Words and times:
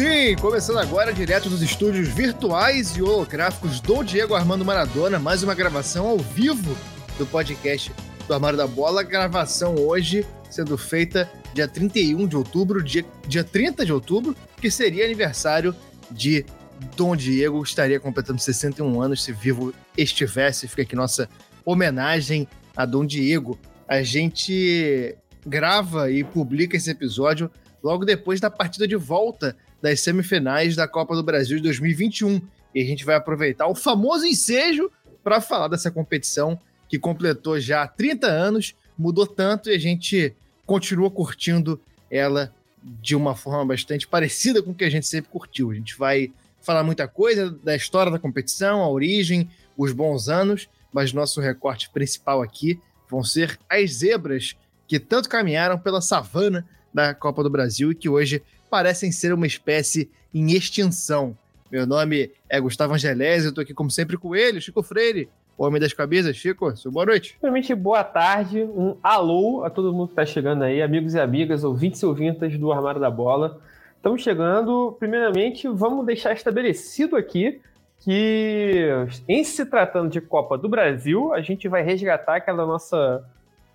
Sim, 0.00 0.34
começando 0.40 0.78
agora 0.78 1.12
direto 1.12 1.50
dos 1.50 1.60
estúdios 1.60 2.08
virtuais 2.08 2.96
e 2.96 3.02
holográficos 3.02 3.80
do 3.80 4.02
Diego 4.02 4.34
Armando 4.34 4.64
Maradona, 4.64 5.18
mais 5.18 5.42
uma 5.42 5.54
gravação 5.54 6.06
ao 6.06 6.16
vivo 6.16 6.74
do 7.18 7.26
podcast 7.26 7.92
do 8.26 8.32
Armário 8.32 8.56
da 8.56 8.66
Bola. 8.66 9.02
Gravação 9.02 9.74
hoje 9.74 10.26
sendo 10.48 10.78
feita 10.78 11.30
dia 11.52 11.68
31 11.68 12.26
de 12.26 12.34
outubro, 12.34 12.82
dia, 12.82 13.04
dia 13.28 13.44
30 13.44 13.84
de 13.84 13.92
outubro, 13.92 14.34
que 14.58 14.70
seria 14.70 15.04
aniversário 15.04 15.76
de 16.10 16.46
Dom 16.96 17.14
Diego. 17.14 17.62
Estaria 17.62 18.00
completando 18.00 18.40
61 18.40 19.02
anos 19.02 19.22
se 19.22 19.32
vivo 19.32 19.74
estivesse. 19.98 20.66
Fica 20.66 20.80
aqui 20.80 20.96
nossa 20.96 21.28
homenagem 21.62 22.48
a 22.74 22.86
Dom 22.86 23.04
Diego. 23.04 23.58
A 23.86 24.02
gente 24.02 25.14
grava 25.44 26.10
e 26.10 26.24
publica 26.24 26.74
esse 26.74 26.90
episódio 26.90 27.50
logo 27.82 28.06
depois 28.06 28.40
da 28.40 28.50
partida 28.50 28.88
de 28.88 28.96
volta 28.96 29.54
das 29.80 30.00
semifinais 30.00 30.76
da 30.76 30.86
Copa 30.86 31.14
do 31.14 31.22
Brasil 31.22 31.56
de 31.56 31.62
2021. 31.64 32.40
E 32.74 32.80
a 32.80 32.84
gente 32.84 33.04
vai 33.04 33.16
aproveitar 33.16 33.66
o 33.66 33.74
famoso 33.74 34.26
ensejo 34.26 34.90
para 35.22 35.40
falar 35.40 35.68
dessa 35.68 35.90
competição 35.90 36.58
que 36.88 36.98
completou 36.98 37.60
já 37.60 37.86
30 37.86 38.26
anos, 38.26 38.74
mudou 38.98 39.26
tanto 39.26 39.70
e 39.70 39.74
a 39.74 39.78
gente 39.78 40.34
continua 40.66 41.10
curtindo 41.10 41.80
ela 42.10 42.52
de 42.82 43.14
uma 43.14 43.36
forma 43.36 43.64
bastante 43.66 44.08
parecida 44.08 44.62
com 44.62 44.70
o 44.70 44.74
que 44.74 44.84
a 44.84 44.90
gente 44.90 45.06
sempre 45.06 45.30
curtiu. 45.30 45.70
A 45.70 45.74
gente 45.74 45.96
vai 45.96 46.32
falar 46.60 46.82
muita 46.82 47.06
coisa 47.06 47.50
da 47.50 47.74
história 47.76 48.10
da 48.10 48.18
competição, 48.18 48.82
a 48.82 48.88
origem, 48.88 49.48
os 49.76 49.92
bons 49.92 50.28
anos, 50.28 50.68
mas 50.92 51.12
nosso 51.12 51.40
recorte 51.40 51.90
principal 51.90 52.42
aqui 52.42 52.80
vão 53.08 53.22
ser 53.22 53.58
as 53.68 53.94
zebras 53.94 54.56
que 54.86 54.98
tanto 54.98 55.28
caminharam 55.28 55.78
pela 55.78 56.00
savana 56.00 56.66
da 56.92 57.14
Copa 57.14 57.42
do 57.42 57.50
Brasil 57.50 57.92
e 57.92 57.94
que 57.94 58.08
hoje 58.08 58.42
parecem 58.70 59.10
ser 59.10 59.34
uma 59.34 59.46
espécie 59.46 60.08
em 60.32 60.52
extinção. 60.52 61.36
Meu 61.70 61.86
nome 61.86 62.30
é 62.48 62.60
Gustavo 62.60 62.94
Angelés, 62.94 63.44
eu 63.44 63.52
tô 63.52 63.60
aqui 63.60 63.74
como 63.74 63.90
sempre 63.90 64.16
com 64.16 64.34
ele, 64.34 64.60
Chico 64.60 64.82
Freire, 64.82 65.28
o 65.58 65.64
homem 65.64 65.80
das 65.80 65.92
cabeças. 65.92 66.36
Chico, 66.36 66.72
boa 66.86 67.06
noite. 67.06 67.36
Primeiramente, 67.40 67.74
boa 67.74 68.04
tarde, 68.04 68.62
um 68.62 68.96
alô 69.02 69.64
a 69.64 69.70
todo 69.70 69.92
mundo 69.92 70.08
que 70.08 70.14
tá 70.14 70.24
chegando 70.24 70.62
aí, 70.62 70.80
amigos 70.80 71.14
e 71.14 71.20
amigas, 71.20 71.64
ouvintes 71.64 72.00
e 72.00 72.06
ouvintas 72.06 72.56
do 72.56 72.72
Armário 72.72 73.00
da 73.00 73.10
Bola. 73.10 73.60
Estamos 73.96 74.22
chegando, 74.22 74.96
primeiramente, 74.98 75.68
vamos 75.68 76.06
deixar 76.06 76.32
estabelecido 76.32 77.16
aqui 77.16 77.60
que, 77.98 78.88
em 79.28 79.44
se 79.44 79.66
tratando 79.66 80.08
de 80.08 80.20
Copa 80.20 80.56
do 80.56 80.68
Brasil, 80.68 81.34
a 81.34 81.42
gente 81.42 81.68
vai 81.68 81.82
resgatar 81.82 82.36
aquela 82.36 82.64
nossa 82.64 83.22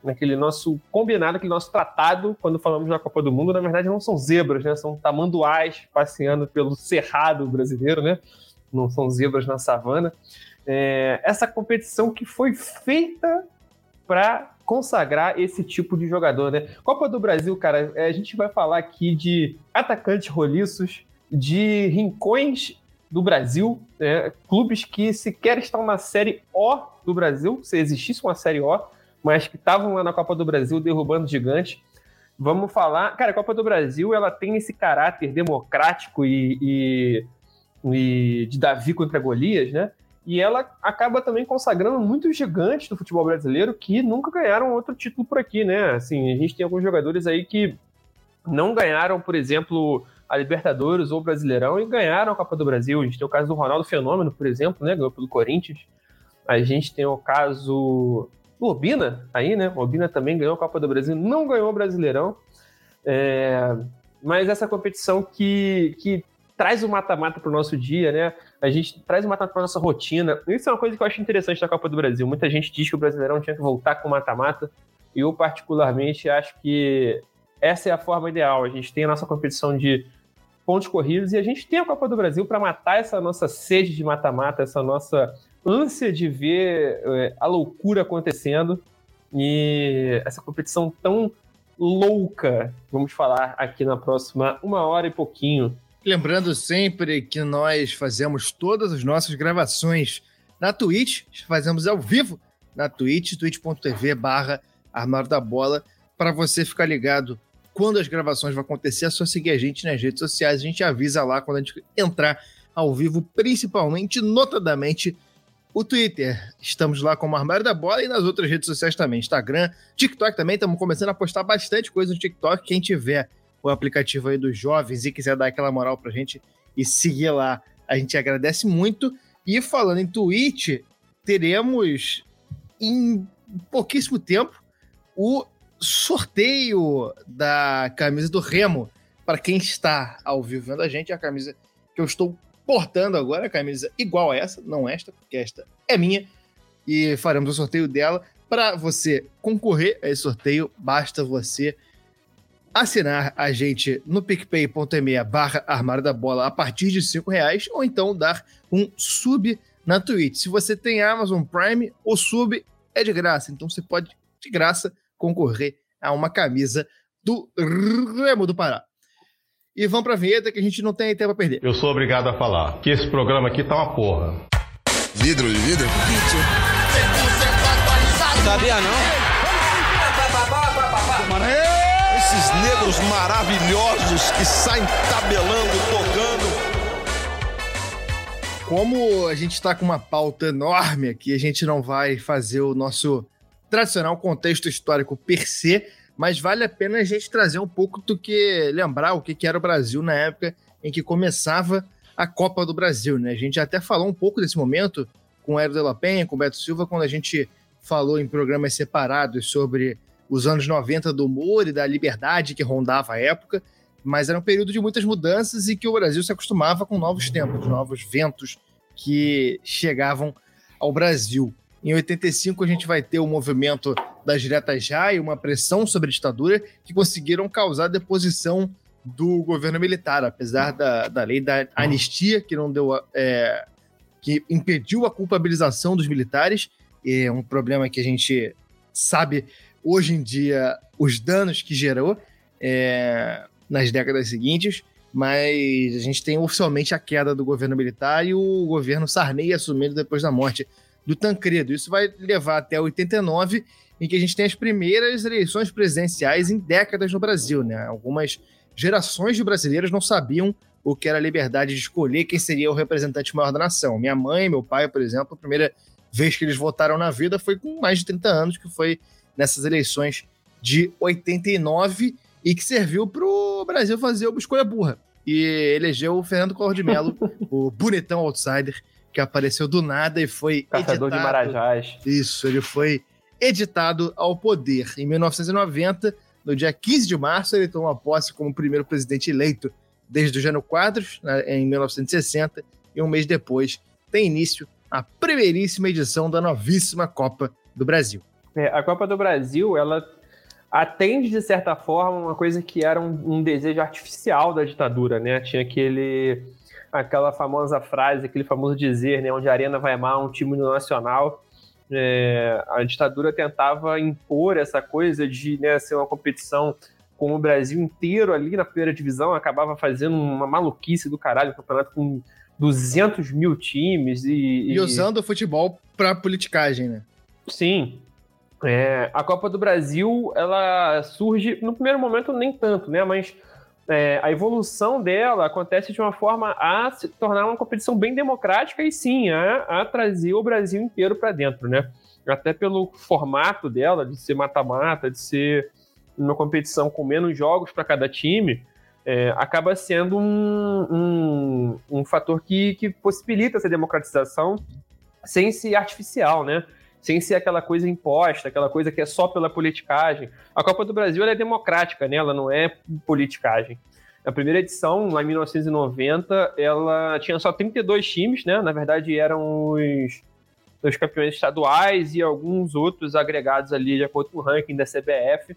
naquele 0.06 0.36
nosso 0.36 0.80
combinado, 0.92 1.38
aquele 1.38 1.50
nosso 1.50 1.72
tratado, 1.72 2.38
quando 2.42 2.60
falamos 2.60 2.88
da 2.88 3.00
Copa 3.00 3.22
do 3.22 3.32
Mundo, 3.32 3.52
na 3.52 3.60
verdade 3.60 3.88
não 3.88 4.00
são 4.00 4.18
zebras, 4.18 4.64
né? 4.64 4.76
São 4.76 4.96
tamanduás 4.96 5.84
passeando 5.94 6.48
pelo 6.48 6.76
cerrado 6.76 7.48
brasileiro, 7.48 8.02
né? 8.02 8.20
Não 8.72 8.90
são 8.90 9.10
zebras 9.10 9.46
na 9.46 9.58
savana. 9.58 10.14
É, 10.66 11.20
essa 11.24 11.48
competição 11.48 12.12
que 12.12 12.26
foi 12.26 12.54
feita 12.54 13.46
para 14.08 14.56
consagrar 14.66 15.40
esse 15.40 15.64
tipo 15.64 15.98
de 15.98 16.08
jogador, 16.08 16.52
né? 16.52 16.68
Copa 16.84 17.08
do 17.10 17.20
Brasil, 17.20 17.56
cara, 17.58 17.92
é, 17.96 18.06
a 18.06 18.12
gente 18.12 18.36
vai 18.36 18.50
falar 18.50 18.78
aqui 18.78 19.16
de 19.16 19.58
atacantes 19.74 20.28
roliços, 20.28 21.06
de 21.32 21.88
rincões 21.88 22.80
do 23.10 23.22
Brasil, 23.22 23.80
né? 24.00 24.32
clubes 24.48 24.84
que 24.84 25.14
sequer 25.14 25.58
estão 25.58 25.86
na 25.86 25.98
Série 25.98 26.42
O 26.54 26.80
do 27.06 27.14
Brasil, 27.14 27.60
se 27.64 27.78
existisse 27.78 28.24
uma 28.24 28.36
Série 28.36 28.60
O, 28.60 28.80
mas 29.26 29.48
que 29.48 29.56
estavam 29.56 29.96
lá 29.96 30.04
na 30.04 30.14
Copa 30.14 30.36
do 30.36 30.46
Brasil 30.46 30.80
derrubando 30.80 31.26
gigantes. 31.26 31.82
Vamos 32.38 32.72
falar. 32.72 33.18
Cara, 33.18 33.32
a 33.32 33.34
Copa 33.34 33.56
do 33.56 33.64
Brasil 33.64 34.14
ela 34.14 34.30
tem 34.30 34.56
esse 34.56 34.72
caráter 34.72 35.32
democrático 35.32 36.24
e, 36.24 36.60
e, 36.62 37.26
e 37.84 38.46
de 38.46 38.60
Davi 38.60 38.94
contra 38.94 39.20
Golias, 39.20 39.72
né? 39.72 39.92
E 40.28 40.40
ela 40.40 40.70
acaba 40.80 41.24
também 41.24 41.44
consagrando 41.44 42.00
muitos 42.00 42.38
gigantes 42.38 42.88
do 42.88 42.96
futebol 42.96 43.26
brasileiro 43.26 43.74
que 43.74 44.04
nunca 44.04 44.30
ganharam 44.30 44.74
outro 44.74 44.94
título 44.94 45.26
por 45.26 45.40
aqui, 45.40 45.66
né? 45.66 45.94
Assim, 45.94 46.32
a 46.32 46.38
gente 46.38 46.56
tem 46.56 46.64
alguns 46.64 46.84
jogadores 46.84 47.26
aí 47.26 47.44
que 47.44 47.76
não 48.46 48.76
ganharam, 48.76 49.20
por 49.20 49.34
exemplo, 49.34 50.06
a 50.30 50.38
Libertadores 50.38 51.10
ou 51.10 51.20
o 51.20 51.24
Brasileirão 51.24 51.80
e 51.80 51.86
ganharam 51.88 52.32
a 52.32 52.36
Copa 52.36 52.56
do 52.56 52.64
Brasil. 52.64 53.02
A 53.02 53.04
gente 53.04 53.18
tem 53.18 53.26
o 53.26 53.30
caso 53.30 53.48
do 53.48 53.56
Ronaldo 53.56 53.86
Fenômeno, 53.86 54.32
por 54.32 54.46
exemplo, 54.46 54.86
né? 54.86 54.96
Ganhou 54.96 55.10
pelo 55.10 55.28
Corinthians. 55.28 55.80
A 56.48 56.60
gente 56.60 56.94
tem 56.94 57.08
o 57.08 57.18
caso 57.18 58.30
Urbina 58.60 59.28
aí, 59.34 59.56
né? 59.56 59.72
Urbina 59.76 60.08
também 60.08 60.38
ganhou 60.38 60.56
a 60.56 60.58
Copa 60.58 60.80
do 60.80 60.88
Brasil, 60.88 61.16
não 61.16 61.48
ganhou 61.48 61.70
o 61.70 61.74
Brasileirão. 61.74 62.36
É, 63.06 63.76
mas 64.24 64.50
essa 64.50 64.68
competição 64.68 65.22
que, 65.22 65.96
que 66.00 66.24
traz 66.58 66.84
o 66.84 66.90
mata-mata 66.90 67.40
para 67.40 67.50
o 67.50 67.52
nosso 67.52 67.78
dia, 67.78 68.12
né? 68.12 68.34
A 68.62 68.70
gente 68.70 69.00
traz 69.02 69.26
o 69.26 69.30
mata-mata 69.30 69.54
para 69.54 69.62
nossa 69.62 69.80
rotina. 69.80 70.42
Isso 70.48 70.70
é 70.70 70.72
uma 70.72 70.80
coisa 70.80 70.96
que 70.96 71.04
eu 71.04 71.08
acho 71.08 71.22
interessante 71.22 71.60
da 71.62 71.68
Copa 71.68 71.90
do 71.90 71.98
Brasil. 71.98 72.26
Muita 72.26 72.50
gente 72.50 72.72
diz 72.72 72.90
que 72.90 72.96
o 72.96 72.98
Brasileirão 72.98 73.42
tinha 73.42 73.56
que 73.56 73.62
voltar 73.62 73.96
com 73.96 74.10
mata-mata. 74.10 74.72
E 75.16 75.20
eu, 75.20 75.34
particularmente, 75.34 76.30
acho 76.30 76.60
que 76.62 77.22
essa 77.62 77.90
é 77.90 77.92
a 77.92 77.98
forma 77.98 78.30
ideal. 78.30 78.64
A 78.64 78.70
gente 78.70 78.94
tem 78.94 79.04
a 79.04 79.08
nossa 79.08 79.26
competição 79.26 79.78
de 79.78 80.06
pontos 80.66 80.88
corridos 80.88 81.32
e 81.34 81.38
a 81.38 81.44
gente 81.44 81.68
tem 81.68 81.80
a 81.80 81.86
Copa 81.86 82.08
do 82.08 82.18
Brasil 82.18 82.46
para 82.46 82.60
matar 82.60 83.00
essa 83.00 83.22
nossa 83.22 83.48
sede 83.48 83.96
de 83.96 84.04
mata-mata, 84.04 84.64
essa 84.64 84.82
nossa 84.82 85.34
ânsia 85.66 86.12
de 86.12 86.28
ver 86.28 87.02
é, 87.04 87.34
a 87.40 87.48
loucura 87.48 88.04
acontecendo 88.04 88.82
e 89.34 90.22
essa 90.26 90.42
competição 90.42 90.94
tão 91.02 91.32
louca, 91.78 92.74
vamos 92.92 93.12
falar 93.12 93.56
aqui 93.58 93.84
na 93.84 93.98
próxima 93.98 94.60
uma 94.64 94.86
hora 94.86 95.08
e 95.08 95.12
pouquinho. 95.12 95.78
Lembrando 96.06 96.54
sempre 96.54 97.22
que 97.22 97.44
nós 97.44 97.92
fazemos 97.92 98.52
todas 98.52 98.94
as 98.94 99.04
nossas 99.04 99.34
gravações 99.36 100.22
na 100.60 100.72
Twitch, 100.72 101.24
fazemos 101.48 101.88
ao 101.88 102.00
vivo 102.00 102.40
na 102.76 102.88
Twitch, 102.88 103.38
twitch.tv 103.38 104.16
barra 104.16 104.62
Armário 104.94 105.28
da 105.28 105.42
Bola, 105.42 105.84
para 106.18 106.32
você 106.32 106.64
ficar 106.64 106.86
ligado 106.86 107.40
quando 107.76 108.00
as 108.00 108.08
gravações 108.08 108.56
vão 108.56 108.62
acontecer, 108.62 109.06
é 109.06 109.10
só 109.10 109.26
seguir 109.26 109.52
a 109.52 109.58
gente 109.58 109.84
nas 109.84 110.02
redes 110.02 110.20
sociais, 110.20 110.62
a 110.62 110.64
gente 110.64 110.82
avisa 110.82 111.26
lá 111.26 111.42
quando 111.42 111.58
a 111.58 111.60
gente 111.60 111.84
entrar 111.98 112.40
ao 112.74 112.96
vivo, 112.96 113.22
principalmente, 113.36 114.22
notadamente, 114.22 115.16
o 115.76 115.84
Twitter. 115.84 116.42
Estamos 116.58 117.02
lá 117.02 117.18
como 117.18 117.36
Armário 117.36 117.62
da 117.62 117.74
Bola 117.74 118.02
e 118.02 118.08
nas 118.08 118.24
outras 118.24 118.50
redes 118.50 118.66
sociais 118.66 118.96
também. 118.96 119.20
Instagram, 119.20 119.70
TikTok 119.98 120.38
também. 120.38 120.54
Estamos 120.54 120.80
começando 120.80 121.10
a 121.10 121.14
postar 121.14 121.44
bastante 121.44 121.92
coisa 121.92 122.14
no 122.14 122.18
TikTok. 122.18 122.66
Quem 122.66 122.80
tiver 122.80 123.30
o 123.62 123.70
aplicativo 123.70 124.30
aí 124.30 124.38
dos 124.38 124.58
jovens 124.58 125.04
e 125.04 125.12
quiser 125.12 125.36
dar 125.36 125.48
aquela 125.48 125.70
moral 125.74 125.98
pra 125.98 126.12
gente 126.12 126.42
e 126.78 126.86
seguir 126.86 127.30
lá, 127.32 127.62
a 127.86 127.98
gente 127.98 128.18
agradece 128.18 128.66
muito. 128.66 129.14
E 129.46 129.62
falando 129.62 129.98
em 129.98 130.08
Twitch, 130.08 130.80
teremos 131.26 132.24
em 132.80 133.28
pouquíssimo 133.70 134.18
tempo 134.18 134.64
o 135.14 135.46
sorteio 135.78 137.14
da 137.28 137.94
camisa 137.98 138.30
do 138.30 138.40
Remo. 138.40 138.90
Para 139.26 139.38
quem 139.38 139.58
está 139.58 140.20
ao 140.24 140.42
vivo 140.42 140.68
vendo 140.68 140.84
a 140.84 140.88
gente, 140.88 141.12
é 141.12 141.16
a 141.16 141.18
camisa 141.18 141.54
que 141.94 142.00
eu 142.00 142.06
estou 142.06 142.38
portando 142.66 143.18
agora 143.18 143.46
a 143.46 143.50
camisa 143.50 143.92
igual 143.98 144.32
a 144.32 144.36
essa, 144.36 144.62
não 144.62 144.88
esta, 144.88 145.12
porque 145.12 145.38
esta 145.38 145.66
é 145.88 145.98
minha, 145.98 146.28
e 146.88 147.16
faremos 147.18 147.50
o 147.50 147.54
sorteio 147.54 147.88
dela. 147.88 148.24
Para 148.50 148.76
você 148.76 149.26
concorrer 149.42 150.00
a 150.02 150.10
esse 150.10 150.22
sorteio, 150.22 150.72
basta 150.78 151.24
você 151.24 151.76
assinar 152.74 153.34
a 153.38 153.52
gente 153.52 154.02
no 154.06 154.22
picpay.me 154.22 155.24
barra 155.24 155.64
armário 155.66 156.04
da 156.04 156.12
bola 156.12 156.46
a 156.46 156.52
partir 156.52 156.92
de 156.92 157.02
cinco 157.02 157.32
reais, 157.32 157.68
ou 157.72 157.84
então 157.84 158.16
dar 158.16 158.46
um 158.72 158.92
sub 158.98 159.58
na 159.86 160.00
Twitch. 160.00 160.36
Se 160.36 160.50
você 160.50 160.76
tem 160.76 161.02
Amazon 161.02 161.44
Prime, 161.44 161.94
o 162.04 162.18
sub 162.18 162.66
é 162.94 163.04
de 163.04 163.14
graça, 163.14 163.52
então 163.52 163.70
você 163.70 163.82
pode, 163.82 164.12
de 164.40 164.50
graça, 164.50 164.94
concorrer 165.18 165.78
a 166.02 166.12
uma 166.12 166.30
camisa 166.30 166.88
do 167.24 167.50
Remo 167.58 168.46
do 168.46 168.54
Pará. 168.54 168.85
E 169.78 169.88
vamos 169.88 170.06
pra 170.06 170.16
vinheta 170.16 170.54
que 170.54 170.60
a 170.60 170.62
gente 170.62 170.82
não 170.82 170.94
tem 170.94 171.14
tempo 171.14 171.32
a 171.32 171.36
perder. 171.36 171.60
Eu 171.62 171.74
sou 171.74 171.92
obrigado 171.92 172.30
a 172.30 172.38
falar 172.38 172.80
que 172.80 172.90
esse 172.90 173.10
programa 173.10 173.50
aqui 173.50 173.62
tá 173.62 173.76
uma 173.76 173.94
porra. 173.94 174.42
Vidro 175.16 175.50
de 175.50 175.60
vidro? 175.60 175.86
Sabia 178.46 178.80
não? 178.80 179.26
Esses 182.18 182.54
negros 182.64 183.00
maravilhosos 183.10 184.32
que 184.32 184.46
saem 184.46 184.86
tabelando, 185.10 185.74
tocando. 185.92 186.46
Como 188.70 189.28
a 189.28 189.36
gente 189.36 189.56
está 189.56 189.76
com 189.76 189.84
uma 189.84 190.00
pauta 190.00 190.46
enorme 190.48 191.10
aqui, 191.10 191.34
a 191.34 191.38
gente 191.38 191.66
não 191.66 191.82
vai 191.82 192.18
fazer 192.18 192.62
o 192.62 192.74
nosso 192.74 193.26
tradicional 193.70 194.16
contexto 194.16 194.70
histórico 194.70 195.18
per 195.18 195.46
se, 195.46 195.86
mas 196.18 196.40
vale 196.40 196.64
a 196.64 196.70
pena 196.70 197.00
a 197.00 197.04
gente 197.04 197.30
trazer 197.30 197.60
um 197.60 197.68
pouco 197.68 198.02
do 198.02 198.18
que 198.18 198.72
lembrar 198.74 199.14
o 199.14 199.22
que, 199.22 199.46
era 199.46 199.58
o 199.58 199.62
Brasil 199.62 200.02
na 200.02 200.14
época 200.14 200.56
em 200.84 200.92
que 200.92 201.04
começava 201.04 201.86
a 202.16 202.26
Copa 202.26 202.66
do 202.66 202.74
Brasil, 202.74 203.20
né? 203.20 203.32
A 203.32 203.36
gente 203.36 203.60
até 203.60 203.82
falou 203.82 204.08
um 204.08 204.14
pouco 204.14 204.40
desse 204.40 204.58
momento 204.58 205.08
com 205.44 205.56
o 205.56 205.60
Hélio 205.60 205.76
de 205.76 205.82
la 205.82 205.94
Penha, 205.94 206.26
com 206.26 206.36
o 206.36 206.40
Beto 206.40 206.56
Silva, 206.56 206.88
quando 206.88 207.02
a 207.02 207.08
gente 207.08 207.50
falou 207.82 208.20
em 208.20 208.28
programas 208.28 208.74
separados 208.74 209.52
sobre 209.52 209.98
os 210.30 210.48
anos 210.48 210.68
90 210.68 211.14
do 211.14 211.26
humor 211.26 211.68
e 211.68 211.72
da 211.72 211.86
liberdade 211.86 212.56
que 212.56 212.64
rondava 212.64 213.14
a 213.14 213.20
época. 213.20 213.62
mas 214.04 214.30
era 214.30 214.38
um 214.38 214.42
período 214.42 214.72
de 214.72 214.80
muitas 214.80 215.04
mudanças 215.04 215.68
e 215.68 215.76
que 215.76 215.88
o 215.88 215.94
Brasil 215.94 216.22
se 216.24 216.32
acostumava 216.32 216.86
com 216.86 216.98
novos 216.98 217.30
tempos, 217.30 217.68
novos 217.68 218.04
ventos 218.04 218.60
que 218.96 219.60
chegavam 219.64 220.34
ao 220.80 220.94
Brasil. 220.94 221.54
Em 221.86 221.94
85, 221.94 222.64
a 222.64 222.68
gente 222.68 222.88
vai 222.88 223.04
ter 223.04 223.20
o 223.20 223.28
movimento 223.28 223.94
das 224.26 224.42
diretas 224.42 224.84
já 224.84 225.14
e 225.14 225.20
uma 225.20 225.38
pressão 225.38 225.86
sobre 225.86 226.10
a 226.10 226.12
ditadura 226.12 226.60
que 226.84 226.96
conseguiram 226.96 227.48
causar 227.48 227.86
a 227.86 227.90
deposição 227.90 228.68
do 229.06 229.44
governo 229.44 229.80
militar, 229.80 230.24
apesar 230.24 230.72
da, 230.72 231.08
da 231.08 231.24
lei 231.24 231.40
da 231.40 231.68
anistia, 231.76 232.42
que 232.42 232.56
não 232.56 232.72
deu. 232.72 233.00
É, 233.14 233.68
que 234.20 234.44
impediu 234.50 235.06
a 235.06 235.12
culpabilização 235.12 235.96
dos 235.96 236.08
militares. 236.08 236.72
É 237.06 237.32
um 237.32 237.44
problema 237.44 237.88
que 237.88 238.00
a 238.00 238.04
gente 238.04 238.56
sabe 238.92 239.46
hoje 239.84 240.16
em 240.16 240.24
dia 240.24 240.76
os 240.98 241.20
danos 241.20 241.62
que 241.62 241.76
gerou 241.76 242.18
é, 242.60 243.46
nas 243.70 243.92
décadas 243.92 244.30
seguintes, 244.30 244.82
mas 245.14 245.96
a 245.96 246.00
gente 246.00 246.24
tem 246.24 246.40
oficialmente 246.40 246.96
a 246.96 247.00
queda 247.00 247.36
do 247.36 247.46
governo 247.46 247.76
militar 247.76 248.26
e 248.26 248.34
o 248.34 248.66
governo 248.66 249.08
Sarney 249.08 249.54
assumindo 249.54 249.94
depois 249.94 250.24
da 250.24 250.32
morte 250.32 250.68
do 251.06 251.16
Tancredo. 251.16 251.74
Isso 251.74 251.90
vai 251.90 252.14
levar 252.18 252.58
até 252.58 252.80
89, 252.80 253.64
em 254.00 254.08
que 254.08 254.16
a 254.16 254.20
gente 254.20 254.36
tem 254.36 254.46
as 254.46 254.56
primeiras 254.56 255.24
eleições 255.26 255.72
presidenciais 255.72 256.50
em 256.50 256.58
décadas 256.58 257.14
no 257.14 257.20
Brasil. 257.20 257.64
Né? 257.64 257.86
Algumas 257.86 258.40
gerações 258.76 259.38
de 259.38 259.44
brasileiros 259.44 259.92
não 259.92 260.02
sabiam 260.02 260.54
o 260.84 260.96
que 260.96 261.10
era 261.10 261.18
a 261.18 261.22
liberdade 261.22 261.74
de 261.74 261.80
escolher 261.80 262.26
quem 262.26 262.38
seria 262.38 262.70
o 262.70 262.74
representante 262.74 263.36
maior 263.36 263.52
da 263.52 263.60
nação. 263.60 263.98
Minha 263.98 264.16
mãe, 264.16 264.48
meu 264.48 264.62
pai, 264.62 264.88
por 264.88 265.02
exemplo, 265.02 265.34
a 265.34 265.38
primeira 265.38 265.74
vez 266.12 266.36
que 266.36 266.46
eles 266.46 266.56
votaram 266.56 266.98
na 266.98 267.10
vida 267.10 267.40
foi 267.40 267.58
com 267.58 267.80
mais 267.82 268.00
de 268.00 268.06
30 268.06 268.30
anos, 268.30 268.58
que 268.58 268.70
foi 268.70 269.00
nessas 269.36 269.66
eleições 269.66 270.26
de 270.62 270.92
89 271.00 272.16
e 272.44 272.54
que 272.54 272.64
serviu 272.64 273.08
para 273.08 273.26
o 273.26 273.66
Brasil 273.66 273.98
fazer 273.98 274.28
uma 274.28 274.38
escolha 274.38 274.64
burra. 274.64 275.00
E 275.26 275.44
elegeu 275.76 276.18
o 276.18 276.24
Fernando 276.24 276.54
Collor 276.54 276.76
de 276.76 276.84
Mello, 276.84 277.18
o 277.50 277.72
bonitão 277.72 278.20
outsider, 278.20 278.82
que 279.16 279.22
apareceu 279.22 279.66
do 279.66 279.82
nada 279.82 280.22
e 280.22 280.28
foi 280.28 280.64
Caçador 280.64 281.08
editado. 281.08 281.16
de 281.16 281.24
Marajás. 281.24 281.98
Isso, 282.06 282.46
ele 282.46 282.60
foi 282.60 283.02
editado 283.40 284.14
ao 284.18 284.36
poder. 284.36 284.94
Em 284.98 285.06
1990, 285.08 286.14
no 286.44 286.54
dia 286.54 286.74
15 286.74 287.08
de 287.08 287.18
março, 287.18 287.56
ele 287.56 287.70
tomou 287.70 287.96
posse 287.96 288.34
como 288.34 288.54
primeiro 288.54 288.84
presidente 288.84 289.32
eleito 289.32 289.72
desde 290.08 290.38
o 290.38 290.42
Jânio 290.42 290.62
Quadros, 290.62 291.22
né, 291.24 291.44
em 291.48 291.66
1960, 291.66 292.62
e 292.94 293.02
um 293.02 293.08
mês 293.08 293.26
depois 293.26 293.80
tem 294.12 294.28
início 294.28 294.68
a 294.92 295.02
primeiríssima 295.02 295.90
edição 295.90 296.30
da 296.30 296.42
novíssima 296.42 297.08
Copa 297.08 297.50
do 297.74 297.86
Brasil. 297.86 298.22
É, 298.54 298.68
a 298.68 298.84
Copa 298.84 299.08
do 299.08 299.16
Brasil, 299.16 299.78
ela 299.78 300.06
atende, 300.70 301.30
de 301.30 301.42
certa 301.42 301.74
forma, 301.74 302.20
uma 302.20 302.36
coisa 302.36 302.62
que 302.62 302.86
era 302.86 303.00
um, 303.00 303.38
um 303.38 303.44
desejo 303.44 303.80
artificial 303.80 304.54
da 304.54 304.66
ditadura, 304.66 305.20
né? 305.20 305.40
Tinha 305.40 305.62
aquele 305.62 306.44
aquela 307.00 307.32
famosa 307.32 307.80
frase, 307.82 308.26
aquele 308.26 308.44
famoso 308.44 308.76
dizer, 308.76 309.22
né, 309.22 309.32
onde 309.32 309.48
a 309.48 309.52
arena 309.52 309.78
vai 309.80 309.96
mal, 309.98 310.26
um 310.26 310.32
time 310.32 310.56
no 310.58 310.72
nacional. 310.72 311.44
É, 311.92 312.64
a 312.70 312.84
ditadura 312.84 313.32
tentava 313.32 314.00
impor 314.00 314.58
essa 314.58 314.82
coisa 314.82 315.28
de 315.28 315.60
né, 315.60 315.78
ser 315.78 315.96
uma 315.96 316.08
competição 316.08 316.76
com 317.18 317.36
o 317.36 317.40
Brasil 317.40 317.82
inteiro 317.82 318.34
ali 318.34 318.58
na 318.58 318.66
primeira 318.66 318.94
divisão, 318.94 319.34
acabava 319.34 319.78
fazendo 319.78 320.16
uma 320.16 320.48
maluquice 320.48 321.10
do 321.10 321.18
caralho, 321.18 321.52
um 321.52 321.56
campeonato 321.56 321.92
com 321.94 322.22
200 322.60 323.32
mil 323.32 323.56
times 323.56 324.26
e... 324.26 324.34
E, 324.34 324.74
e 324.74 324.80
usando 324.80 325.18
o 325.18 325.24
futebol 325.24 325.80
para 325.96 326.16
politicagem, 326.16 326.90
né? 326.90 327.02
Sim. 327.48 328.00
É, 328.64 329.12
a 329.14 329.24
Copa 329.24 329.50
do 329.50 329.58
Brasil, 329.58 330.34
ela 330.36 331.04
surge, 331.04 331.60
no 331.62 331.74
primeiro 331.74 332.00
momento 332.00 332.34
nem 332.34 332.52
tanto, 332.52 332.90
né, 332.90 333.04
mas 333.04 333.36
é, 333.88 334.20
a 334.24 334.32
evolução 334.32 335.02
dela 335.02 335.46
acontece 335.46 335.94
de 335.94 336.02
uma 336.02 336.12
forma 336.12 336.56
a 336.58 336.92
se 336.92 337.08
tornar 337.08 337.46
uma 337.46 337.58
competição 337.58 337.96
bem 337.96 338.16
democrática 338.16 338.82
e 338.82 338.92
sim, 338.92 339.30
a, 339.30 339.82
a 339.82 339.86
trazer 339.86 340.34
o 340.34 340.42
Brasil 340.44 340.82
inteiro 340.82 341.16
para 341.16 341.32
dentro, 341.32 341.68
né? 341.68 341.90
Até 342.28 342.54
pelo 342.54 342.92
formato 342.94 343.70
dela, 343.70 344.06
de 344.06 344.16
ser 344.18 344.34
mata-mata, 344.34 345.12
de 345.12 345.20
ser 345.20 345.70
uma 346.18 346.34
competição 346.34 346.90
com 346.90 347.04
menos 347.04 347.38
jogos 347.38 347.72
para 347.72 347.84
cada 347.84 348.10
time, 348.10 348.64
é, 349.06 349.30
acaba 349.38 349.76
sendo 349.76 350.18
um, 350.18 350.88
um, 350.90 352.00
um 352.00 352.06
fator 352.06 352.42
que, 352.42 352.74
que 352.76 352.90
possibilita 352.90 353.58
essa 353.58 353.70
democratização 353.70 354.56
sem 355.24 355.52
ser 355.52 355.76
artificial, 355.76 356.44
né? 356.44 356.66
Sem 357.06 357.22
ser 357.22 357.36
aquela 357.36 357.62
coisa 357.62 357.88
imposta, 357.88 358.48
aquela 358.48 358.68
coisa 358.68 358.92
que 358.92 359.00
é 359.00 359.06
só 359.06 359.28
pela 359.28 359.48
politicagem. 359.48 360.28
A 360.56 360.64
Copa 360.64 360.84
do 360.84 360.92
Brasil 360.92 361.24
é 361.24 361.36
democrática, 361.36 362.08
né? 362.08 362.16
ela 362.16 362.34
não 362.34 362.50
é 362.50 362.78
politicagem. 363.06 363.78
A 364.26 364.32
primeira 364.32 364.58
edição, 364.58 365.10
lá 365.10 365.22
em 365.22 365.26
1990, 365.28 366.56
ela 366.58 367.20
tinha 367.20 367.38
só 367.38 367.54
32 367.54 368.10
times, 368.10 368.44
né? 368.44 368.60
Na 368.60 368.72
verdade, 368.72 369.20
eram 369.20 369.70
os, 369.74 370.24
os 370.82 370.98
campeões 370.98 371.36
estaduais 371.36 372.16
e 372.16 372.24
alguns 372.24 372.74
outros 372.74 373.14
agregados 373.14 373.72
ali 373.72 373.98
de 373.98 374.04
acordo 374.04 374.32
com 374.32 374.40
o 374.40 374.42
ranking 374.42 374.76
da 374.76 374.84
CBF. 374.84 375.56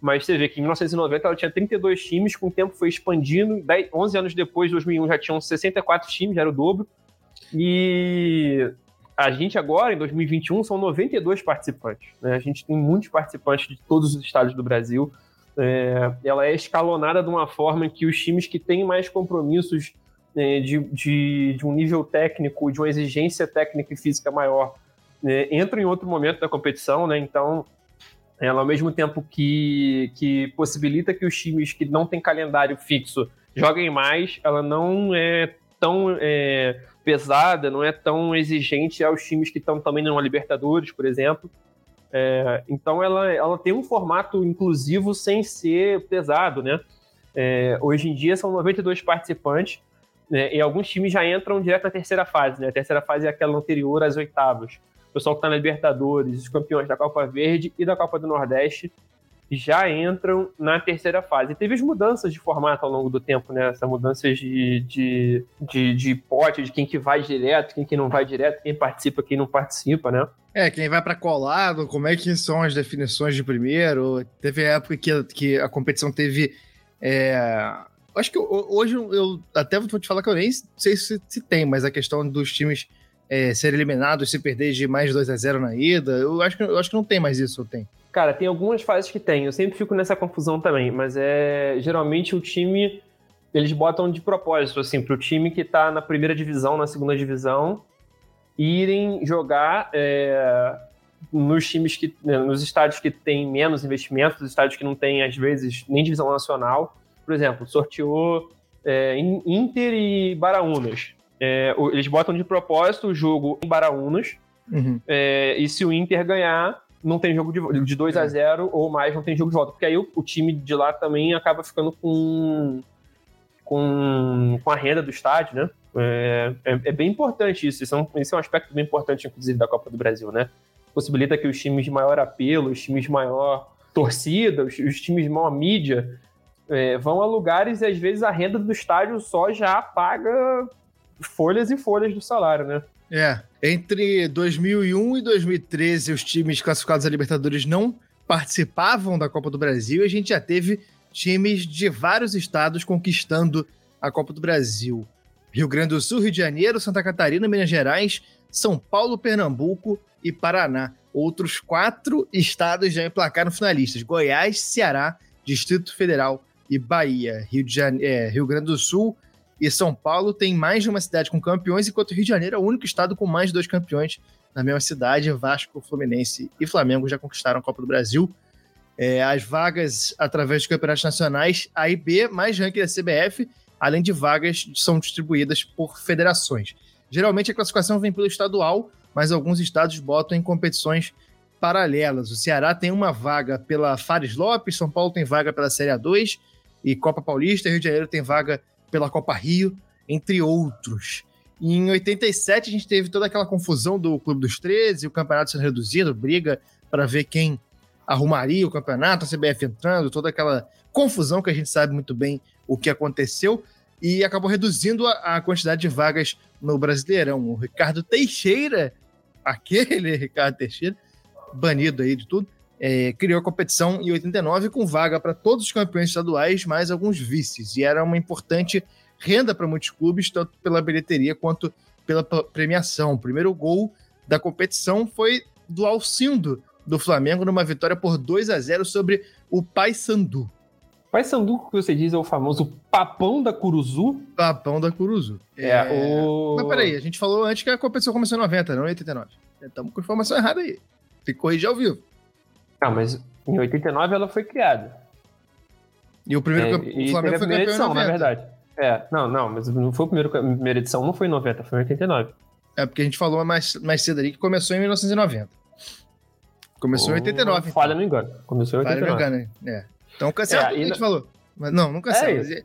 Mas 0.00 0.24
você 0.24 0.38
vê 0.38 0.48
que 0.48 0.60
em 0.60 0.62
1990 0.62 1.26
ela 1.26 1.34
tinha 1.34 1.50
32 1.50 2.04
times, 2.04 2.36
com 2.36 2.46
o 2.46 2.52
tempo 2.52 2.72
foi 2.72 2.88
expandindo. 2.88 3.60
10, 3.64 3.88
11 3.92 4.18
anos 4.18 4.34
depois, 4.34 4.70
2001, 4.70 5.08
já 5.08 5.18
tinham 5.18 5.40
64 5.40 6.08
times, 6.08 6.36
já 6.36 6.42
era 6.42 6.50
o 6.50 6.52
dobro. 6.52 6.86
E 7.52 8.70
a 9.16 9.30
gente 9.30 9.56
agora, 9.56 9.92
em 9.92 9.98
2021, 9.98 10.64
são 10.64 10.76
92 10.76 11.42
participantes. 11.42 12.08
Né? 12.20 12.34
A 12.34 12.38
gente 12.38 12.64
tem 12.64 12.76
muitos 12.76 13.08
participantes 13.08 13.68
de 13.68 13.80
todos 13.88 14.14
os 14.14 14.22
estados 14.22 14.54
do 14.54 14.62
Brasil. 14.62 15.12
É, 15.56 16.12
ela 16.24 16.46
é 16.46 16.52
escalonada 16.52 17.22
de 17.22 17.28
uma 17.28 17.46
forma 17.46 17.88
que 17.88 18.06
os 18.06 18.18
times 18.18 18.46
que 18.46 18.58
têm 18.58 18.84
mais 18.84 19.08
compromissos 19.08 19.94
é, 20.36 20.58
de, 20.58 20.80
de, 20.80 21.54
de, 21.56 21.64
um 21.64 21.72
nível 21.72 22.02
técnico, 22.02 22.72
de 22.72 22.80
uma 22.80 22.88
exigência 22.88 23.46
técnica 23.46 23.94
e 23.94 23.96
física 23.96 24.32
maior, 24.32 24.74
é, 25.24 25.56
entram 25.56 25.80
em 25.80 25.84
outro 25.84 26.08
momento 26.08 26.40
da 26.40 26.48
competição. 26.48 27.06
Né? 27.06 27.16
Então, 27.18 27.64
ela, 28.40 28.62
ao 28.62 28.66
mesmo 28.66 28.90
tempo 28.90 29.24
que, 29.30 30.10
que 30.16 30.48
possibilita 30.56 31.14
que 31.14 31.24
os 31.24 31.36
times 31.40 31.72
que 31.72 31.84
não 31.84 32.04
têm 32.04 32.20
calendário 32.20 32.76
fixo 32.76 33.30
joguem 33.54 33.88
mais, 33.90 34.40
ela 34.42 34.60
não 34.60 35.14
é 35.14 35.54
tão 35.78 36.16
é, 36.20 36.80
pesada, 37.04 37.70
não 37.70 37.84
é 37.84 37.92
tão 37.92 38.34
exigente 38.34 39.04
aos 39.04 39.22
times 39.22 39.50
que 39.50 39.58
estão 39.58 39.80
também 39.80 40.02
na 40.02 40.20
Libertadores, 40.20 40.90
por 40.90 41.04
exemplo. 41.04 41.50
É, 42.12 42.62
então 42.68 43.02
ela, 43.02 43.32
ela 43.32 43.58
tem 43.58 43.72
um 43.72 43.82
formato 43.82 44.44
inclusivo 44.44 45.12
sem 45.14 45.42
ser 45.42 46.06
pesado, 46.06 46.62
né? 46.62 46.80
É, 47.34 47.76
hoje 47.80 48.08
em 48.08 48.14
dia 48.14 48.36
são 48.36 48.52
92 48.52 49.02
participantes 49.02 49.82
né, 50.30 50.54
e 50.54 50.60
alguns 50.60 50.88
times 50.88 51.12
já 51.12 51.26
entram 51.26 51.60
direto 51.60 51.82
na 51.82 51.90
terceira 51.90 52.24
fase, 52.24 52.60
né? 52.60 52.68
A 52.68 52.72
terceira 52.72 53.02
fase 53.02 53.26
é 53.26 53.30
aquela 53.30 53.58
anterior 53.58 54.02
às 54.02 54.16
oitavas. 54.16 54.78
O 55.10 55.12
pessoal 55.14 55.34
que 55.34 55.38
está 55.38 55.48
na 55.48 55.56
Libertadores, 55.56 56.42
os 56.42 56.48
campeões 56.48 56.88
da 56.88 56.96
Copa 56.96 57.26
Verde 57.26 57.72
e 57.78 57.84
da 57.84 57.96
Copa 57.96 58.18
do 58.18 58.26
Nordeste 58.26 58.92
já 59.50 59.88
entram 59.90 60.50
na 60.58 60.80
terceira 60.80 61.22
fase. 61.22 61.52
E 61.52 61.54
teve 61.54 61.74
as 61.74 61.80
mudanças 61.80 62.32
de 62.32 62.38
formato 62.38 62.84
ao 62.84 62.90
longo 62.90 63.10
do 63.10 63.20
tempo, 63.20 63.52
né? 63.52 63.68
Essas 63.68 63.88
mudanças 63.88 64.38
de, 64.38 64.80
de, 64.80 65.44
de, 65.60 65.94
de 65.94 66.14
pote, 66.14 66.62
de 66.62 66.72
quem 66.72 66.86
que 66.86 66.98
vai 66.98 67.22
direto, 67.22 67.74
quem 67.74 67.84
que 67.84 67.96
não 67.96 68.08
vai 68.08 68.24
direto, 68.24 68.62
quem 68.62 68.74
participa, 68.74 69.22
quem 69.22 69.36
não 69.36 69.46
participa, 69.46 70.10
né? 70.10 70.26
É, 70.54 70.70
quem 70.70 70.88
vai 70.88 71.02
para 71.02 71.14
colado, 71.14 71.86
como 71.86 72.06
é 72.06 72.16
que 72.16 72.34
são 72.36 72.62
as 72.62 72.74
definições 72.74 73.34
de 73.34 73.42
primeiro. 73.42 74.24
Teve 74.40 74.62
época 74.62 74.96
que, 74.96 75.24
que 75.24 75.58
a 75.58 75.68
competição 75.68 76.12
teve. 76.12 76.54
É... 77.00 77.36
Acho 78.16 78.30
que 78.30 78.38
hoje 78.38 78.94
eu 78.94 79.40
até 79.54 79.80
vou 79.80 79.98
te 79.98 80.06
falar 80.06 80.22
que 80.22 80.28
eu 80.28 80.34
nem 80.34 80.50
sei 80.76 80.96
se, 80.96 81.20
se 81.28 81.40
tem, 81.40 81.66
mas 81.66 81.84
a 81.84 81.90
questão 81.90 82.26
dos 82.26 82.52
times 82.52 82.88
é, 83.28 83.52
ser 83.52 83.74
eliminados 83.74 84.30
se 84.30 84.38
perder 84.38 84.72
de 84.72 84.86
mais 84.86 85.12
2 85.12 85.28
a 85.28 85.36
0 85.36 85.58
na 85.58 85.74
ida, 85.74 86.12
eu 86.12 86.40
acho 86.40 86.56
que, 86.56 86.62
eu 86.62 86.78
acho 86.78 86.90
que 86.90 86.96
não 86.96 87.02
tem 87.02 87.18
mais 87.18 87.40
isso, 87.40 87.64
tem? 87.64 87.88
Cara, 88.14 88.32
tem 88.32 88.46
algumas 88.46 88.80
fases 88.80 89.10
que 89.10 89.18
tem. 89.18 89.46
Eu 89.46 89.50
sempre 89.50 89.76
fico 89.76 89.92
nessa 89.92 90.14
confusão 90.14 90.60
também, 90.60 90.88
mas 90.88 91.16
é 91.16 91.74
geralmente 91.80 92.36
o 92.36 92.40
time 92.40 93.02
eles 93.52 93.72
botam 93.72 94.08
de 94.08 94.20
propósito 94.20 94.78
assim 94.78 95.02
para 95.02 95.16
o 95.16 95.18
time 95.18 95.50
que 95.50 95.62
está 95.62 95.90
na 95.90 96.00
primeira 96.00 96.32
divisão, 96.32 96.76
na 96.76 96.86
segunda 96.86 97.16
divisão, 97.16 97.82
irem 98.56 99.26
jogar 99.26 99.90
é, 99.92 100.78
nos 101.32 101.68
times 101.68 101.96
que 101.96 102.14
né, 102.24 102.38
nos 102.38 102.62
estádios 102.62 103.00
que 103.00 103.10
têm 103.10 103.50
menos 103.50 103.84
investimentos, 103.84 104.40
os 104.40 104.48
estádios 104.48 104.76
que 104.76 104.84
não 104.84 104.94
têm 104.94 105.24
às 105.24 105.36
vezes 105.36 105.84
nem 105.88 106.04
divisão 106.04 106.30
nacional. 106.30 106.96
Por 107.26 107.34
exemplo, 107.34 107.66
sorteou 107.66 108.48
é, 108.84 109.18
Inter 109.18 109.92
e 109.92 110.36
Baraunas. 110.36 111.14
É, 111.40 111.74
eles 111.92 112.06
botam 112.06 112.32
de 112.32 112.44
propósito 112.44 113.08
o 113.08 113.14
jogo 113.14 113.58
em 113.60 113.66
Baraunas. 113.66 114.36
Uhum. 114.70 115.00
É, 115.04 115.56
e 115.58 115.68
se 115.68 115.84
o 115.84 115.92
Inter 115.92 116.24
ganhar, 116.24 116.83
não 117.04 117.18
tem 117.18 117.34
jogo 117.34 117.52
de, 117.52 117.84
de 117.84 117.94
2 117.94 118.16
a 118.16 118.26
0 118.26 118.62
é. 118.62 118.68
ou 118.72 118.88
mais, 118.90 119.14
não 119.14 119.22
tem 119.22 119.36
jogo 119.36 119.50
de 119.50 119.56
volta. 119.56 119.72
Porque 119.72 119.84
aí 119.84 119.96
o, 119.96 120.08
o, 120.14 120.22
time 120.22 120.52
de 120.52 120.74
lá 120.74 120.92
também 120.92 121.34
acaba 121.34 121.62
ficando 121.62 121.92
com, 121.92 122.82
com, 123.62 124.58
com 124.64 124.70
a 124.70 124.74
renda 124.74 125.02
do 125.02 125.10
estádio, 125.10 125.54
né? 125.54 125.70
É, 125.96 126.54
é, 126.64 126.72
é 126.86 126.92
bem 126.92 127.10
importante 127.10 127.68
isso. 127.68 127.84
Isso 127.84 127.94
é, 127.94 127.98
um, 127.98 128.06
isso 128.16 128.34
é 128.34 128.36
um 128.36 128.40
aspecto 128.40 128.72
bem 128.72 128.84
importante, 128.84 129.26
inclusive, 129.26 129.58
da 129.58 129.68
Copa 129.68 129.90
do 129.90 129.98
Brasil, 129.98 130.32
né? 130.32 130.48
Possibilita 130.94 131.36
que 131.36 131.46
os 131.46 131.60
times 131.60 131.84
de 131.84 131.90
maior 131.90 132.18
apelo, 132.18 132.70
os 132.70 132.82
times 132.82 133.04
de 133.04 133.10
maior 133.10 133.70
torcida, 133.92 134.64
os, 134.64 134.78
os 134.78 135.00
times 135.00 135.24
de 135.24 135.30
maior 135.30 135.50
mídia 135.50 136.18
é, 136.68 136.96
vão 136.96 137.20
a 137.20 137.26
lugares 137.26 137.82
e 137.82 137.86
às 137.86 137.98
vezes 137.98 138.22
a 138.22 138.30
renda 138.30 138.58
do 138.58 138.72
estádio 138.72 139.20
só 139.20 139.52
já 139.52 139.82
paga 139.82 140.66
folhas 141.20 141.70
e 141.70 141.76
folhas 141.76 142.14
do 142.14 142.20
salário, 142.20 142.66
né? 142.66 142.82
É, 143.16 143.40
entre 143.62 144.26
2001 144.26 145.18
e 145.18 145.22
2013 145.22 146.12
os 146.12 146.24
times 146.24 146.60
classificados 146.60 147.06
a 147.06 147.08
Libertadores 147.08 147.64
não 147.64 147.94
participavam 148.26 149.16
da 149.16 149.28
Copa 149.28 149.48
do 149.48 149.56
Brasil 149.56 150.02
e 150.02 150.04
a 150.04 150.08
gente 150.08 150.30
já 150.30 150.40
teve 150.40 150.80
times 151.12 151.64
de 151.64 151.88
vários 151.88 152.34
estados 152.34 152.82
conquistando 152.82 153.64
a 154.02 154.10
Copa 154.10 154.32
do 154.32 154.40
Brasil. 154.40 155.06
Rio 155.52 155.68
Grande 155.68 155.90
do 155.90 156.00
Sul, 156.00 156.22
Rio 156.22 156.32
de 156.32 156.38
Janeiro, 156.38 156.80
Santa 156.80 157.04
Catarina, 157.04 157.46
Minas 157.46 157.70
Gerais, 157.70 158.20
São 158.50 158.76
Paulo, 158.76 159.16
Pernambuco 159.16 159.96
e 160.24 160.32
Paraná. 160.32 160.92
Outros 161.12 161.60
quatro 161.60 162.26
estados 162.32 162.92
já 162.92 163.06
emplacaram 163.06 163.52
finalistas: 163.52 164.02
Goiás, 164.02 164.60
Ceará, 164.60 165.16
Distrito 165.44 165.94
Federal 165.94 166.44
e 166.68 166.80
Bahia. 166.80 167.46
Rio, 167.48 167.62
de 167.62 167.72
Jane... 167.72 168.04
É, 168.04 168.28
Rio 168.28 168.44
Grande 168.44 168.66
do 168.66 168.76
Sul 168.76 169.16
e 169.66 169.70
São 169.70 169.94
Paulo 169.94 170.34
têm 170.34 170.54
mais 170.54 170.82
de 170.82 170.90
uma 170.90 171.00
cidade 171.00 171.30
com 171.30 171.40
campeões, 171.40 171.88
enquanto 171.88 172.12
Rio 172.12 172.24
de 172.24 172.28
Janeiro 172.28 172.56
é 172.56 172.58
o 172.58 172.62
único 172.62 172.84
estado 172.84 173.16
com 173.16 173.26
mais 173.26 173.48
de 173.48 173.54
dois 173.54 173.66
campeões 173.66 174.20
na 174.54 174.62
mesma 174.62 174.80
cidade. 174.80 175.30
Vasco, 175.32 175.80
Fluminense 175.80 176.50
e 176.60 176.66
Flamengo 176.66 177.08
já 177.08 177.18
conquistaram 177.18 177.60
a 177.60 177.62
Copa 177.62 177.80
do 177.80 177.88
Brasil. 177.88 178.30
É, 178.96 179.22
as 179.24 179.42
vagas 179.42 180.14
através 180.18 180.62
dos 180.62 180.66
campeonatos 180.68 181.02
nacionais 181.02 181.68
A 181.74 181.88
e 181.88 181.96
B, 181.96 182.28
mais 182.28 182.58
ranking 182.58 182.80
da 182.80 182.86
CBF, 182.86 183.48
além 183.80 184.02
de 184.02 184.12
vagas 184.12 184.70
são 184.74 184.98
distribuídas 184.98 185.64
por 185.64 185.98
federações. 185.98 186.74
Geralmente 187.10 187.50
a 187.50 187.54
classificação 187.54 187.98
vem 187.98 188.12
pelo 188.12 188.26
estadual, 188.26 188.90
mas 189.14 189.32
alguns 189.32 189.60
estados 189.60 189.98
botam 189.98 190.36
em 190.36 190.42
competições 190.42 191.14
paralelas. 191.58 192.30
O 192.30 192.36
Ceará 192.36 192.74
tem 192.74 192.90
uma 192.90 193.12
vaga 193.12 193.58
pela 193.58 193.96
Fares 193.96 194.36
Lopes, 194.36 194.76
São 194.76 194.90
Paulo 194.90 195.10
tem 195.10 195.24
vaga 195.24 195.52
pela 195.52 195.70
Série 195.70 195.90
A2 195.90 196.38
e 196.84 196.94
Copa 196.94 197.22
Paulista, 197.22 197.70
Rio 197.70 197.80
de 197.80 197.84
Janeiro 197.84 198.06
tem 198.06 198.20
vaga 198.20 198.60
pela 198.94 199.10
Copa 199.10 199.34
Rio, 199.34 199.76
entre 200.08 200.40
outros. 200.40 201.24
E 201.60 201.74
em 201.74 201.90
87 201.90 202.68
a 202.68 202.72
gente 202.72 202.86
teve 202.86 203.08
toda 203.08 203.26
aquela 203.26 203.44
confusão 203.44 203.98
do 203.98 204.20
Clube 204.20 204.42
dos 204.42 204.60
13, 204.60 205.08
o 205.08 205.10
campeonato 205.10 205.50
sendo 205.50 205.62
reduzido, 205.62 206.14
briga 206.14 206.60
para 206.88 207.04
ver 207.04 207.24
quem 207.24 207.58
arrumaria 208.06 208.64
o 208.64 208.70
campeonato, 208.70 209.24
a 209.24 209.28
CBF 209.28 209.64
entrando, 209.64 210.10
toda 210.10 210.28
aquela 210.28 210.68
confusão 210.92 211.42
que 211.42 211.50
a 211.50 211.52
gente 211.52 211.68
sabe 211.68 211.92
muito 211.92 212.14
bem 212.14 212.40
o 212.68 212.78
que 212.78 212.88
aconteceu 212.88 213.64
e 214.00 214.22
acabou 214.22 214.48
reduzindo 214.48 215.08
a, 215.08 215.36
a 215.36 215.40
quantidade 215.40 215.80
de 215.80 215.88
vagas 215.88 216.38
no 216.62 216.78
Brasileirão. 216.78 217.40
O 217.40 217.56
Ricardo 217.56 218.00
Teixeira, 218.00 218.94
aquele 219.44 220.14
Ricardo 220.14 220.56
Teixeira, 220.56 220.96
banido 221.52 222.04
aí 222.04 222.14
de 222.14 222.28
tudo, 222.28 222.46
é, 222.78 223.12
criou 223.12 223.38
a 223.38 223.42
competição 223.42 224.00
em 224.00 224.10
89 224.12 224.70
com 224.70 224.86
vaga 224.86 225.20
para 225.20 225.34
todos 225.34 225.64
os 225.64 225.72
campeões 225.72 226.08
estaduais, 226.08 226.64
mais 226.64 226.90
alguns 226.90 227.18
vices. 227.18 227.76
E 227.76 227.84
era 227.84 228.02
uma 228.02 228.16
importante 228.16 228.82
renda 229.18 229.54
para 229.54 229.66
muitos 229.66 229.90
clubes, 229.90 230.30
tanto 230.30 230.52
pela 230.62 230.82
bilheteria 230.82 231.34
quanto 231.34 231.72
pela 232.06 232.22
premiação. 232.22 233.12
O 233.12 233.18
primeiro 233.18 233.52
gol 233.54 233.92
da 234.26 234.38
competição 234.38 235.06
foi 235.06 235.42
do 235.68 235.86
Alcindo, 235.86 236.62
do 236.86 236.98
Flamengo, 236.98 237.44
numa 237.44 237.64
vitória 237.64 237.96
por 237.96 238.18
2 238.18 238.50
a 238.50 238.60
0 238.60 238.84
sobre 238.84 239.24
o 239.50 239.62
Paysandu. 239.62 240.50
Paysandu, 241.10 241.58
que 241.70 241.72
você 241.72 241.94
diz, 241.94 242.12
é 242.12 242.18
o 242.18 242.24
famoso 242.24 242.72
papão 242.90 243.40
da 243.42 243.52
Curuzu? 243.52 244.20
Papão 244.36 244.80
da 244.80 244.90
Curuzu. 244.90 245.40
É, 245.56 245.70
é... 245.70 246.22
o... 246.24 246.56
Mas 246.56 246.66
peraí, 246.66 246.96
a 246.96 247.00
gente 247.00 247.18
falou 247.18 247.44
antes 247.44 247.62
que 247.62 247.70
a 247.70 247.78
competição 247.78 248.12
começou 248.12 248.36
em 248.36 248.40
90, 248.40 248.74
não 248.74 248.84
em 248.84 248.88
89. 248.88 249.30
Estamos 249.62 249.92
com 249.92 250.00
informação 250.00 250.36
errada 250.36 250.60
aí. 250.60 250.78
Tem 251.24 251.34
que 251.34 251.40
corrigir 251.40 251.68
ao 251.68 251.76
vivo. 251.76 251.98
Não, 252.80 252.90
mas 252.90 253.20
em 253.46 253.58
89 253.58 254.14
ela 254.14 254.28
foi 254.28 254.44
criada. 254.44 254.96
E 256.26 256.36
o 256.36 256.42
primeiro 256.42 256.68
é, 256.68 256.76
o 256.76 257.10
Flamengo 257.10 257.38
foi 257.38 257.46
campeão 257.46 257.60
edição, 257.60 257.86
em 257.86 257.88
90. 257.88 257.94
na 257.94 258.06
verdade. 258.06 258.54
É, 258.76 259.02
não, 259.12 259.28
não, 259.28 259.48
mas 259.50 259.68
não 259.68 259.92
foi 259.92 260.06
a 260.06 260.08
primeira, 260.08 260.28
a 260.28 260.42
primeira 260.42 260.78
edição, 260.78 261.04
não 261.04 261.12
foi 261.12 261.26
em 261.26 261.30
90, 261.30 261.62
foi 261.64 261.78
em 261.78 261.82
89. 261.82 262.32
É, 262.76 262.86
porque 262.86 263.02
a 263.02 263.04
gente 263.04 263.18
falou 263.18 263.44
mais, 263.44 263.74
mais 263.76 264.02
cedo 264.02 264.20
ali 264.20 264.32
que 264.32 264.38
começou 264.38 264.76
em 264.76 264.80
1990. 264.80 265.48
Começou 266.80 267.10
oh, 267.10 267.12
em 267.12 267.14
89. 267.14 267.58
Então. 267.58 267.72
Falha 267.72 267.88
então. 267.88 267.98
no 267.98 268.02
engano. 268.02 268.30
Começou 268.46 268.78
em 268.78 268.84
89. 268.84 269.10
Falha 269.12 269.30
no 269.30 269.42
engano, 269.42 269.50
é. 269.66 269.84
Então, 270.16 270.32
cancela 270.32 270.62
é, 270.62 270.66
tudo 270.66 270.76
que 270.76 270.82
a 270.82 270.86
gente 270.86 270.98
falou. 270.98 271.26
Mas 271.56 271.72
não, 271.72 271.92
nunca 271.92 272.10
é 272.10 272.14
sei. 272.14 272.64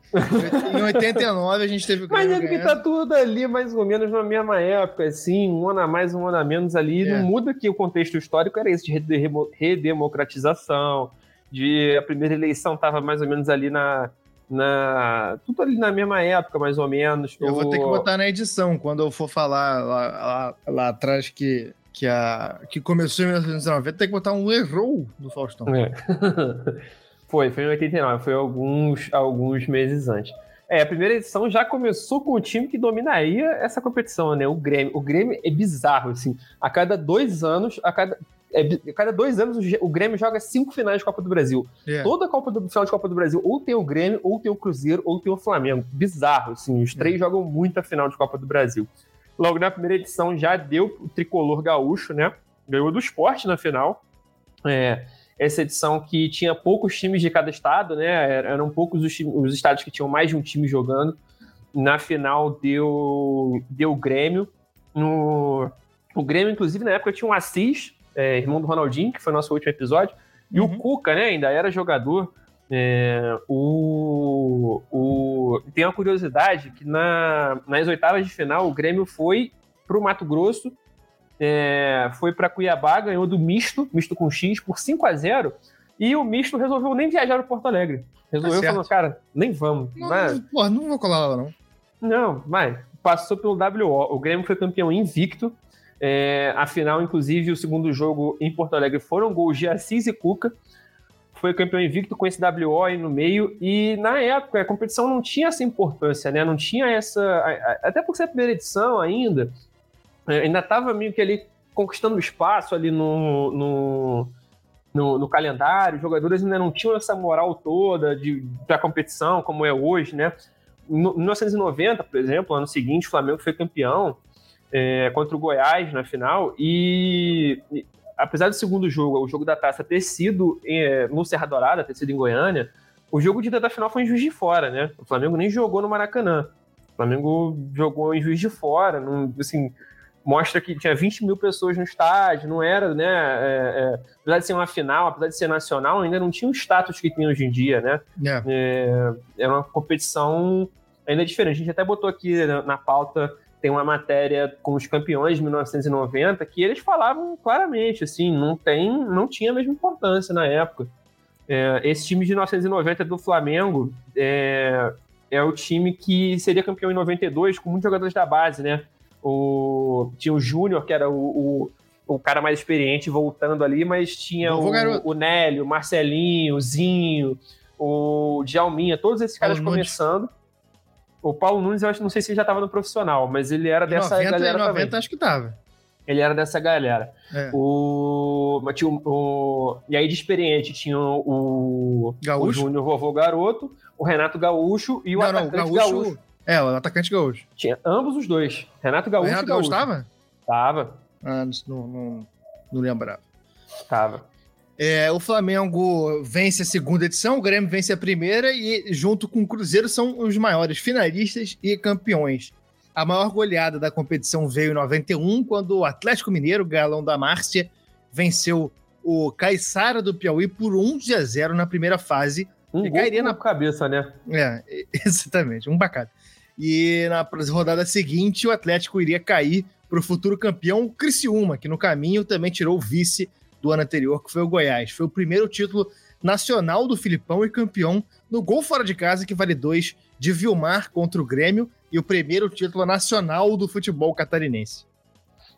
Em 0.74 0.82
89 0.82 1.62
a 1.62 1.66
gente 1.66 1.86
teve 1.86 2.04
o 2.04 2.08
Mas 2.10 2.30
é 2.30 2.40
que 2.46 2.58
tá 2.58 2.74
tudo 2.74 3.14
ali 3.14 3.46
mais 3.46 3.72
ou 3.72 3.84
menos 3.84 4.10
na 4.10 4.22
mesma 4.22 4.60
época, 4.60 5.04
assim, 5.04 5.48
um 5.48 5.68
ano 5.68 5.80
a 5.80 5.86
mais, 5.86 6.12
um 6.12 6.26
ano 6.26 6.36
a 6.36 6.44
menos 6.44 6.74
ali. 6.74 7.08
É. 7.08 7.18
Não 7.18 7.24
muda 7.24 7.54
que 7.54 7.68
o 7.68 7.74
contexto 7.74 8.18
histórico 8.18 8.58
era 8.58 8.68
esse 8.68 8.84
de 8.84 9.30
redemocratização, 9.52 11.10
de 11.50 11.96
a 11.96 12.02
primeira 12.02 12.34
eleição 12.34 12.76
tava 12.76 13.00
mais 13.00 13.22
ou 13.22 13.28
menos 13.28 13.48
ali 13.48 13.70
na, 13.70 14.10
na. 14.50 15.38
Tudo 15.46 15.62
ali 15.62 15.78
na 15.78 15.92
mesma 15.92 16.20
época, 16.20 16.58
mais 16.58 16.76
ou 16.76 16.88
menos. 16.88 17.36
Eu 17.40 17.54
vou 17.54 17.70
ter 17.70 17.78
que 17.78 17.84
botar 17.84 18.16
na 18.16 18.28
edição, 18.28 18.76
quando 18.76 19.04
eu 19.04 19.10
for 19.12 19.28
falar 19.28 19.84
lá, 19.84 20.08
lá, 20.08 20.54
lá 20.66 20.88
atrás 20.88 21.28
que, 21.28 21.72
que, 21.92 22.08
a, 22.08 22.60
que 22.68 22.80
começou 22.80 23.24
em 23.24 23.28
1990, 23.28 23.96
tem 23.96 24.08
que 24.08 24.12
botar 24.12 24.32
um 24.32 24.50
errou 24.50 25.06
do 25.16 25.30
Faustão. 25.30 25.72
É. 25.72 25.92
Foi, 27.30 27.48
foi 27.48 27.62
em 27.62 27.68
89, 27.68 28.24
foi 28.24 28.34
alguns, 28.34 29.08
alguns 29.12 29.68
meses 29.68 30.08
antes. 30.08 30.32
É, 30.68 30.82
a 30.82 30.86
primeira 30.86 31.14
edição 31.14 31.48
já 31.48 31.64
começou 31.64 32.20
com 32.20 32.32
o 32.32 32.40
time 32.40 32.66
que 32.66 32.76
dominaria 32.76 33.46
essa 33.52 33.80
competição, 33.80 34.34
né? 34.34 34.48
O 34.48 34.54
Grêmio. 34.54 34.96
O 34.96 35.00
Grêmio 35.00 35.38
é 35.44 35.50
bizarro, 35.50 36.10
assim. 36.10 36.36
A 36.60 36.68
cada 36.68 36.96
dois 36.96 37.44
anos, 37.44 37.80
a 37.84 37.92
cada, 37.92 38.18
é, 38.52 38.62
a 38.88 38.92
cada 38.92 39.12
dois 39.12 39.38
anos, 39.38 39.58
o 39.80 39.88
Grêmio 39.88 40.18
joga 40.18 40.40
cinco 40.40 40.72
finais 40.72 40.98
de 40.98 41.04
Copa 41.04 41.22
do 41.22 41.28
Brasil. 41.28 41.64
Yeah. 41.86 42.00
É. 42.00 42.02
Toda 42.02 42.26
a 42.26 42.28
Copa 42.28 42.50
do, 42.50 42.68
final 42.68 42.84
de 42.84 42.90
Copa 42.90 43.08
do 43.08 43.14
Brasil, 43.14 43.40
ou 43.44 43.60
tem 43.60 43.76
o 43.76 43.84
Grêmio, 43.84 44.18
ou 44.24 44.40
tem 44.40 44.50
o 44.50 44.56
Cruzeiro, 44.56 45.02
ou 45.04 45.20
tem 45.20 45.32
o 45.32 45.36
Flamengo. 45.36 45.84
Bizarro, 45.92 46.52
assim. 46.52 46.82
Os 46.82 46.94
três 46.94 47.14
yeah. 47.14 47.26
É. 47.26 47.30
jogam 47.30 47.48
muita 47.48 47.80
final 47.80 48.08
de 48.08 48.16
Copa 48.16 48.36
do 48.36 48.46
Brasil. 48.46 48.88
Logo 49.38 49.58
na 49.60 49.70
primeira 49.70 49.94
edição 49.94 50.36
já 50.36 50.56
deu 50.56 50.96
o 51.00 51.08
tricolor 51.08 51.62
gaúcho, 51.62 52.12
né? 52.12 52.32
Ganhou 52.68 52.90
do 52.90 52.98
esporte 52.98 53.46
na 53.46 53.56
final. 53.56 54.04
É 54.64 55.04
essa 55.40 55.62
edição 55.62 55.98
que 55.98 56.28
tinha 56.28 56.54
poucos 56.54 56.98
times 56.98 57.22
de 57.22 57.30
cada 57.30 57.48
estado, 57.48 57.96
né? 57.96 58.40
Eram 58.44 58.68
poucos 58.68 59.02
os, 59.02 59.18
os 59.20 59.54
estados 59.54 59.82
que 59.82 59.90
tinham 59.90 60.06
mais 60.06 60.28
de 60.28 60.36
um 60.36 60.42
time 60.42 60.68
jogando. 60.68 61.16
Na 61.74 61.98
final 61.98 62.50
deu 62.62 63.62
deu 63.70 63.96
Grêmio. 63.96 64.46
No, 64.94 65.70
o 66.14 66.22
Grêmio, 66.22 66.52
inclusive, 66.52 66.84
na 66.84 66.90
época 66.90 67.10
tinha 67.10 67.26
um 67.26 67.32
Assis, 67.32 67.94
é, 68.14 68.36
irmão 68.36 68.60
do 68.60 68.66
Ronaldinho, 68.66 69.12
que 69.12 69.22
foi 69.22 69.32
nosso 69.32 69.54
último 69.54 69.70
episódio, 69.70 70.14
e 70.52 70.60
uhum. 70.60 70.66
o 70.66 70.78
Cuca, 70.78 71.14
né? 71.14 71.24
Ainda 71.26 71.50
era 71.50 71.70
jogador. 71.70 72.34
É, 72.70 73.38
o, 73.48 74.82
o, 74.90 75.62
tem 75.74 75.86
uma 75.86 75.92
curiosidade 75.92 76.70
que 76.72 76.84
na, 76.84 77.62
nas 77.66 77.88
oitavas 77.88 78.26
de 78.26 78.30
final 78.30 78.68
o 78.68 78.74
Grêmio 78.74 79.06
foi 79.06 79.52
para 79.86 79.96
o 79.96 80.02
Mato 80.02 80.26
Grosso 80.26 80.70
é, 81.40 82.10
foi 82.20 82.32
para 82.32 82.50
Cuiabá, 82.50 83.00
ganhou 83.00 83.26
do 83.26 83.38
misto, 83.38 83.88
misto 83.92 84.14
com 84.14 84.30
X, 84.30 84.60
por 84.60 84.78
5 84.78 85.06
a 85.06 85.14
0 85.14 85.52
e 85.98 86.14
o 86.14 86.22
misto 86.22 86.56
resolveu 86.56 86.94
nem 86.94 87.08
viajar 87.08 87.36
para 87.36 87.42
Porto 87.42 87.66
Alegre. 87.66 88.04
Resolveu 88.30 88.60
tá 88.60 88.68
falando, 88.68 88.88
cara, 88.88 89.20
nem 89.34 89.50
vamos. 89.50 89.90
Não, 89.96 90.08
mas... 90.08 90.38
porra, 90.52 90.70
não 90.70 90.88
vou 90.88 90.98
colar 90.98 91.26
lá, 91.26 91.36
não. 91.36 91.54
Não, 92.00 92.42
mas 92.46 92.78
passou 93.02 93.36
pelo 93.36 93.54
WO. 93.54 94.14
O 94.14 94.18
Grêmio 94.18 94.46
foi 94.46 94.56
campeão 94.56 94.92
invicto. 94.92 95.52
É, 96.00 96.54
afinal, 96.56 97.02
inclusive, 97.02 97.50
o 97.50 97.56
segundo 97.56 97.92
jogo 97.92 98.36
em 98.40 98.54
Porto 98.54 98.74
Alegre 98.74 98.98
foram 99.00 99.34
gols 99.34 99.58
de 99.58 99.68
Assis 99.68 100.06
e 100.06 100.12
Cuca. 100.12 100.52
Foi 101.34 101.52
campeão 101.52 101.80
invicto 101.80 102.16
com 102.16 102.26
esse 102.26 102.40
WO 102.42 102.82
aí 102.82 102.96
no 102.96 103.10
meio. 103.10 103.56
E 103.60 103.96
na 103.98 104.20
época 104.20 104.60
a 104.60 104.64
competição 104.64 105.08
não 105.08 105.20
tinha 105.20 105.48
essa 105.48 105.64
importância, 105.64 106.30
né? 106.30 106.44
Não 106.44 106.56
tinha 106.56 106.86
essa. 106.86 107.22
Até 107.82 108.00
por 108.00 108.16
ser 108.16 108.24
a 108.24 108.28
primeira 108.28 108.52
edição 108.52 109.00
ainda, 109.00 109.52
é, 109.52 109.69
ainda 110.34 110.60
estava 110.60 110.92
meio 110.94 111.12
que 111.12 111.20
ali 111.20 111.46
conquistando 111.74 112.18
espaço 112.18 112.74
ali 112.74 112.90
no, 112.90 113.50
no, 113.52 114.28
no, 114.92 115.18
no, 115.18 115.28
calendário, 115.28 115.96
os 115.96 116.02
jogadores 116.02 116.42
ainda 116.42 116.58
não 116.58 116.70
tinham 116.70 116.96
essa 116.96 117.14
moral 117.14 117.54
toda 117.54 118.14
de, 118.14 118.44
da 118.66 118.78
competição, 118.78 119.42
como 119.42 119.64
é 119.64 119.72
hoje, 119.72 120.14
né? 120.14 120.32
No, 120.88 121.16
1990, 121.16 122.04
por 122.04 122.18
exemplo, 122.18 122.56
ano 122.56 122.66
seguinte, 122.66 123.06
o 123.06 123.10
Flamengo 123.10 123.38
foi 123.38 123.52
campeão 123.52 124.16
é, 124.72 125.10
contra 125.10 125.36
o 125.36 125.38
Goiás 125.38 125.92
na 125.92 126.04
final 126.04 126.54
e, 126.58 127.62
e, 127.72 127.86
apesar 128.16 128.48
do 128.48 128.54
segundo 128.54 128.90
jogo, 128.90 129.18
o 129.18 129.28
jogo 129.28 129.44
da 129.44 129.56
taça 129.56 129.82
ter 129.82 130.00
sido 130.00 130.60
é, 130.64 131.08
no 131.08 131.24
Serra 131.24 131.46
Dourada, 131.46 131.84
ter 131.84 131.96
sido 131.96 132.10
em 132.10 132.16
Goiânia, 132.16 132.70
o 133.10 133.20
jogo 133.20 133.40
de 133.40 133.48
ida 133.48 133.58
da 133.58 133.70
final 133.70 133.90
foi 133.90 134.02
em 134.02 134.06
Juiz 134.06 134.20
de 134.20 134.30
Fora, 134.30 134.70
né? 134.70 134.90
O 134.98 135.04
Flamengo 135.04 135.36
nem 135.36 135.50
jogou 135.50 135.82
no 135.82 135.88
Maracanã. 135.88 136.48
O 136.92 136.96
Flamengo 136.96 137.56
jogou 137.74 138.14
em 138.14 138.22
Juiz 138.22 138.38
de 138.38 138.48
Fora, 138.48 139.00
não, 139.00 139.34
assim, 139.38 139.72
mostra 140.24 140.60
que 140.60 140.78
tinha 140.78 140.94
20 140.94 141.24
mil 141.24 141.36
pessoas 141.36 141.76
no 141.76 141.82
estádio, 141.82 142.48
não 142.48 142.62
era, 142.62 142.94
né? 142.94 143.04
É, 143.04 143.08
é, 143.08 144.00
apesar 144.20 144.38
de 144.38 144.46
ser 144.46 144.52
uma 144.52 144.66
final, 144.66 145.08
apesar 145.08 145.28
de 145.28 145.36
ser 145.36 145.48
nacional, 145.48 146.00
ainda 146.00 146.20
não 146.20 146.30
tinha 146.30 146.50
o 146.50 146.54
status 146.54 147.00
que 147.00 147.10
tem 147.10 147.26
hoje 147.26 147.44
em 147.44 147.50
dia, 147.50 147.80
né? 147.80 148.00
Yeah. 148.22 148.44
É, 148.46 149.12
era 149.38 149.52
uma 149.52 149.64
competição 149.64 150.68
ainda 151.06 151.24
diferente. 151.24 151.56
A 151.56 151.58
gente 151.58 151.70
até 151.70 151.84
botou 151.84 152.08
aqui 152.08 152.44
na, 152.46 152.62
na, 152.62 152.76
pauta, 152.76 153.32
tem 153.60 153.70
uma 153.70 153.84
matéria 153.84 154.54
com 154.62 154.74
os 154.74 154.86
campeões 154.86 155.38
de 155.38 155.42
1990 155.42 156.44
que 156.46 156.62
eles 156.62 156.78
falavam 156.78 157.36
claramente, 157.42 158.04
assim, 158.04 158.32
não 158.32 158.56
tem, 158.56 158.90
não 158.90 159.26
tinha 159.26 159.50
a 159.50 159.54
mesma 159.54 159.72
importância 159.72 160.34
na 160.34 160.46
época. 160.46 160.86
É, 161.48 161.80
esse 161.82 162.06
time 162.06 162.24
de 162.24 162.32
1990 162.32 163.04
do 163.04 163.18
Flamengo 163.18 163.92
é, 164.14 164.92
é 165.30 165.42
o 165.42 165.52
time 165.52 165.92
que 165.92 166.38
seria 166.38 166.62
campeão 166.62 166.90
em 166.90 166.94
92 166.94 167.58
com 167.58 167.70
muitos 167.70 167.84
jogadores 167.84 168.14
da 168.14 168.24
base, 168.24 168.62
né? 168.62 168.84
O, 169.22 170.12
tinha 170.16 170.32
o 170.32 170.40
Júnior, 170.40 170.84
que 170.84 170.92
era 170.92 171.08
o, 171.08 171.14
o, 171.14 171.70
o, 172.06 172.18
cara 172.18 172.40
mais 172.40 172.58
experiente, 172.58 173.10
voltando 173.10 173.62
ali, 173.62 173.84
mas 173.84 174.16
tinha 174.16 174.54
o, 174.54 175.10
o 175.10 175.14
Nélio, 175.14 175.64
o 175.64 175.66
Marcelinho, 175.66 176.56
o 176.56 176.60
Zinho, 176.60 177.38
o 177.78 178.42
Djalminha, 178.44 178.96
todos 178.96 179.20
esses 179.20 179.38
caras 179.38 179.58
Paulo 179.58 179.72
começando. 179.72 180.20
Nunes. 180.20 180.40
O 181.22 181.34
Paulo 181.34 181.60
Nunes, 181.60 181.82
eu 181.82 181.88
acho, 181.88 182.02
não 182.02 182.08
sei 182.08 182.22
se 182.22 182.30
ele 182.30 182.36
já 182.36 182.42
estava 182.42 182.60
no 182.60 182.68
profissional, 182.68 183.28
mas 183.28 183.52
ele 183.52 183.68
era 183.68 183.86
dessa 183.86 184.16
90, 184.16 184.30
galera 184.30 184.58
90, 184.58 184.74
também. 184.74 184.98
acho 184.98 185.08
que 185.08 185.16
tava. 185.16 185.58
Ele 186.06 186.20
era 186.20 186.34
dessa 186.34 186.58
galera. 186.58 187.12
É. 187.32 187.50
O, 187.52 188.62
tinha 188.74 188.90
o, 188.90 189.02
o, 189.04 189.78
e 189.88 189.96
aí 189.96 190.08
de 190.08 190.14
experiente 190.14 190.72
tinha 190.72 190.98
o, 190.98 192.14
o 192.40 192.52
Júnior 192.52 192.82
Vovô 192.82 193.12
Garoto, 193.12 193.76
o 193.96 194.04
Renato 194.04 194.38
Gaúcho 194.38 195.02
e 195.04 195.14
o 195.14 195.20
não, 195.20 195.26
atacante 195.26 195.56
não, 195.56 195.72
Gaúcho, 195.72 196.02
Gaúcho. 196.02 196.18
É, 196.46 196.60
o 196.62 196.68
atacante 196.68 197.10
Gaúcho. 197.10 197.44
Tinha 197.54 197.78
ambos 197.84 198.16
os 198.16 198.26
dois. 198.26 198.66
Renato 198.82 199.10
Gaúcho 199.10 199.26
o 199.26 199.28
Renato 199.28 199.46
e 199.46 199.48
Gaúcho. 199.48 199.70
Gaúcho 199.70 199.86
tava? 199.88 200.06
Ah, 201.24 201.44
não, 201.66 201.86
não, 201.86 202.26
não 202.72 202.80
lembrava. 202.80 203.20
Tava. 203.88 204.24
É, 204.82 205.12
o 205.12 205.20
Flamengo 205.20 206.22
vence 206.24 206.62
a 206.62 206.64
segunda 206.64 207.04
edição, 207.04 207.36
o 207.36 207.42
Grêmio 207.42 207.68
vence 207.68 207.92
a 207.92 207.96
primeira 207.98 208.50
e, 208.50 208.90
junto 208.94 209.28
com 209.28 209.42
o 209.42 209.46
Cruzeiro, 209.46 209.90
são 209.90 210.18
os 210.18 210.38
maiores 210.38 210.78
finalistas 210.78 211.58
e 211.62 211.76
campeões. 211.76 212.50
A 212.94 213.04
maior 213.04 213.28
goleada 213.30 213.78
da 213.78 213.90
competição 213.90 214.48
veio 214.48 214.70
em 214.70 214.74
91, 214.74 215.44
quando 215.44 215.78
o 215.78 215.84
Atlético 215.84 216.30
Mineiro, 216.30 216.64
galão 216.64 217.04
da 217.04 217.18
Márcia, 217.18 217.70
venceu 218.10 218.72
o 219.04 219.30
Caiçara 219.30 220.00
do 220.00 220.14
Piauí 220.14 220.48
por 220.48 220.74
1 220.74 220.98
a 221.14 221.22
0 221.22 221.54
na 221.54 221.66
primeira 221.66 221.98
fase. 221.98 222.48
Um 222.72 222.86
e 222.86 222.90
cairia 222.90 223.22
na 223.22 223.34
cabeça, 223.34 223.86
né? 223.86 224.10
É, 224.30 224.62
exatamente, 225.04 225.68
um 225.68 225.76
bacana. 225.76 226.08
E 226.62 227.08
na 227.08 227.26
rodada 227.50 227.86
seguinte, 227.86 228.46
o 228.46 228.50
Atlético 228.50 229.00
iria 229.00 229.18
cair 229.18 229.64
para 229.88 229.98
o 229.98 230.02
futuro 230.02 230.36
campeão 230.36 230.90
Criciúma, 230.90 231.56
que 231.56 231.66
no 231.66 231.78
caminho 231.78 232.22
também 232.22 232.50
tirou 232.50 232.76
o 232.76 232.80
vice 232.80 233.30
do 233.62 233.72
ano 233.72 233.82
anterior, 233.82 234.22
que 234.22 234.30
foi 234.30 234.42
o 234.42 234.48
Goiás. 234.48 234.90
Foi 234.90 235.06
o 235.06 235.08
primeiro 235.08 235.48
título 235.48 235.90
nacional 236.22 236.86
do 236.86 236.98
Filipão 236.98 237.42
e 237.46 237.48
campeão 237.48 238.04
no 238.30 238.42
gol 238.42 238.60
fora 238.60 238.84
de 238.84 238.94
casa, 238.94 239.24
que 239.24 239.34
vale 239.34 239.54
dois, 239.54 239.96
de 240.18 240.32
Vilmar 240.32 240.92
contra 240.92 241.20
o 241.22 241.24
Grêmio, 241.24 241.70
e 241.90 241.98
o 241.98 242.02
primeiro 242.02 242.50
título 242.50 242.84
nacional 242.84 243.56
do 243.56 243.66
futebol 243.66 244.14
catarinense. 244.14 244.84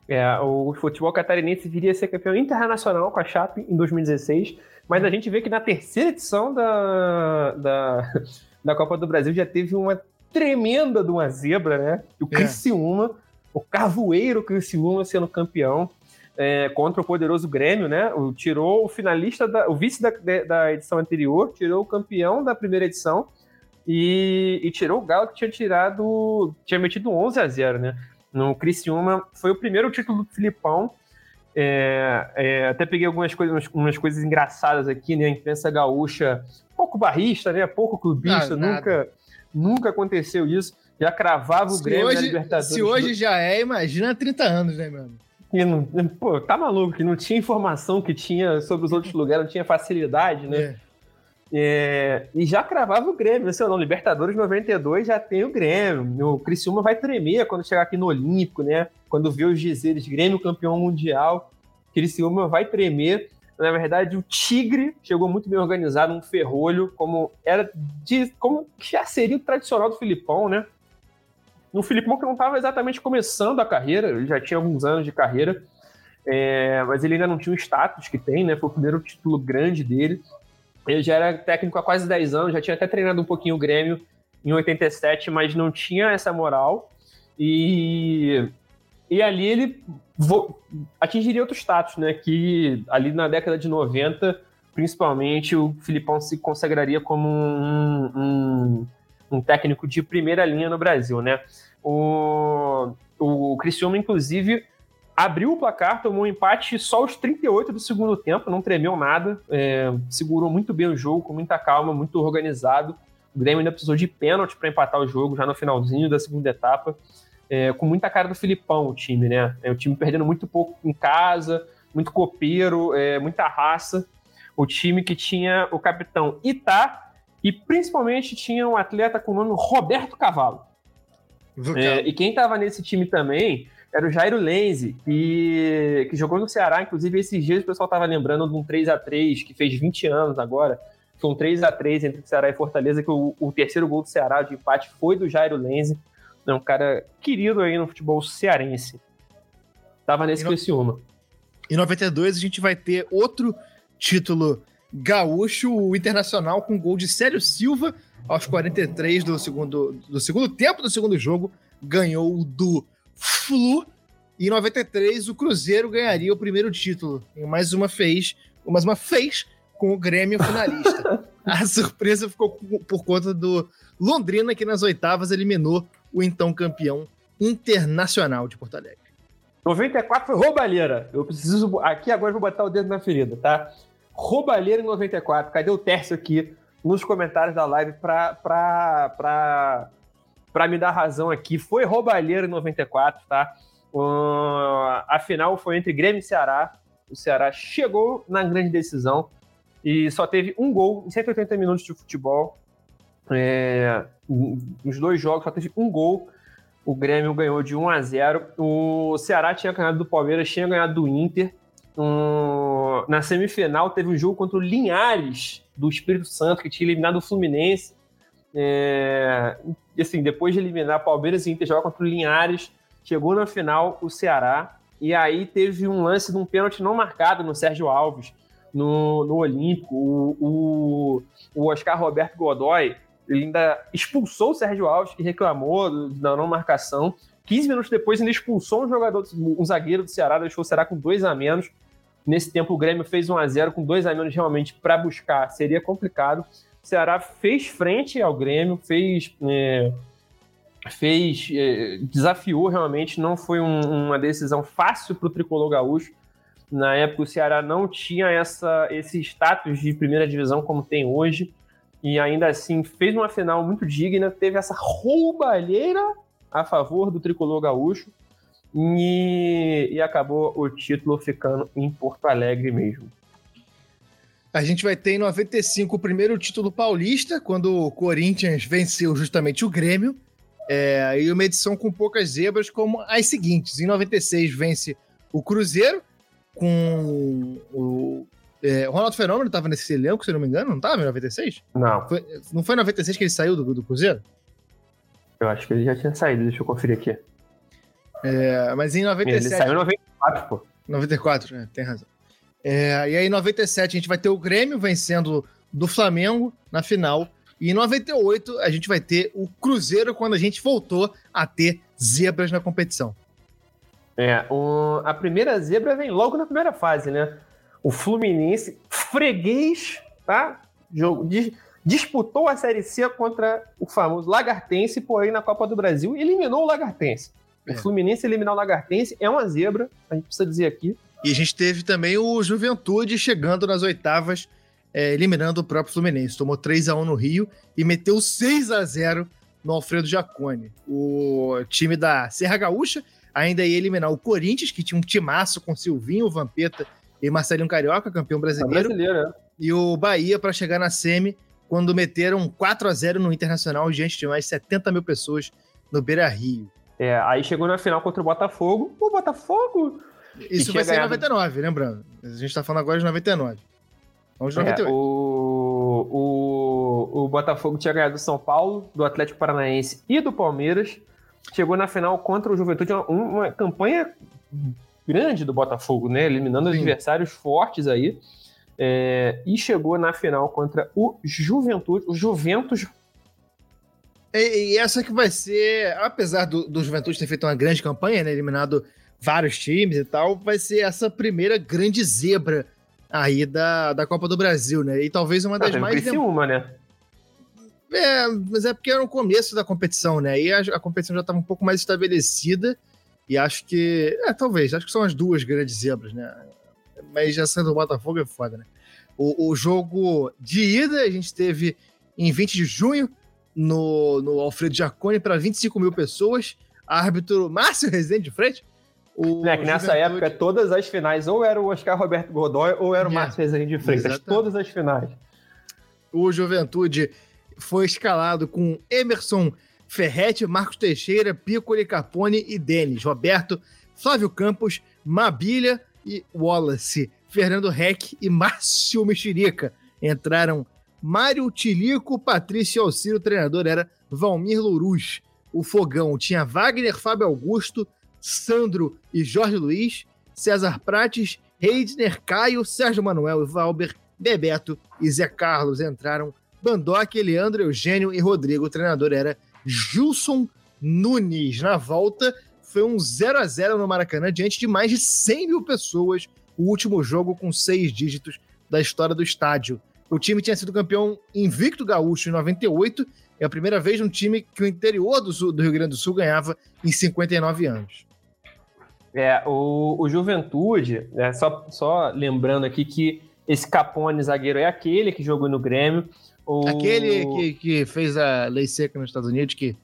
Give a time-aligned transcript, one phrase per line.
[0.09, 4.57] É, o futebol catarinense viria a ser campeão internacional com a Chape em 2016,
[4.89, 8.13] mas a gente vê que na terceira edição da, da,
[8.65, 10.01] da Copa do Brasil já teve uma
[10.33, 12.03] tremenda de uma zebra, né?
[12.21, 12.37] O é.
[12.37, 13.11] Criciúma, é.
[13.53, 15.91] o Carvoeiro Criciúma sendo campeão
[16.37, 18.13] é, contra o poderoso Grêmio, né?
[18.15, 20.11] O, tirou o finalista, da, o vice da,
[20.47, 23.29] da edição anterior, tirou o campeão da primeira edição
[23.87, 27.97] e, e, tirou o Galo que tinha tirado, tinha metido 11 a 0, né?
[28.33, 30.91] No Criciúma foi o primeiro título do Filipão.
[31.55, 35.27] É, é, até peguei algumas coisas, umas coisas engraçadas aqui, né?
[35.27, 36.45] A imprensa gaúcha,
[36.77, 37.67] pouco barrista, né?
[37.67, 39.09] Pouco clubista, não, nunca,
[39.55, 40.77] nunca aconteceu isso.
[41.01, 42.69] Já cravava o se Grêmio hoje, na Libertadores.
[42.69, 45.19] Se hoje já é, imagina 30 anos, né, mano?
[45.53, 45.85] E não,
[46.19, 49.65] pô, tá maluco, que não tinha informação que tinha sobre os outros lugares, não tinha
[49.65, 50.59] facilidade, né?
[50.59, 50.77] É.
[51.55, 56.29] É, e já cravava o Grêmio, sei lá, Libertadores 92 já tem o Grêmio.
[56.29, 58.89] O Criciúma vai tremer quando chegar aqui no Olímpico, né?
[59.07, 61.53] Quando vê os dizeres Grêmio campeão mundial,
[61.93, 63.31] Criciúma vai tremer.
[63.59, 69.05] Na verdade, o Tigre chegou muito bem organizado, um ferrolho, como era de, como já
[69.05, 70.67] seria o tradicional do Filipão, né?
[71.73, 75.11] no Filipão que não estava exatamente começando a carreira, ele já tinha alguns anos de
[75.11, 75.63] carreira,
[76.27, 78.55] é, mas ele ainda não tinha o status que tem, né?
[78.57, 80.21] Foi o primeiro título grande dele.
[80.87, 83.59] Ele já era técnico há quase 10 anos, já tinha até treinado um pouquinho o
[83.59, 84.01] Grêmio
[84.45, 86.91] em 87, mas não tinha essa moral.
[87.39, 88.49] E,
[89.17, 89.85] e ali ele
[91.01, 92.13] atingiria outro status, né?
[92.15, 94.41] Que ali na década de 90,
[94.75, 98.87] principalmente, o Filipão se consagraria como um, um
[99.33, 101.41] um técnico de primeira linha no Brasil, né?
[101.83, 104.65] O, o Criciúma, inclusive,
[105.17, 109.41] abriu o placar, tomou um empate só aos 38 do segundo tempo, não tremeu nada,
[109.49, 112.95] é, segurou muito bem o jogo, com muita calma, muito organizado.
[113.35, 116.51] O Grêmio ainda precisou de pênalti para empatar o jogo já no finalzinho da segunda
[116.51, 116.95] etapa,
[117.53, 119.55] é, com muita cara do Filipão o time, né?
[119.63, 124.09] É, o time perdendo muito pouco em casa, muito copeiro, é, muita raça.
[124.57, 127.13] O time que tinha o capitão Itá
[127.45, 130.63] e principalmente tinha um atleta com o nome Roberto Cavalo.
[131.77, 136.49] É, e quem estava nesse time também era o Jairo Lenze, que, que jogou no
[136.49, 136.81] Ceará.
[136.81, 140.07] Inclusive, esses dias o pessoal estava lembrando de um 3 a 3 que fez 20
[140.07, 140.81] anos agora.
[141.19, 144.09] Foi um 3 a 3 entre Ceará e Fortaleza, que o, o terceiro gol do
[144.09, 145.99] Ceará de empate foi do Jairo Lenze.
[146.47, 149.01] É um cara querido aí no futebol cearense.
[150.05, 150.99] Tava nesse Criciúma.
[151.71, 153.55] Em 92 a gente vai ter outro
[153.99, 157.95] título gaúcho, o Internacional com gol de Célio Silva
[158.29, 161.51] aos 43 do segundo, do segundo tempo do segundo jogo,
[161.83, 163.87] ganhou do Flu.
[164.39, 167.25] E em 93 o Cruzeiro ganharia o primeiro título.
[167.37, 169.47] E mais uma fez, mais uma fez
[169.79, 171.25] com o Grêmio finalista.
[171.45, 172.51] A surpresa ficou
[172.87, 177.07] por conta do Londrina, que nas oitavas eliminou o então campeão
[177.41, 178.99] internacional de Porto Alegre.
[179.65, 181.09] 94 foi roubalheira.
[181.13, 181.79] Eu preciso.
[181.81, 183.71] Aqui agora vou botar o dedo na ferida, tá?
[184.13, 185.53] Roubalheiro em 94.
[185.53, 189.89] Cadê o Tércio aqui nos comentários da live pra, pra, pra,
[190.53, 191.59] pra me dar razão aqui?
[191.59, 193.55] Foi roubalheiro em 94, tá?
[193.95, 196.73] Uh, a final foi entre Grêmio e Ceará.
[197.09, 199.29] O Ceará chegou na grande decisão
[199.85, 202.59] e só teve um gol em 180 minutos de futebol.
[203.35, 206.29] É, nos dois jogos só teve um gol.
[206.85, 208.43] O Grêmio ganhou de 1 a 0.
[208.59, 211.55] O Ceará tinha ganhado do Palmeiras, tinha ganhado do Inter.
[211.97, 217.17] Um, na semifinal teve um jogo contra o Linhares do Espírito Santo, que tinha eliminado
[217.17, 217.95] o Fluminense.
[218.55, 219.57] É,
[219.99, 222.73] assim, depois de eliminar Palmeiras e Inter, joga contra o Linhares,
[223.05, 227.43] chegou na final o Ceará, e aí teve um lance de um pênalti não marcado
[227.43, 228.33] no Sérgio Alves,
[228.73, 229.95] no, no Olímpico.
[229.95, 231.23] O, o,
[231.55, 232.97] o Oscar Roberto Godoy,
[233.29, 237.15] ele ainda expulsou o Sérgio Alves, que reclamou da não marcação.
[237.45, 240.97] 15 minutos depois, ainda expulsou um jogador, um zagueiro do Ceará, deixou o Ceará com
[240.97, 241.71] dois a menos.
[242.27, 245.51] Nesse tempo, o Grêmio fez 1 a 0 com dois a menos realmente para buscar.
[245.51, 246.45] Seria complicado.
[246.83, 249.35] O Ceará fez frente ao Grêmio, fez.
[249.43, 249.93] É,
[250.91, 256.13] fez é, desafiou realmente, não foi um, uma decisão fácil para o tricolor gaúcho.
[256.71, 261.53] Na época, o Ceará não tinha essa, esse status de primeira divisão como tem hoje,
[262.03, 266.01] e ainda assim fez uma final muito digna, teve essa roubalheira
[266.51, 268.11] a favor do tricolor gaúcho,
[268.75, 273.11] e, e acabou o título ficando em Porto Alegre mesmo.
[274.53, 279.65] A gente vai ter em 95 o primeiro título paulista, quando o Corinthians venceu justamente
[279.65, 280.15] o Grêmio.
[280.69, 283.81] É, e uma edição com poucas zebras, como as seguintes.
[283.81, 284.97] Em 96 vence
[285.33, 286.03] o Cruzeiro,
[286.55, 288.27] com o.
[288.63, 291.63] É, o Ronaldo Fenômeno estava nesse elenco, se não me engano, não estava em 96?
[291.75, 292.09] Não.
[292.09, 294.23] Foi, não foi em 96 que ele saiu do, do Cruzeiro?
[295.41, 297.19] Eu acho que ele já tinha saído, deixa eu conferir aqui.
[298.23, 299.47] É, mas em 97.
[299.47, 300.67] Ele saiu em 94, pô.
[300.87, 302.07] 94, é, tem razão.
[302.63, 306.83] É, e aí, em 97, a gente vai ter o Grêmio vencendo do Flamengo na
[306.83, 307.29] final.
[307.61, 311.81] E em 98, a gente vai ter o Cruzeiro quando a gente voltou a ter
[312.01, 313.15] zebras na competição.
[314.17, 314.45] É,
[315.05, 317.37] a primeira zebra vem logo na primeira fase, né?
[317.83, 320.63] O Fluminense, freguês, tá?
[320.95, 321.29] Jogo,
[321.85, 326.67] disputou a Série C contra o famoso Lagartense, porém na Copa do Brasil eliminou o
[326.67, 327.31] Lagartense.
[327.67, 327.73] É.
[327.73, 330.97] O Fluminense eliminar o Lagartense é uma zebra, a gente precisa dizer aqui.
[331.25, 334.49] E a gente teve também o Juventude chegando nas oitavas,
[334.93, 336.37] é, eliminando o próprio Fluminense.
[336.37, 339.29] Tomou 3 a 1 no Rio e meteu 6 a 0
[339.65, 340.73] no Alfredo Jacone.
[340.87, 345.75] O time da Serra Gaúcha ainda ia eliminar o Corinthians, que tinha um timaço com
[345.75, 346.87] Silvinho, Vampeta
[347.23, 348.89] e Marcelinho Carioca, campeão brasileiro.
[348.89, 349.33] brasileiro é.
[349.59, 354.19] E o Bahia para chegar na semi, quando meteram 4 a 0 no Internacional diante
[354.19, 355.53] de mais 70 mil pessoas
[355.91, 356.69] no Beira Rio.
[356.99, 358.95] É, aí chegou na final contra o Botafogo.
[359.01, 360.03] O Botafogo.
[360.51, 362.05] Isso vai ser em 99, lembrando.
[362.23, 363.59] A gente tá falando agora de 99.
[364.39, 364.89] Vamos de 98.
[364.89, 370.33] É, o, o, o Botafogo tinha ganhado do São Paulo, do Atlético Paranaense e do
[370.33, 370.99] Palmeiras.
[371.53, 374.13] Chegou na final contra o Juventude, uma, uma campanha
[375.07, 376.25] grande do Botafogo, né?
[376.25, 376.77] Eliminando Sim.
[376.77, 378.19] adversários fortes aí.
[378.79, 382.87] É, e chegou na final contra o Juventude, o Juventus
[384.33, 388.25] e, e, essa que vai ser, apesar do, do Juventude ter feito uma grande campanha,
[388.25, 388.83] né, eliminado
[389.21, 392.67] vários times e tal, vai ser essa primeira grande zebra
[393.11, 395.05] aí da, da Copa do Brasil, né?
[395.05, 396.07] E talvez uma das ah, mais.
[396.09, 396.65] uma, né?
[397.93, 400.41] É, mas é porque era o começo da competição, né?
[400.41, 402.77] E a, a competição já estava um pouco mais estabelecida.
[403.33, 404.15] E acho que.
[404.27, 404.75] É, talvez.
[404.75, 406.31] Acho que são as duas grandes zebras, né?
[407.15, 408.67] Mas já sendo o Botafogo é foda, né?
[409.17, 411.75] O, o jogo de ida a gente teve
[412.17, 413.11] em 20 de junho,
[413.57, 416.59] no, no Alfredo Jacone para 25 mil pessoas.
[416.87, 418.67] Árbitro Márcio Rezende de frente.
[419.17, 420.13] O é que nessa Juventude...
[420.13, 423.41] época, todas as finais, ou era o Oscar Roberto Godoy, ou era o é, Márcio
[423.41, 424.19] Rezende de Freitas.
[424.19, 425.09] Todas as finais.
[426.13, 427.11] O Juventude
[427.57, 429.51] foi escalado com Emerson
[429.93, 433.05] Ferretti, Marcos Teixeira, Piccoli Capone e Denis.
[433.05, 433.61] Roberto,
[433.95, 437.11] Flávio Campos, Mabilha e Wallace.
[437.29, 440.65] Fernando Reck e Márcio Mexerica entraram
[441.03, 445.21] Mário Tilico, Patrício Alciro, o treinador era Valmir Louruz.
[445.53, 447.87] O Fogão tinha Wagner, Fábio Augusto,
[448.19, 455.29] Sandro e Jorge Luiz, César Prates, Reidner, Caio, Sérgio Manuel e Valber, Bebeto e Zé
[455.29, 456.33] Carlos entraram.
[456.63, 458.65] Bandoc, Leandro, Eugênio e Rodrigo.
[458.65, 460.49] O treinador era Gilson
[460.81, 461.61] Nunes.
[461.61, 465.63] Na volta, foi um 0 a 0 no Maracanã, diante de mais de 100 mil
[465.63, 466.29] pessoas.
[466.57, 469.81] O último jogo com seis dígitos da história do estádio.
[470.09, 473.07] O time tinha sido campeão invicto gaúcho em 98.
[473.41, 475.97] É a primeira vez um time que o interior do, Sul, do Rio Grande do
[475.97, 478.07] Sul ganhava em 59 anos.
[479.15, 485.13] É, o, o Juventude, né, só, só lembrando aqui que esse Capone zagueiro é aquele
[485.13, 486.09] que jogou no Grêmio.
[486.53, 486.69] O...
[486.69, 489.75] Aquele que, que fez a lei seca nos Estados Unidos, que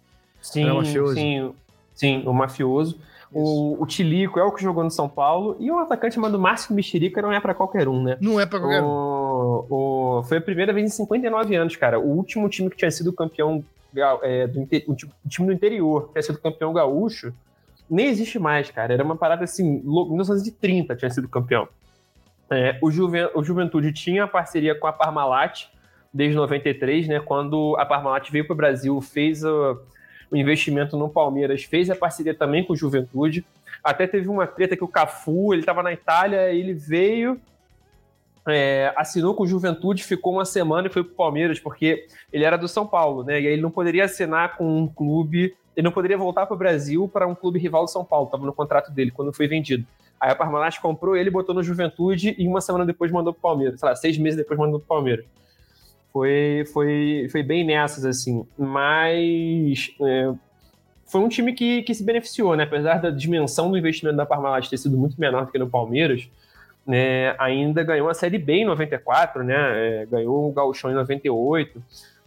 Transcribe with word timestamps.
sim, 0.41 0.65
era 0.65 0.75
mafioso. 0.75 1.15
Sim, 1.15 1.55
sim, 1.95 2.23
o 2.27 2.33
mafioso. 2.33 2.99
O, 3.33 3.83
o 3.83 3.87
Tilico 3.87 4.39
é 4.39 4.43
o 4.43 4.53
que 4.53 4.63
jogou 4.63 4.85
no 4.85 4.91
São 4.91 5.09
Paulo. 5.09 5.57
E 5.59 5.71
o 5.71 5.79
atacante 5.79 6.15
chamado 6.15 6.39
Márcio 6.39 6.75
Mexerica 6.75 7.21
não 7.23 7.33
é 7.33 7.41
para 7.41 7.55
qualquer 7.55 7.89
um, 7.89 8.03
né? 8.03 8.17
Não 8.21 8.41
é 8.41 8.47
para 8.47 8.59
qualquer 8.59 8.83
o, 8.83 9.67
um. 9.71 10.19
O, 10.19 10.23
foi 10.25 10.39
a 10.39 10.41
primeira 10.41 10.73
vez 10.73 10.87
em 10.87 10.91
59 10.91 11.55
anos, 11.55 11.77
cara. 11.77 11.99
O 11.99 12.17
último 12.17 12.49
time 12.49 12.71
que 12.71 12.77
tinha 12.77 12.91
sido 12.91 13.13
campeão 13.13 13.65
é, 14.23 14.47
do, 14.47 14.63
o 14.87 14.95
time 15.29 15.49
do 15.49 15.53
interior, 15.53 16.07
que 16.07 16.13
tinha 16.13 16.23
sido 16.23 16.39
campeão 16.39 16.73
gaúcho, 16.73 17.33
nem 17.89 18.07
existe 18.07 18.39
mais, 18.39 18.71
cara. 18.71 18.93
Era 18.93 19.05
uma 19.05 19.17
parada 19.17 19.45
assim, 19.45 19.83
1930 19.85 20.97
tinha 20.97 21.11
sido 21.11 21.29
campeão. 21.29 21.69
É, 22.51 22.79
o, 22.83 22.91
Juven, 22.91 23.29
o 23.35 23.43
Juventude 23.43 23.93
tinha 23.93 24.27
parceria 24.27 24.75
com 24.75 24.87
a 24.87 24.93
Parmalat 24.93 25.67
desde 26.13 26.37
93, 26.37 27.09
né? 27.09 27.21
Quando 27.21 27.77
a 27.79 27.87
Parmalat 27.87 28.31
veio 28.31 28.47
para 28.47 28.55
o 28.55 28.57
Brasil, 28.57 29.01
fez 29.01 29.45
o, 29.45 29.79
o, 30.31 30.37
investimento 30.37 30.97
no 30.97 31.09
Palmeiras, 31.09 31.65
fez 31.65 31.91
a 31.91 31.97
parceria 31.97 32.35
também 32.35 32.65
com 32.65 32.73
o 32.73 32.77
Juventude. 32.77 33.45
Até 33.83 34.07
teve 34.07 34.29
uma 34.29 34.47
treta 34.47 34.77
que 34.77 34.85
o 34.85 34.89
Cafu, 34.89 35.53
ele 35.53 35.63
estava 35.63 35.83
na 35.83 35.93
Itália, 35.93 36.53
ele 36.53 36.75
veio, 36.75 37.41
é, 38.47 38.93
assinou 38.97 39.35
com 39.35 39.45
o 39.45 39.47
Juventude, 39.47 40.03
ficou 40.03 40.35
uma 40.35 40.45
semana 40.45 40.89
e 40.89 40.91
foi 40.91 41.05
para 41.05 41.13
o 41.13 41.17
Palmeiras, 41.17 41.61
porque 41.61 42.07
ele 42.33 42.45
era 42.45 42.57
do 42.57 42.67
São 42.67 42.87
Paulo, 42.87 43.23
né? 43.23 43.41
E 43.41 43.47
aí 43.47 43.53
ele 43.53 43.63
não 43.63 43.71
poderia 43.71 44.05
assinar 44.05 44.57
com 44.57 44.83
um 44.83 44.89
clube, 44.89 45.55
ele 45.77 45.85
não 45.85 45.93
poderia 45.93 46.19
voltar 46.19 46.47
para 46.47 46.55
o 46.55 46.59
Brasil 46.59 47.09
para 47.09 47.27
um 47.27 47.35
clube 47.35 47.59
rival 47.59 47.85
do 47.85 47.91
São 47.91 48.05
Paulo, 48.05 48.27
estava 48.27 48.45
no 48.45 48.53
contrato 48.53 48.91
dele 48.91 49.11
quando 49.11 49.33
foi 49.33 49.47
vendido. 49.47 49.87
Aí 50.21 50.31
a 50.31 50.35
Parmalat 50.35 50.81
comprou 50.81 51.17
ele, 51.17 51.31
botou 51.31 51.55
no 51.55 51.63
Juventude 51.63 52.35
e 52.37 52.47
uma 52.47 52.61
semana 52.61 52.85
depois 52.85 53.13
mandou 53.13 53.33
pro 53.33 53.43
Palmeiras. 53.43 53.79
Sei 53.79 53.89
lá, 53.89 53.95
seis 53.95 54.19
meses 54.19 54.37
depois 54.37 54.59
mandou 54.59 54.81
pro 54.81 54.89
Palmeiras. 54.89 55.25
Foi, 56.13 56.65
foi, 56.73 57.29
foi 57.31 57.43
bem 57.43 57.65
nessas, 57.65 58.05
assim. 58.05 58.47
Mas 58.57 59.95
é, 60.01 60.33
foi 61.09 61.21
um 61.21 61.29
time 61.29 61.53
que, 61.53 61.83
que 61.83 61.95
se 61.95 62.05
beneficiou, 62.05 62.55
né? 62.57 62.65
Apesar 62.65 63.01
da 63.01 63.11
dimensão 63.11 63.71
do 63.71 63.79
investimento 63.79 64.17
da 64.17 64.27
Parmalat 64.27 64.69
ter 64.69 64.77
sido 64.77 64.97
muito 64.97 65.19
menor 65.19 65.47
do 65.47 65.53
que 65.53 65.59
no 65.59 65.69
Palmeiras, 65.69 66.29
né? 66.87 67.35
ainda 67.39 67.83
ganhou 67.83 68.09
a 68.09 68.15
Série 68.15 68.39
B 68.39 68.59
em 68.59 68.65
94, 68.65 69.43
né? 69.43 69.55
É, 69.57 70.07
ganhou 70.07 70.49
o 70.49 70.53
Gauchão 70.53 70.91
em 70.91 70.95
98. 70.95 71.83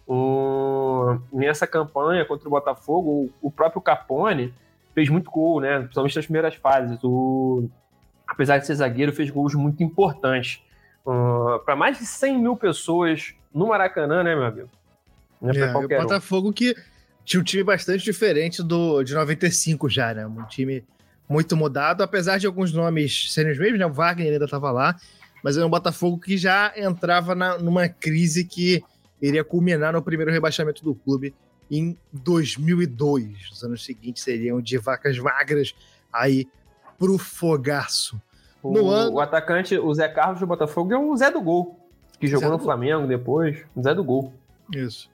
Um, 0.08 1.20
nessa 1.32 1.66
campanha 1.66 2.26
contra 2.26 2.48
o 2.48 2.52
Botafogo, 2.52 3.32
o, 3.42 3.48
o 3.48 3.52
próprio 3.52 3.82
Capone 3.82 4.54
fez 4.94 5.10
muito 5.10 5.30
gol, 5.32 5.62
né? 5.62 5.80
Principalmente 5.80 6.16
nas 6.16 6.26
primeiras 6.26 6.56
fases. 6.56 7.00
O, 7.04 7.70
apesar 8.28 8.58
de 8.58 8.66
ser 8.66 8.76
zagueiro, 8.76 9.14
fez 9.14 9.30
gols 9.30 9.54
muito 9.54 9.84
importantes. 9.84 10.64
Uh, 11.06 11.60
para 11.66 11.76
mais 11.76 11.98
de 11.98 12.06
100 12.06 12.40
mil 12.40 12.56
pessoas 12.56 13.34
no 13.54 13.68
Maracanã, 13.68 14.24
né, 14.24 14.36
meu 14.36 14.46
amigo? 14.46 14.70
Não 15.42 15.52
é, 15.52 15.60
é 15.60 15.76
o 15.76 15.88
Botafogo 15.88 16.50
um. 16.50 16.54
que 16.54 16.76
tinha 17.26 17.40
um 17.40 17.44
time 17.44 17.64
bastante 17.64 18.04
diferente 18.04 18.62
do 18.64 19.04
de 19.04 19.14
95 19.14 19.90
já, 19.90 20.14
né? 20.14 20.26
Um 20.26 20.44
time 20.46 20.84
muito 21.28 21.56
mudado, 21.56 22.04
apesar 22.04 22.38
de 22.38 22.46
alguns 22.46 22.74
nomes 22.74 23.32
serem 23.34 23.52
os 23.52 23.58
mesmos, 23.58 23.80
né? 23.80 23.86
O 23.86 23.94
Wagner 23.94 24.34
ainda 24.34 24.46
estava 24.46 24.72
lá, 24.72 24.96
mas 25.44 25.58
era 25.58 25.66
um 25.66 25.70
Botafogo 25.70 26.20
que 26.20 26.38
já 26.38 26.74
entrava 26.76 27.34
na, 27.34 27.58
numa 27.58 27.88
crise 27.88 28.44
que 28.44 28.84
iria 29.22 29.44
culminar 29.44 29.94
no 29.94 30.02
primeiro 30.02 30.32
rebaixamento 30.32 30.84
do 30.84 30.94
clube 30.94 31.34
em 31.70 31.98
2002. 32.12 33.52
Os 33.52 33.64
anos 33.64 33.86
seguintes 33.86 34.24
seriam 34.24 34.62
de 34.62 34.78
vacas 34.78 35.18
magras 35.18 35.74
aí 36.12 36.48
pro 37.00 37.18
fogaço. 37.18 38.22
O, 38.62 38.72
no 38.72 38.90
ano... 38.90 39.14
o 39.14 39.20
atacante, 39.20 39.78
o 39.78 39.94
Zé 39.94 40.08
Carlos 40.08 40.40
do 40.40 40.48
Botafogo 40.48 40.94
é 40.94 40.98
o 40.98 41.16
Zé 41.16 41.32
do 41.32 41.42
Gol, 41.42 41.80
que 42.22 42.28
jogou 42.28 42.50
Zé 42.50 42.56
no 42.56 42.60
Flamengo 42.60 43.08
depois. 43.08 43.66
Zé 43.82 43.94
do 43.94 44.04
Gol. 44.04 44.34
Isso. 44.74 45.10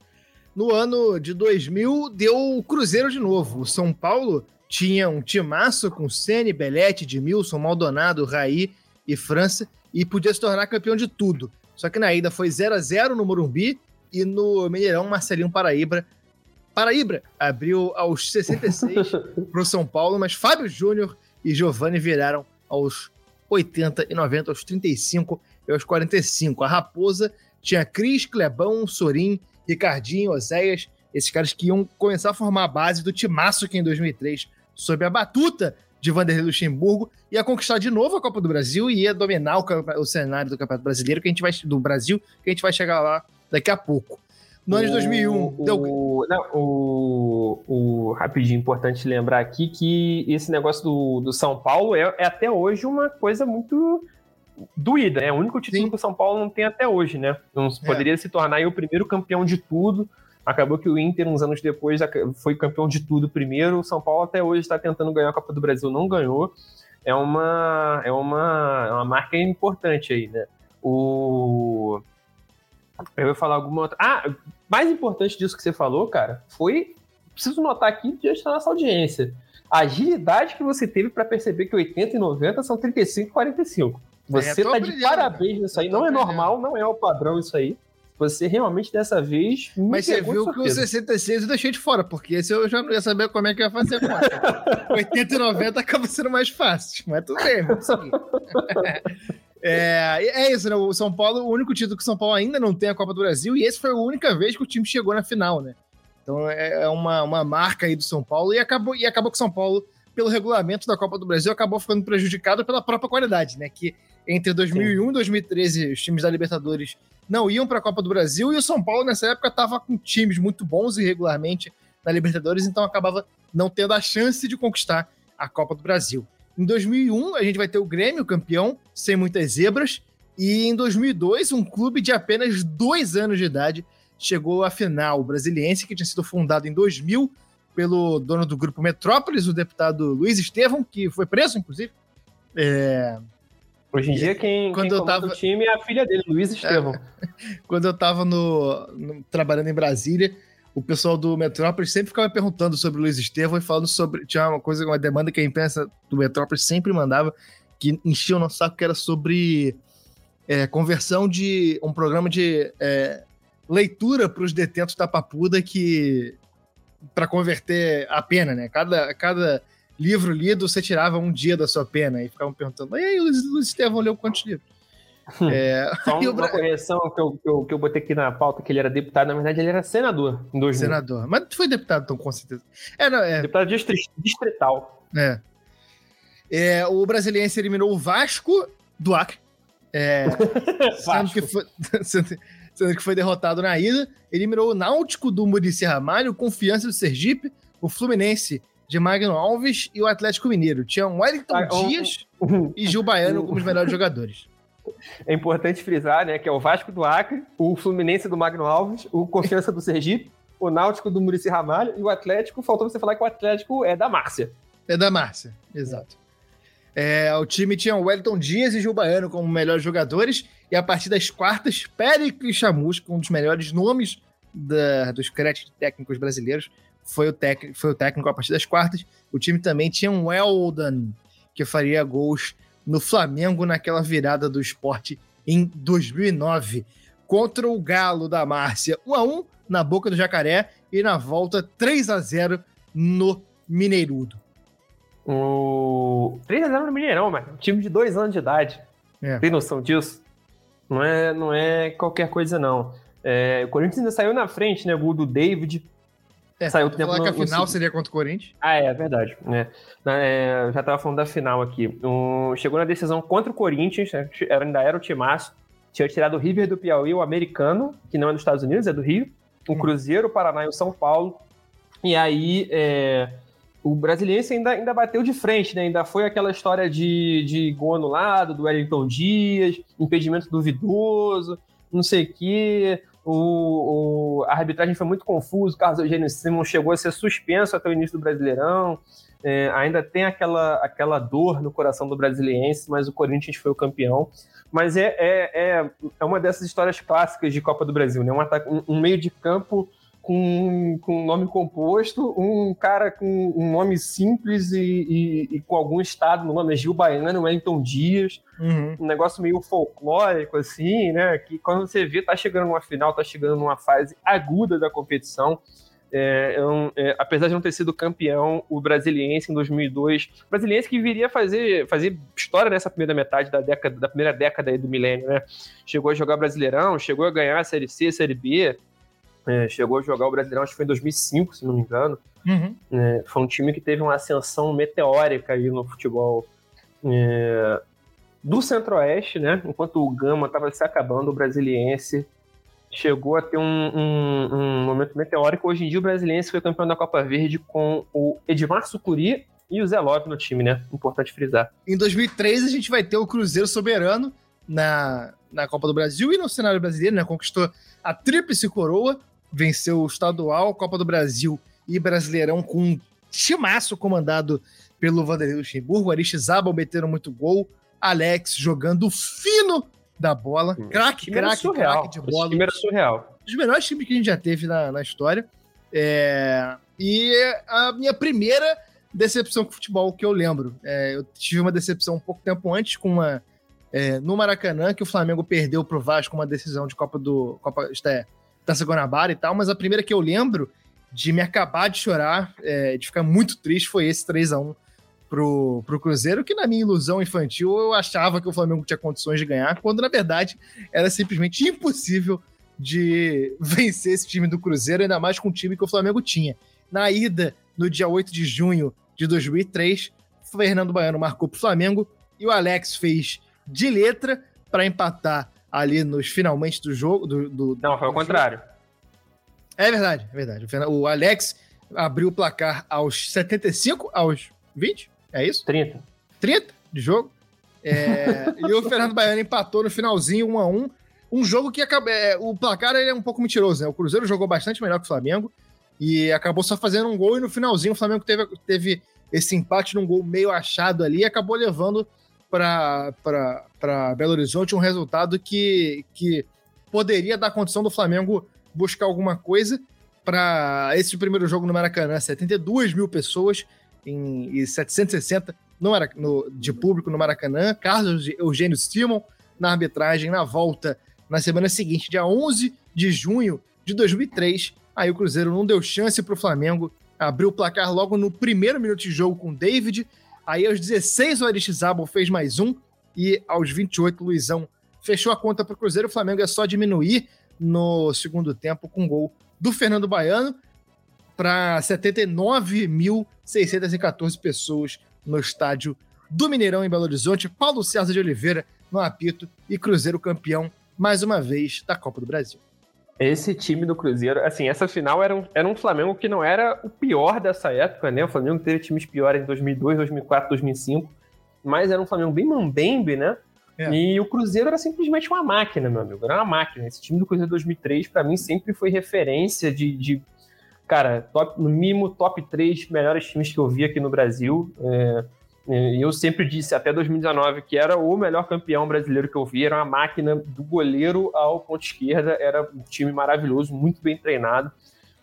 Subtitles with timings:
[0.56, 3.62] No ano de 2000, deu o Cruzeiro de novo.
[3.62, 8.72] O São Paulo tinha um timaço com Sene, Belete, Edmilson, Maldonado, Raí
[9.08, 11.50] e França e podia se tornar campeão de tudo.
[11.76, 13.80] Só que na ida foi 0 a 0 no Morumbi
[14.12, 16.06] e no Mineirão, Marcelinho Paraíba
[16.78, 19.10] Paraíba abriu aos 66
[19.52, 23.10] para o São Paulo, mas Fábio Júnior e Giovanni viraram aos
[23.50, 26.64] 80 e 90, aos 35 e aos 45.
[26.64, 32.66] A Raposa tinha Cris, Clebão, Sorim, Ricardinho, Oséias, esses caras que iam começar a formar
[32.66, 37.80] a base do timaço que em 2003, sob a batuta de Vanderlei Luxemburgo, ia conquistar
[37.80, 39.66] de novo a Copa do Brasil e ia dominar o,
[40.00, 42.72] o cenário do Campeonato Brasileiro, que a gente vai do Brasil, que a gente vai
[42.72, 44.20] chegar lá daqui a pouco.
[44.66, 45.34] No ano de 2001.
[45.34, 46.26] O, deu...
[46.30, 52.14] não, o, o, rapidinho, importante lembrar aqui que esse negócio do, do São Paulo é,
[52.18, 54.06] é até hoje uma coisa muito
[54.76, 55.28] doída, né?
[55.28, 55.90] É o único título Sim.
[55.90, 57.38] que o São Paulo não tem até hoje, né?
[57.52, 57.86] Então, é.
[57.86, 60.08] poderia se tornar o primeiro campeão de tudo.
[60.46, 62.00] Acabou que o Inter, uns anos depois,
[62.36, 63.80] foi campeão de tudo primeiro.
[63.80, 66.54] O São Paulo até hoje está tentando ganhar a Copa do Brasil, não ganhou.
[67.04, 70.46] É uma, é uma, é uma marca importante aí, né?
[70.82, 72.02] O,
[73.16, 73.98] eu ia falar alguma outra.
[74.00, 74.30] Ah,
[74.70, 76.96] mais importante disso que você falou, cara, foi.
[77.34, 79.34] Preciso notar aqui diante da nossa audiência.
[79.70, 84.02] A agilidade que você teve para perceber que 80 e 90 são 35 e 45.
[84.30, 85.90] Você é, tá de parabéns nisso aí.
[85.90, 87.78] Não é normal, não é o padrão isso aí.
[88.20, 89.72] Você realmente dessa vez.
[89.78, 92.92] Mas você viu que o 66 eu deixei de fora, porque esse eu já não
[92.92, 94.00] ia saber como é que ia fazer.
[94.90, 97.04] 80 e 90 acaba sendo mais fácil.
[97.08, 98.12] Mas tudo bem, vamos seguir.
[99.60, 100.76] É, é isso, né?
[100.76, 103.14] O São Paulo, o único título que o São Paulo ainda não tem a Copa
[103.14, 105.76] do Brasil, e esse foi a única vez que o time chegou na final, né?
[106.22, 109.36] Então é, é uma, uma marca aí do São Paulo, e acabou, e acabou que
[109.36, 109.86] o São Paulo,
[110.16, 113.68] pelo regulamento da Copa do Brasil, acabou ficando prejudicado pela própria qualidade, né?
[113.68, 113.96] Que
[114.28, 115.10] entre 2001 Sim.
[115.10, 116.98] e 2013, os times da Libertadores
[117.30, 119.98] não iam para a Copa do Brasil, e o São Paulo nessa época estava com
[119.98, 121.72] times muito bons irregularmente
[122.06, 126.26] na Libertadores, então acabava não tendo a chance de conquistar a Copa do Brasil.
[126.58, 130.02] Em 2001, a gente vai ter o Grêmio campeão, sem muitas zebras.
[130.38, 133.86] E em 2002, um clube de apenas dois anos de idade
[134.18, 135.20] chegou à final.
[135.20, 137.32] O Brasiliense, que tinha sido fundado em 2000
[137.76, 141.92] pelo dono do grupo Metrópolis, o deputado Luiz Estevam, que foi preso, inclusive.
[142.56, 143.20] É...
[143.98, 145.26] Hoje em dia, quem, quando quem eu tava...
[145.26, 146.94] o time é a filha dele, Luiz Estevam.
[146.94, 147.28] É...
[147.68, 150.36] quando eu estava no, no, trabalhando em Brasília,
[150.76, 154.24] o pessoal do Metrópolis sempre ficava perguntando sobre o Luiz Estevam e falando sobre.
[154.28, 157.34] Tinha uma coisa, uma demanda que a imprensa do Metrópolis sempre mandava,
[157.80, 159.76] que enchia o nosso saco, que era sobre
[160.48, 163.24] é, conversão de um programa de é,
[163.68, 166.36] leitura para os detentos da Papuda que.
[167.16, 168.70] para converter a pena, né?
[168.70, 169.64] Cada, cada
[170.00, 173.44] livro lido você tirava um dia da sua pena e ficavam perguntando: e aí, Luiz,
[173.52, 174.78] Luiz Estevam leu quantos livros?
[175.52, 175.92] É...
[176.06, 178.72] Só uma, uma correção que eu, que, eu, que eu botei aqui na pauta, que
[178.72, 180.88] ele era deputado, na verdade ele era senador em 2000.
[180.88, 182.62] Senador, mas foi deputado, então, com certeza.
[182.98, 183.42] É, não, é...
[183.42, 183.68] Deputado
[184.18, 185.06] distrital.
[185.16, 185.40] É.
[186.50, 186.88] é.
[186.88, 189.38] O Brasiliense eliminou o Vasco do Acre.
[189.92, 190.28] É,
[191.00, 191.66] sendo, que foi,
[192.04, 192.38] sendo,
[192.74, 194.08] sendo, que foi derrotado na ida.
[194.32, 200.02] Eliminou o Náutico do Murici Ramalho, Confiança do Sergipe, o Fluminense de Magno Alves e
[200.02, 200.86] o Atlético Mineiro.
[200.86, 202.26] Tinha Wellington ah, Dias
[202.76, 204.48] e Gil Baiano como os melhores jogadores
[205.26, 209.08] é importante frisar, né, que é o Vasco do Acre, o Fluminense do Magno Alves,
[209.12, 213.16] o Confiança do Sergipe, o Náutico do Murici Ramalho e o Atlético, faltou você falar
[213.16, 214.52] que o Atlético é da Márcia.
[214.88, 216.18] É da Márcia, exato.
[216.96, 220.82] É, o time tinha o Wellington Dias e Gil Baiano como melhores jogadores, e a
[220.82, 224.22] partir das quartas, Péricles Chamusco, um dos melhores nomes
[224.54, 226.72] da, dos créditos técnicos brasileiros,
[227.08, 229.06] foi o, tec, foi o técnico a partir das quartas.
[229.32, 231.08] O time também tinha um Weldon,
[231.56, 236.86] que faria gols no Flamengo naquela virada do esporte em 2009
[237.26, 241.62] contra o Galo da Márcia, 1 a 1 na boca do Jacaré e na volta
[241.78, 244.38] 3 a 0 no Mineirudo.
[245.26, 247.48] O 3 a 0 no Mineirão, mano.
[247.54, 248.80] Um time de dois anos de idade.
[249.22, 249.38] É.
[249.40, 250.24] Tem noção disso?
[250.90, 252.94] Não é, não é qualquer coisa, não.
[253.22, 254.96] É, o Corinthians ainda saiu na frente, né?
[254.96, 255.84] O gol do David
[256.60, 257.68] é, Saiu o tempo falar no, que a final no...
[257.68, 258.56] seria contra o Corinthians.
[258.60, 259.38] Ah, é, é verdade.
[259.48, 259.68] É.
[260.06, 262.00] É, já tava falando da final aqui.
[262.04, 265.54] Um, chegou na decisão contra o Corinthians, né, era, ainda era o timaço.
[265.94, 268.94] Tinha tirado o River do Piauí, o americano, que não é dos Estados Unidos, é
[268.94, 269.30] do Rio.
[269.68, 269.78] O hum.
[269.78, 271.38] Cruzeiro, o Paraná e o São Paulo.
[272.04, 273.30] E aí, é,
[273.84, 275.84] o brasileiro ainda, ainda bateu de frente, né?
[275.84, 281.60] Ainda foi aquela história de, de gol anulado, do Wellington Dias, impedimento duvidoso,
[281.92, 286.64] não sei o quê o, o, a arbitragem foi muito confusa, o Carlos Eugênio Simon
[286.64, 289.00] chegou a ser suspenso até o início do Brasileirão,
[289.44, 293.76] é, ainda tem aquela, aquela dor no coração do brasiliense, mas o Corinthians foi o
[293.76, 294.30] campeão.
[294.72, 298.32] Mas é, é, é, é uma dessas histórias clássicas de Copa do Brasil, né?
[298.32, 299.90] um, ataque, um, um meio de campo
[300.28, 305.78] com, com um nome composto, um cara com um nome simples e, e, e com
[305.78, 308.98] algum estado no nome, é Gil Baiano, Wellington Dias, uhum.
[309.00, 311.38] um negócio meio folclórico, assim, né?
[311.38, 315.62] Que quando você vê, tá chegando numa final, tá chegando numa fase aguda da competição.
[316.12, 316.58] É,
[316.98, 321.30] é, apesar de não ter sido campeão, o Brasiliense em 2002, o Brasiliense que viria
[321.30, 325.42] fazer, fazer história nessa primeira metade da década, da primeira década do milênio, né?
[325.86, 328.78] Chegou a jogar Brasileirão, chegou a ganhar a Série C, a Série B,
[329.48, 332.18] é, chegou a jogar o Brasileirão, acho que foi em 2005, se não me engano.
[332.46, 332.76] Uhum.
[332.92, 336.46] É, foi um time que teve uma ascensão meteórica aí no futebol
[337.04, 337.82] é,
[338.44, 339.62] do Centro-Oeste, né?
[339.66, 342.26] Enquanto o Gama estava se acabando, o Brasiliense
[342.90, 345.68] chegou a ter um, um, um, momento meteórico.
[345.68, 349.82] Hoje em dia, o Brasiliense foi campeão da Copa Verde com o Edmar Sucuri e
[349.82, 350.82] o Zé Love no time, né?
[350.94, 351.72] Importante frisar.
[351.86, 354.32] Em 2003, a gente vai ter o Cruzeiro Soberano
[354.68, 357.26] na, na Copa do Brasil e no cenário brasileiro, né?
[357.26, 357.70] Conquistou
[358.04, 359.20] a tríplice coroa
[359.52, 364.62] venceu o estadual, Copa do Brasil e Brasileirão com um timaço comandado
[365.00, 366.12] pelo Vanderlei Luxemburgo.
[366.12, 367.70] Aristizabal meteram muito gol.
[368.00, 369.86] Alex jogando fino
[370.20, 370.76] da bola.
[370.80, 370.90] Hum.
[370.90, 372.48] Craque, craque, craque de bola.
[372.48, 373.38] O time era surreal.
[373.46, 375.48] Dos melhores times que a gente já teve na, na história.
[375.92, 376.76] É...
[377.00, 377.34] E
[377.68, 378.78] a minha primeira
[379.14, 380.76] decepção com futebol que eu lembro.
[380.84, 383.42] É, eu tive uma decepção um pouco tempo antes com uma.
[383.92, 387.58] É, no Maracanã, que o Flamengo perdeu pro Vasco uma decisão de Copa do.
[387.62, 388.26] Copa, isto é,
[388.68, 390.70] Taça Guanabara e tal, mas a primeira que eu lembro
[391.10, 394.76] de me acabar de chorar, é, de ficar muito triste, foi esse 3 a 1
[395.30, 399.40] pro, pro Cruzeiro, que na minha ilusão infantil eu achava que o Flamengo tinha condições
[399.40, 400.60] de ganhar, quando na verdade
[400.92, 402.42] era simplesmente impossível
[402.78, 406.58] de vencer esse time do Cruzeiro, ainda mais com o time que o Flamengo tinha.
[406.92, 410.12] Na ida, no dia 8 de junho de 2003,
[410.44, 412.06] Fernando Baiano marcou pro Flamengo
[412.38, 417.28] e o Alex fez de letra para empatar ali nos finalmente do jogo.
[417.28, 418.62] Do, do Não, foi o contrário.
[419.78, 420.66] É verdade, é verdade.
[420.88, 421.56] O Alex
[421.96, 425.10] abriu o placar aos 75, aos 20?
[425.32, 425.64] É isso?
[425.66, 426.02] 30.
[426.40, 427.32] 30 de jogo.
[427.84, 430.90] É, e o Fernando Baiano empatou no finalzinho, 1 a 1
[431.32, 433.90] Um jogo que acaba, é, o placar é um pouco mentiroso, né?
[433.90, 435.52] O Cruzeiro jogou bastante melhor que o Flamengo
[436.00, 439.02] e acabou só fazendo um gol e no finalzinho o Flamengo teve, teve
[439.32, 442.08] esse empate num gol meio achado ali e acabou levando
[442.50, 446.46] para Belo Horizonte um resultado que, que
[446.92, 449.80] poderia dar condição do Flamengo buscar alguma coisa
[450.24, 452.20] para esse primeiro jogo no Maracanã.
[452.20, 453.66] 72 mil pessoas
[454.06, 457.74] em, e 760 no, no, de público no Maracanã.
[457.74, 459.22] Carlos Eugênio Simon
[459.60, 460.98] na arbitragem na volta
[461.30, 464.74] na semana seguinte, dia 11 de junho de 2003.
[464.96, 468.80] Aí o Cruzeiro não deu chance para o Flamengo, abriu o placar logo no primeiro
[468.80, 470.08] minuto de jogo com David
[470.48, 472.74] Aí aos 16 o Aristizábal fez mais um
[473.18, 474.66] e aos 28 o Luizão
[475.02, 476.08] fechou a conta para o Cruzeiro.
[476.08, 477.28] O Flamengo é só diminuir
[477.60, 480.56] no segundo tempo com gol do Fernando Baiano
[481.36, 485.98] para 79.614 pessoas no estádio
[486.30, 487.50] do Mineirão em Belo Horizonte.
[487.50, 492.26] Paulo César de Oliveira no apito e Cruzeiro campeão mais uma vez da Copa do
[492.26, 492.62] Brasil.
[493.20, 496.80] Esse time do Cruzeiro, assim, essa final era um, era um Flamengo que não era
[496.84, 498.24] o pior dessa época, né?
[498.24, 501.10] O Flamengo teve times piores em 2002, 2004, 2005,
[501.64, 503.38] mas era um Flamengo bem mambembe, né?
[503.78, 503.92] É.
[503.92, 506.26] E o Cruzeiro era simplesmente uma máquina, meu amigo.
[506.26, 506.88] Era uma máquina.
[506.88, 510.22] Esse time do Cruzeiro 2003, para mim, sempre foi referência de, de
[510.88, 514.74] cara, top, no mínimo top 3 melhores times que eu vi aqui no Brasil.
[514.80, 515.26] É,
[515.68, 519.66] eu sempre disse, até 2019, que era o melhor campeão brasileiro que eu vi.
[519.66, 522.38] Era uma máquina do goleiro ao ponto esquerda.
[522.40, 524.72] Era um time maravilhoso, muito bem treinado.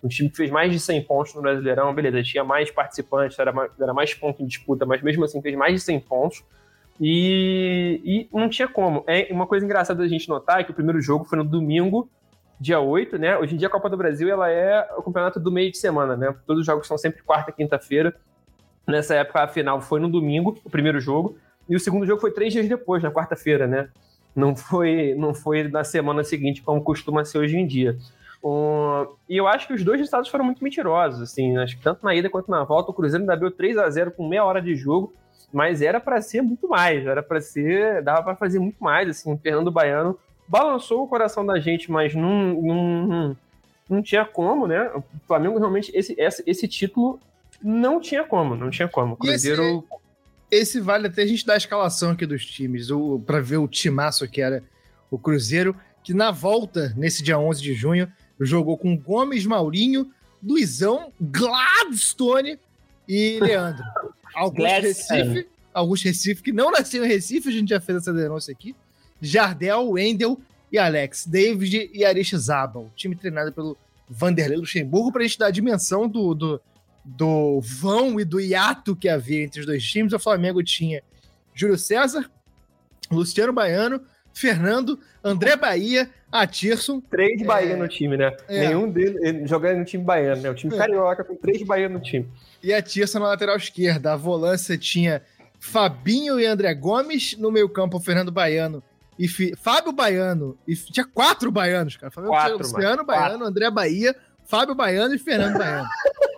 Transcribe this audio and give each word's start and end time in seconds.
Um 0.03 0.09
time 0.09 0.29
que 0.29 0.37
fez 0.37 0.51
mais 0.51 0.71
de 0.71 0.79
100 0.79 1.03
pontos 1.05 1.35
no 1.35 1.41
Brasileirão, 1.41 1.95
beleza, 1.95 2.23
tinha 2.23 2.45
mais 2.45 2.71
participantes, 2.71 3.39
era 3.39 3.53
mais, 3.53 3.71
era 3.81 3.95
mais 3.95 4.13
ponto 4.13 4.43
em 4.43 4.47
disputa, 4.47 4.85
mas 4.85 5.01
mesmo 5.01 5.25
assim 5.25 5.41
fez 5.41 5.57
mais 5.57 5.73
de 5.73 5.81
100 5.81 6.01
pontos. 6.01 6.45
E, 7.01 8.03
e 8.05 8.29
não 8.39 8.49
tinha 8.51 8.69
como. 8.69 9.03
É 9.07 9.29
uma 9.31 9.47
coisa 9.47 9.65
engraçada 9.65 10.03
da 10.03 10.09
gente 10.09 10.29
notar 10.29 10.61
é 10.61 10.65
que 10.65 10.71
o 10.71 10.75
primeiro 10.75 11.01
jogo 11.01 11.25
foi 11.25 11.39
no 11.39 11.45
domingo, 11.45 12.07
dia 12.61 12.79
8, 12.81 13.19
né? 13.19 13.39
Hoje 13.39 13.55
em 13.55 13.57
dia 13.57 13.69
a 13.69 13.71
Copa 13.71 13.89
do 13.89 13.97
Brasil 13.97 14.29
ela 14.29 14.51
é 14.51 14.87
o 14.95 15.03
campeonato 15.03 15.41
do 15.41 15.51
meio 15.51 15.71
de 15.71 15.79
semana, 15.79 16.15
né? 16.17 16.35
Todos 16.47 16.61
os 16.61 16.67
jogos 16.67 16.87
são 16.87 16.99
sempre 16.99 17.23
quarta 17.23 17.51
e 17.51 17.55
quinta-feira. 17.55 18.15
Nessa 18.87 19.15
época 19.15 19.43
a 19.43 19.49
final 19.49 19.81
foi 19.81 20.01
no 20.01 20.09
domingo, 20.09 20.59
o 20.65 20.71
primeiro 20.71 21.01
jogo, 21.01 21.37
e 21.69 21.75
o 21.75 21.81
segundo 21.81 22.07
jogo 22.07 22.21
foi 22.21 22.31
três 22.31 22.53
dias 22.53 22.69
depois, 22.69 23.03
na 23.03 23.11
quarta-feira, 23.11 23.67
né? 23.67 23.89
Não 24.37 24.55
foi, 24.55 25.15
não 25.17 25.33
foi 25.33 25.69
na 25.69 25.85
semana 25.85 26.23
seguinte, 26.23 26.63
como 26.63 26.83
costuma 26.83 27.25
ser 27.25 27.39
hoje 27.39 27.57
em 27.57 27.67
dia. 27.67 27.97
Um, 28.43 29.07
e 29.27 29.39
eu 29.39 29.49
acho 29.49 29.67
que 29.67 29.73
os 29.73 29.83
dois 29.83 29.99
resultados 29.99 30.29
foram 30.29 30.45
muito 30.45 30.63
mentirosos, 30.63 31.23
assim, 31.23 31.57
acho 31.57 31.79
que 31.79 31.83
tanto 31.83 32.05
na 32.05 32.15
ida 32.15 32.29
quanto 32.29 32.51
na 32.51 32.63
volta, 32.63 32.91
o 32.91 32.95
Cruzeiro 32.95 33.23
ainda 33.23 33.33
abriu 33.33 33.51
3 33.51 33.79
a 33.79 33.89
0 33.89 34.11
com 34.11 34.29
meia 34.29 34.45
hora 34.45 34.61
de 34.61 34.75
jogo, 34.75 35.15
mas 35.51 35.81
era 35.81 35.99
para 35.99 36.21
ser 36.21 36.43
muito 36.43 36.69
mais, 36.69 37.07
era 37.07 37.23
para 37.23 37.41
ser, 37.41 38.03
dava 38.03 38.23
para 38.23 38.37
fazer 38.37 38.59
muito 38.59 38.85
mais, 38.85 39.09
assim, 39.09 39.33
o 39.33 39.39
Fernando 39.39 39.71
Baiano 39.71 40.19
balançou 40.47 41.03
o 41.03 41.09
coração 41.09 41.47
da 41.47 41.59
gente, 41.59 41.91
mas 41.91 42.15
não, 42.15 42.61
não, 42.61 43.37
não 43.89 44.03
tinha 44.03 44.27
como, 44.27 44.67
né? 44.67 44.91
O 44.95 45.03
Flamengo 45.27 45.59
realmente, 45.59 45.91
esse, 45.95 46.15
esse, 46.19 46.43
esse 46.47 46.69
título 46.69 47.19
não 47.65 47.99
tinha 47.99 48.23
como, 48.25 48.55
não 48.55 48.69
tinha 48.69 48.87
como. 48.87 49.15
O 49.15 49.17
Cruzeiro... 49.17 49.83
Esse, 50.51 50.63
esse, 50.63 50.81
vale 50.81 51.07
até 51.07 51.23
a 51.23 51.27
gente 51.27 51.47
dar 51.47 51.55
a 51.55 51.57
escalação 51.57 52.11
aqui 52.11 52.27
dos 52.27 52.45
times, 52.45 52.89
para 53.25 53.41
ver 53.41 53.57
o 53.57 53.67
timaço 53.67 54.29
que 54.29 54.43
era 54.43 54.63
o 55.11 55.19
Cruzeiro, 55.19 55.75
que 56.03 56.13
na 56.13 56.31
volta, 56.31 56.93
nesse 56.95 57.23
dia 57.23 57.39
11 57.39 57.63
de 57.63 57.73
junho, 57.73 58.13
jogou 58.39 58.77
com 58.77 58.95
Gomes, 58.95 59.47
Maurinho, 59.47 60.13
Luizão, 60.43 61.11
Gladstone 61.19 62.59
e 63.09 63.39
Leandro. 63.43 63.83
Augusto 64.35 64.83
Recife, 64.83 65.49
Augusto 65.73 66.05
Recife, 66.05 66.43
que 66.43 66.53
não 66.53 66.71
nasceu 66.71 67.03
em 67.05 67.09
Recife, 67.09 67.49
a 67.49 67.53
gente 67.53 67.71
já 67.71 67.81
fez 67.81 67.99
essa 67.99 68.13
denúncia 68.13 68.53
aqui. 68.53 68.77
Jardel, 69.23 69.89
Wendel 69.91 70.39
e 70.71 70.77
Alex, 70.77 71.27
David 71.27 71.91
e 71.95 72.05
Aristizabal. 72.05 72.91
Time 72.95 73.17
treinado 73.17 73.53
pelo 73.53 73.79
Vanderlei 74.09 74.59
Luxemburgo 74.59 75.11
para 75.11 75.23
a 75.23 75.27
gente 75.27 75.39
dar 75.39 75.47
a 75.47 75.51
dimensão 75.51 76.07
do, 76.07 76.35
do, 76.35 76.61
do 77.05 77.61
vão 77.61 78.19
e 78.19 78.25
do 78.25 78.41
hiato 78.41 78.97
que 78.97 79.09
havia 79.09 79.43
entre 79.43 79.61
os 79.61 79.67
dois 79.67 79.85
times. 79.85 80.13
O 80.13 80.19
Flamengo 80.19 80.63
tinha 80.63 81.03
Júlio 81.55 81.77
César, 81.77 82.31
Luciano 83.11 83.53
Baiano, 83.53 84.01
Fernando, 84.33 84.99
André 85.23 85.57
Bahia, 85.57 86.11
Atirson. 86.33 87.01
Três 87.01 87.41
é... 87.41 87.45
Bahia 87.45 87.77
no 87.77 87.87
time, 87.87 88.17
né? 88.17 88.37
É... 88.49 88.69
Nenhum 88.69 88.91
deles 88.91 89.49
jogando 89.49 89.79
no 89.79 89.85
time 89.85 90.03
baiano, 90.03 90.43
né? 90.43 90.51
O 90.51 90.55
time 90.55 90.75
é. 90.75 90.79
carioca 90.79 91.23
com 91.23 91.37
três 91.37 91.63
Bahia 91.63 91.89
no 91.89 92.01
time. 92.01 92.29
E 92.63 92.73
Atirson 92.73 93.21
na 93.21 93.29
lateral 93.29 93.57
esquerda. 93.57 94.13
A 94.13 94.17
volância 94.17 94.77
tinha 94.77 95.23
Fabinho 95.61 96.41
e 96.41 96.47
André 96.47 96.75
Gomes. 96.75 97.37
No 97.39 97.53
meio-campo, 97.53 98.01
Fernando 98.01 98.33
Baiano 98.33 98.83
e. 99.19 99.29
Fábio 99.57 99.93
Baiano. 99.93 100.59
E 100.67 100.75
tinha 100.75 101.07
quatro 101.07 101.53
baianos, 101.53 101.97
cara. 101.97 102.11
Fábio 102.11 102.31
quatro, 102.31 102.59
Luciano 102.59 103.05
Baiano. 103.05 103.45
André 103.45 103.71
Bahia, 103.71 104.17
Fábio 104.45 104.75
Baiano 104.75 105.15
e 105.15 105.19
Fernando 105.19 105.59
Baiano. 105.59 105.89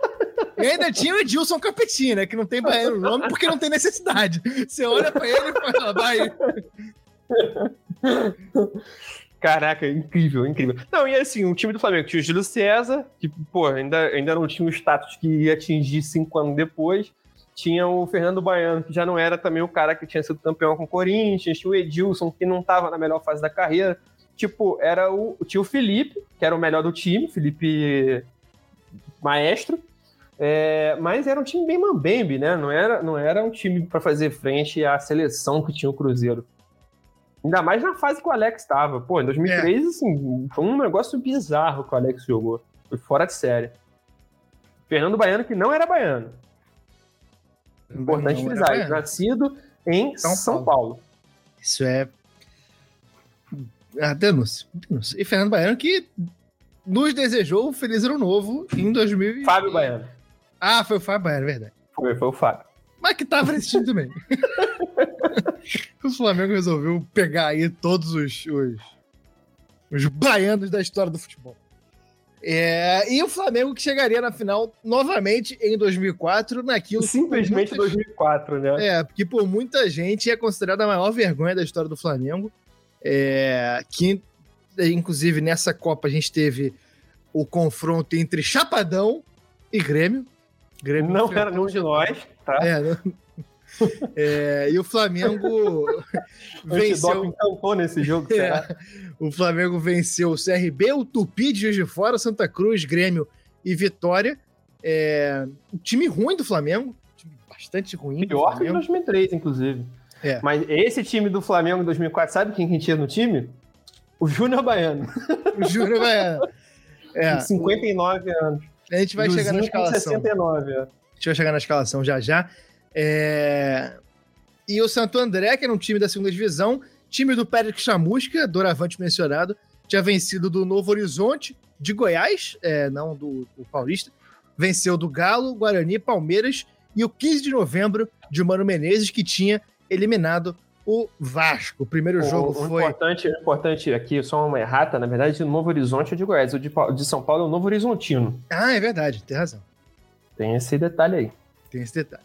E 0.57 0.65
ainda 0.65 0.91
tinha 0.91 1.13
o 1.13 1.17
Edilson 1.17 1.59
Capetinho, 1.59 2.15
né? 2.15 2.25
Que 2.25 2.35
não 2.35 2.45
tem 2.45 2.61
baiano 2.61 2.95
no 2.95 3.01
nome 3.01 3.27
porque 3.27 3.47
não 3.47 3.57
tem 3.57 3.69
necessidade. 3.69 4.41
Você 4.67 4.85
olha 4.85 5.11
pra 5.11 5.27
ele 5.27 5.49
e 5.49 5.71
fala, 5.71 5.93
vai. 5.93 6.33
Caraca, 9.39 9.87
incrível, 9.87 10.47
incrível. 10.47 10.75
Não, 10.91 11.07
e 11.07 11.15
assim, 11.15 11.45
o 11.45 11.53
time 11.53 11.71
do 11.71 11.79
Flamengo 11.79 12.07
tinha 12.07 12.19
o 12.19 12.23
Júlio 12.23 12.43
César, 12.43 13.05
que, 13.19 13.29
pô, 13.51 13.67
ainda, 13.67 14.07
ainda 14.07 14.33
não 14.33 14.47
tinha 14.47 14.67
o 14.67 14.71
status 14.71 15.15
que 15.17 15.27
ia 15.27 15.53
atingir 15.53 16.01
cinco 16.01 16.39
anos 16.39 16.55
depois. 16.55 17.13
Tinha 17.53 17.87
o 17.87 18.05
Fernando 18.07 18.41
Baiano, 18.41 18.83
que 18.83 18.93
já 18.93 19.05
não 19.05 19.17
era 19.17 19.37
também 19.37 19.61
o 19.63 19.67
cara 19.67 19.95
que 19.95 20.05
tinha 20.05 20.21
sido 20.21 20.39
campeão 20.39 20.75
com 20.75 20.83
o 20.83 20.87
Corinthians. 20.87 21.57
Tinha 21.57 21.71
o 21.71 21.75
Edilson, 21.75 22.31
que 22.31 22.45
não 22.45 22.59
estava 22.61 22.89
na 22.89 22.97
melhor 22.97 23.23
fase 23.23 23.41
da 23.41 23.49
carreira. 23.49 23.99
Tipo, 24.35 24.77
era 24.79 25.11
o. 25.11 25.35
Tinha 25.45 25.61
o 25.61 25.63
Felipe, 25.63 26.21
que 26.37 26.45
era 26.45 26.55
o 26.55 26.59
melhor 26.59 26.83
do 26.83 26.91
time, 26.91 27.27
Felipe 27.27 28.23
Maestro. 29.21 29.79
É, 30.39 30.95
mas 30.99 31.25
era 31.25 31.39
um 31.39 31.43
time 31.43 31.65
bem 31.65 31.79
mambembe, 31.79 32.37
né? 32.37 32.55
Não 32.55 32.71
era, 32.71 33.01
não 33.01 33.17
era 33.17 33.43
um 33.43 33.49
time 33.49 33.85
para 33.85 33.99
fazer 33.99 34.29
frente 34.29 34.85
à 34.85 34.99
seleção 34.99 35.63
que 35.63 35.73
tinha 35.73 35.89
o 35.89 35.93
Cruzeiro. 35.93 36.45
Ainda 37.43 37.61
mais 37.61 37.81
na 37.81 37.95
fase 37.95 38.21
que 38.21 38.27
o 38.27 38.31
Alex 38.31 38.61
estava. 38.61 39.01
Pô, 39.01 39.21
em 39.21 39.25
2003, 39.25 39.83
é. 39.83 39.87
assim, 39.87 40.47
foi 40.53 40.65
um 40.65 40.77
negócio 40.77 41.17
bizarro 41.17 41.83
que 41.83 41.93
o 41.93 41.97
Alex 41.97 42.25
jogou. 42.25 42.63
Foi 42.87 42.97
fora 42.97 43.25
de 43.25 43.33
série. 43.33 43.71
Fernando 44.87 45.17
Baiano, 45.17 45.43
que 45.43 45.55
não 45.55 45.73
era 45.73 45.85
baiano. 45.85 46.29
Importante 47.93 48.43
frisar, 48.43 48.89
nascido 48.89 49.57
em 49.85 50.15
São, 50.17 50.35
São 50.35 50.63
Paulo. 50.63 50.65
Paulo. 50.65 50.99
Isso 51.61 51.83
é. 51.83 52.07
Ah, 53.99 54.13
denúncia, 54.13 54.67
denúncia. 54.73 55.19
E 55.19 55.25
Fernando 55.25 55.49
Baiano, 55.49 55.77
que 55.77 56.07
nos 56.85 57.13
desejou 57.13 57.69
um 57.69 57.73
feliz 57.73 58.03
ano 58.03 58.17
novo 58.17 58.67
em 58.75 58.91
2000. 58.91 59.43
Fábio 59.43 59.71
Baiano. 59.71 60.16
Ah, 60.59 60.83
foi 60.83 60.97
o 60.97 61.01
Fábio 61.01 61.25
Baiano, 61.25 61.43
é 61.43 61.51
verdade. 61.51 61.73
Foi, 61.93 62.15
foi 62.15 62.27
o 62.27 62.33
Fábio. 62.33 62.65
Mas 62.99 63.13
que 63.13 63.25
tava 63.25 63.51
nesse 63.51 63.69
time 63.69 63.85
também. 63.85 64.09
o 66.03 66.09
Flamengo 66.09 66.53
resolveu 66.53 67.05
pegar 67.13 67.47
aí 67.47 67.69
todos 67.69 68.13
os, 68.13 68.45
os, 68.45 68.81
os 69.91 70.05
baianos 70.07 70.69
da 70.69 70.81
história 70.81 71.11
do 71.11 71.19
futebol. 71.19 71.55
É, 72.41 73.11
e 73.11 73.21
o 73.23 73.27
Flamengo 73.27 73.73
que 73.73 73.81
chegaria 73.81 74.21
na 74.21 74.31
final 74.31 74.71
novamente 74.83 75.57
em 75.59 75.77
2004, 75.77 76.61
naquilo 76.61 77.01
Simplesmente 77.01 77.71
muitas, 77.71 77.77
2004, 77.77 78.59
né? 78.59 78.87
É, 78.87 79.03
porque 79.03 79.25
por 79.25 79.47
muita 79.47 79.89
gente 79.89 80.29
é 80.29 80.37
considerada 80.37 80.83
a 80.83 80.87
maior 80.87 81.11
vergonha 81.11 81.55
da 81.55 81.63
história 81.63 81.89
do 81.89 81.97
Flamengo. 81.97 82.51
É, 83.03 83.83
que, 83.89 84.21
inclusive, 84.77 85.41
nessa 85.41 85.73
Copa 85.73 86.07
a 86.07 86.11
gente 86.11 86.31
teve 86.31 86.73
o 87.33 87.45
confronto 87.45 88.15
entre 88.15 88.41
Chapadão 88.43 89.23
e 89.71 89.79
Grêmio. 89.79 90.25
Grêmio 90.83 91.11
não 91.11 91.31
era 91.31 91.49
nenhum 91.51 91.65
de 91.65 91.79
nós, 91.79 92.17
tá? 92.45 92.59
É, 92.61 92.79
não, 92.79 92.97
é, 94.15 94.69
e 94.71 94.79
o 94.79 94.83
Flamengo 94.83 95.85
venceu. 96.63 97.25
encantou 97.25 97.75
nesse 97.75 98.03
jogo, 98.03 98.33
é, 98.33 98.75
O 99.19 99.31
Flamengo 99.31 99.79
venceu 99.79 100.31
o 100.31 100.35
CRB, 100.35 100.93
o 100.93 101.03
Tupi 101.05 101.51
de 101.51 101.61
Juiz 101.61 101.75
de 101.75 101.85
Fora, 101.85 102.17
Santa 102.17 102.47
Cruz, 102.47 102.85
Grêmio 102.85 103.27
e 103.63 103.75
Vitória. 103.75 104.39
É, 104.83 105.45
um 105.73 105.77
time 105.77 106.07
ruim 106.07 106.37
do 106.37 106.45
Flamengo, 106.45 106.95
time 107.17 107.33
bastante 107.49 107.95
ruim. 107.95 108.27
Pior 108.27 108.57
que 108.57 108.65
em 108.65 108.71
2003, 108.71 109.33
inclusive. 109.33 109.83
É. 110.23 110.39
Mas 110.41 110.63
esse 110.69 111.03
time 111.03 111.29
do 111.29 111.41
Flamengo 111.41 111.81
em 111.81 111.85
2004, 111.85 112.33
sabe 112.33 112.55
quem 112.55 112.67
que 112.67 112.79
tinha 112.79 112.95
no 112.95 113.07
time? 113.07 113.49
O 114.19 114.27
Júnior 114.27 114.63
Baiano. 114.63 115.07
O 115.57 115.67
Júnior 115.67 115.99
Baiano. 115.99 116.47
É. 117.15 117.39
59 117.39 118.31
anos. 118.43 118.63
A 118.91 118.97
gente 118.97 119.15
vai 119.15 119.29
chegar 119.29 119.53
na 119.53 119.59
escalação. 119.59 120.13
69, 120.13 120.71
é. 120.71 120.75
A 120.81 120.87
gente 121.15 121.25
vai 121.25 121.35
chegar 121.35 121.51
na 121.51 121.57
escalação 121.57 122.03
já 122.03 122.19
já. 122.19 122.49
É... 122.93 123.93
E 124.67 124.81
o 124.81 124.87
Santo 124.87 125.17
André, 125.17 125.55
que 125.55 125.63
era 125.63 125.73
um 125.73 125.77
time 125.77 125.99
da 125.99 126.09
segunda 126.09 126.31
divisão, 126.31 126.81
time 127.09 127.35
do 127.35 127.45
Pérez 127.45 127.75
Chamusca, 127.77 128.47
doravante 128.47 128.99
mencionado, 128.99 129.55
tinha 129.87 130.01
vencido 130.01 130.49
do 130.49 130.65
Novo 130.65 130.91
Horizonte, 130.91 131.55
de 131.79 131.93
Goiás, 131.93 132.57
é, 132.61 132.89
não 132.89 133.15
do, 133.15 133.47
do, 133.57 133.63
Paulista, 133.71 134.11
venceu 134.57 134.97
do 134.97 135.07
Galo, 135.07 135.55
Guarani, 135.55 135.99
Palmeiras 135.99 136.65
e 136.95 137.03
o 137.03 137.09
15 137.09 137.43
de 137.43 137.49
novembro 137.51 138.09
de 138.29 138.43
Mano 138.43 138.65
Menezes, 138.65 139.09
que 139.09 139.23
tinha 139.23 139.61
eliminado 139.89 140.57
o 140.87 141.09
Vasco. 141.19 141.83
O 141.83 141.85
primeiro 141.85 142.23
jogo 142.23 142.47
o, 142.47 142.63
o 142.63 142.67
foi. 142.69 142.83
Importante, 142.83 143.27
importante 143.27 143.93
aqui, 143.93 144.23
só 144.23 144.47
uma 144.47 144.57
errata, 144.57 144.97
na 144.97 145.05
verdade, 145.05 145.43
o 145.43 145.45
Novo 145.45 145.67
Horizonte 145.67 146.13
é 146.13 146.17
de 146.17 146.23
Goiás, 146.23 146.53
o 146.53 146.59
de, 146.59 146.71
de 146.95 147.05
São 147.05 147.21
Paulo 147.21 147.43
é 147.43 147.47
o 147.47 147.49
Novo 147.49 147.65
Horizontino. 147.65 148.41
Ah, 148.49 148.71
é 148.71 148.79
verdade, 148.79 149.21
tem 149.21 149.35
razão. 149.35 149.61
Tem 150.37 150.55
esse 150.55 150.77
detalhe 150.77 151.15
aí. 151.17 151.31
Tem 151.69 151.81
esse 151.81 151.93
detalhe. 151.93 152.23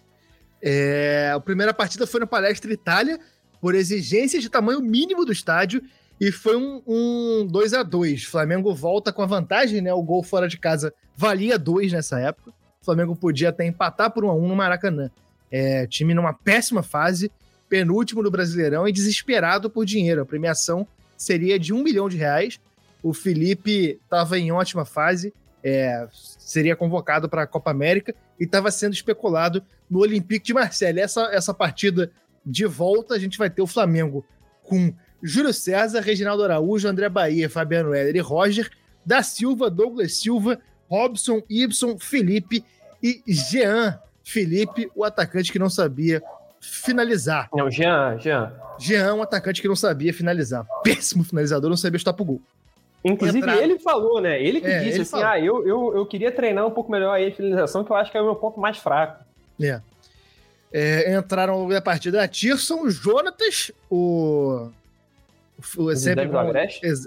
É, 0.62 1.32
a 1.34 1.40
primeira 1.40 1.74
partida 1.74 2.06
foi 2.06 2.20
no 2.20 2.26
Palestra 2.26 2.72
Itália, 2.72 3.18
por 3.60 3.74
exigências 3.74 4.40
de 4.40 4.48
tamanho 4.48 4.80
mínimo 4.80 5.24
do 5.24 5.32
estádio, 5.32 5.82
e 6.20 6.30
foi 6.30 6.56
um, 6.56 6.80
um 6.86 7.46
2 7.50 7.74
a 7.74 7.82
2 7.82 8.22
Flamengo 8.22 8.72
volta 8.72 9.12
com 9.12 9.22
a 9.22 9.26
vantagem, 9.26 9.80
né? 9.80 9.92
O 9.92 10.02
gol 10.02 10.22
fora 10.22 10.46
de 10.46 10.56
casa 10.56 10.94
valia 11.16 11.58
2 11.58 11.92
nessa 11.92 12.20
época. 12.20 12.50
O 12.80 12.84
Flamengo 12.84 13.16
podia 13.16 13.48
até 13.48 13.66
empatar 13.66 14.12
por 14.12 14.24
1 14.24 14.30
a 14.30 14.34
1 14.34 14.46
no 14.46 14.54
Maracanã. 14.54 15.10
É, 15.50 15.84
time 15.88 16.14
numa 16.14 16.32
péssima 16.32 16.82
fase, 16.82 17.30
penúltimo 17.72 18.22
no 18.22 18.30
Brasileirão 18.30 18.86
e 18.86 18.92
desesperado 18.92 19.70
por 19.70 19.86
dinheiro. 19.86 20.20
A 20.20 20.26
premiação 20.26 20.86
seria 21.16 21.58
de 21.58 21.72
um 21.72 21.82
milhão 21.82 22.06
de 22.06 22.18
reais. 22.18 22.60
O 23.02 23.14
Felipe 23.14 23.98
estava 24.04 24.38
em 24.38 24.52
ótima 24.52 24.84
fase, 24.84 25.32
é, 25.64 26.06
seria 26.12 26.76
convocado 26.76 27.30
para 27.30 27.44
a 27.44 27.46
Copa 27.46 27.70
América 27.70 28.14
e 28.38 28.44
estava 28.44 28.70
sendo 28.70 28.92
especulado 28.92 29.64
no 29.88 30.00
Olympique 30.00 30.44
de 30.44 30.52
Marseille. 30.52 31.00
Essa, 31.00 31.30
essa 31.32 31.54
partida 31.54 32.12
de 32.44 32.66
volta, 32.66 33.14
a 33.14 33.18
gente 33.18 33.38
vai 33.38 33.48
ter 33.48 33.62
o 33.62 33.66
Flamengo 33.66 34.22
com 34.62 34.92
Júlio 35.22 35.54
César, 35.54 36.02
Reginaldo 36.02 36.44
Araújo, 36.44 36.86
André 36.86 37.08
Bahia, 37.08 37.48
Fabiano 37.48 37.94
Heller 37.94 38.16
e 38.16 38.20
Roger, 38.20 38.70
da 39.02 39.22
Silva, 39.22 39.70
Douglas 39.70 40.12
Silva, 40.12 40.58
Robson, 40.90 41.40
Ibson, 41.48 41.98
Felipe 41.98 42.62
e 43.02 43.22
Jean 43.26 43.98
Felipe, 44.22 44.90
o 44.94 45.04
atacante 45.04 45.50
que 45.50 45.58
não 45.58 45.70
sabia 45.70 46.22
finalizar. 46.62 47.48
Não, 47.52 47.68
Jean, 47.68 48.16
Jean. 48.18 48.52
Jean, 48.78 49.14
um 49.14 49.22
atacante 49.22 49.60
que 49.60 49.68
não 49.68 49.74
sabia 49.74 50.14
finalizar. 50.14 50.64
Péssimo 50.84 51.24
finalizador, 51.24 51.68
não 51.68 51.76
sabia 51.76 51.98
chutar 51.98 52.12
pro 52.12 52.24
gol. 52.24 52.40
Inclusive, 53.04 53.38
Entrar... 53.38 53.60
ele 53.60 53.80
falou, 53.80 54.20
né? 54.20 54.40
Ele 54.40 54.60
que 54.60 54.68
é, 54.68 54.78
disse 54.78 54.90
ele 54.90 55.02
assim: 55.02 55.10
falou. 55.10 55.26
ah, 55.26 55.40
eu, 55.40 55.66
eu, 55.66 55.96
eu 55.96 56.06
queria 56.06 56.30
treinar 56.30 56.64
um 56.64 56.70
pouco 56.70 56.90
melhor 56.90 57.12
aí 57.12 57.26
a 57.26 57.34
finalização, 57.34 57.82
que 57.82 57.90
eu 57.90 57.96
acho 57.96 58.12
que 58.12 58.16
é 58.16 58.20
o 58.20 58.24
meu 58.24 58.36
ponto 58.36 58.60
mais 58.60 58.78
fraco. 58.78 59.24
É. 59.60 59.80
é 60.72 61.16
entraram 61.16 61.66
na 61.68 61.80
partida 61.80 62.22
a 62.22 62.28
Tirson, 62.28 62.82
o 62.82 62.90
Jonatas, 62.90 63.72
o. 63.90 64.70
o, 65.76 65.82
o 65.82 65.96
sempre 65.96 66.26
bom, 66.26 66.52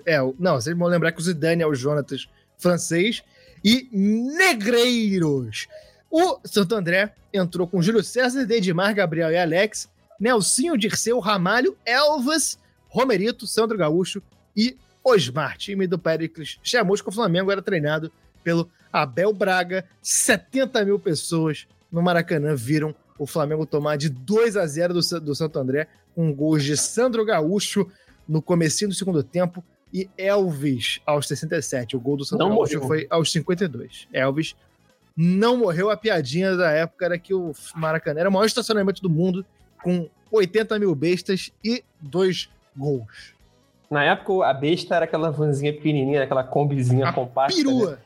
é, 0.06 0.34
não, 0.38 0.60
sempre 0.60 0.80
bom 0.80 0.88
lembrar 0.88 1.14
que 1.14 1.20
o 1.20 1.24
Zidane 1.24 1.64
é 1.64 1.68
o 1.68 1.74
Jonatas 1.74 2.28
francês. 2.58 3.24
E 3.64 3.90
Negreiros. 3.92 5.68
O 6.10 6.40
Santo 6.46 6.76
André 6.76 7.14
entrou 7.34 7.68
com 7.68 7.82
Júlio 7.82 8.04
César, 8.04 8.46
Dedimar, 8.46 8.96
Gabriel 8.96 9.32
e 9.32 9.38
Alex, 9.38 9.90
Nelsinho, 10.20 10.78
Dirceu, 10.78 11.20
Ramalho, 11.20 11.78
Elvas, 11.86 12.58
Romerito, 12.88 13.46
Sandro 13.46 13.78
Gaúcho 13.78 14.22
e 14.56 14.78
Osmar, 15.04 15.58
time 15.58 15.86
do 15.86 16.00
Pericles 16.00 16.58
Chamusca. 16.64 17.10
O 17.10 17.14
Flamengo 17.14 17.52
era 17.52 17.62
treinado 17.62 18.12
pelo 18.44 18.70
Abel 18.92 19.34
Braga. 19.34 19.86
70 20.02 20.86
mil 20.86 20.98
pessoas 20.98 21.68
no 21.92 22.02
Maracanã 22.02 22.56
viram 22.56 22.96
o 23.18 23.28
Flamengo 23.28 23.66
tomar 23.66 23.98
de 23.98 24.10
2 24.10 24.58
a 24.58 24.66
0 24.66 24.94
do, 24.94 25.20
do 25.22 25.36
Santo 25.36 25.60
André, 25.60 25.88
com 26.14 26.34
gols 26.34 26.64
de 26.64 26.76
Sandro 26.78 27.26
Gaúcho 27.26 27.90
no 28.28 28.42
comecinho 28.42 28.90
do 28.90 28.96
segundo 28.96 29.24
tempo 29.24 29.64
e 29.94 30.10
Elvis 30.18 31.02
aos 31.06 31.28
67. 31.28 31.96
O 31.96 32.00
gol 32.00 32.18
do 32.18 32.26
Santo 32.26 32.40
não 32.40 32.50
Gaúcho 32.50 32.76
morreu. 32.76 32.88
foi 32.88 33.08
aos 33.10 33.32
52. 33.32 34.08
Elvis 34.12 34.56
não 35.16 35.58
morreu. 35.58 35.90
A 35.90 35.98
piadinha 35.98 36.56
da 36.56 36.72
época 36.72 37.06
era 37.06 37.18
que 37.18 37.34
o 37.34 37.54
Maracanã 37.76 38.22
era 38.22 38.30
o 38.30 38.32
maior 38.32 38.46
estacionamento 38.46 39.02
do 39.02 39.10
mundo, 39.10 39.46
com 39.84 40.10
80 40.32 40.80
mil 40.80 40.94
bestas 40.94 41.52
e 41.64 41.84
dois 42.00 42.50
gols. 42.76 43.34
Na 43.90 44.04
época, 44.04 44.48
a 44.48 44.54
besta 44.54 44.96
era 44.96 45.06
aquela 45.06 45.32
vanzinha 45.32 45.72
pequenininha, 45.72 46.24
aquela 46.24 46.44
combizinha 46.44 47.08
a 47.08 47.14
compacta. 47.14 47.56
Perua! 47.56 47.92
Né? 47.92 47.98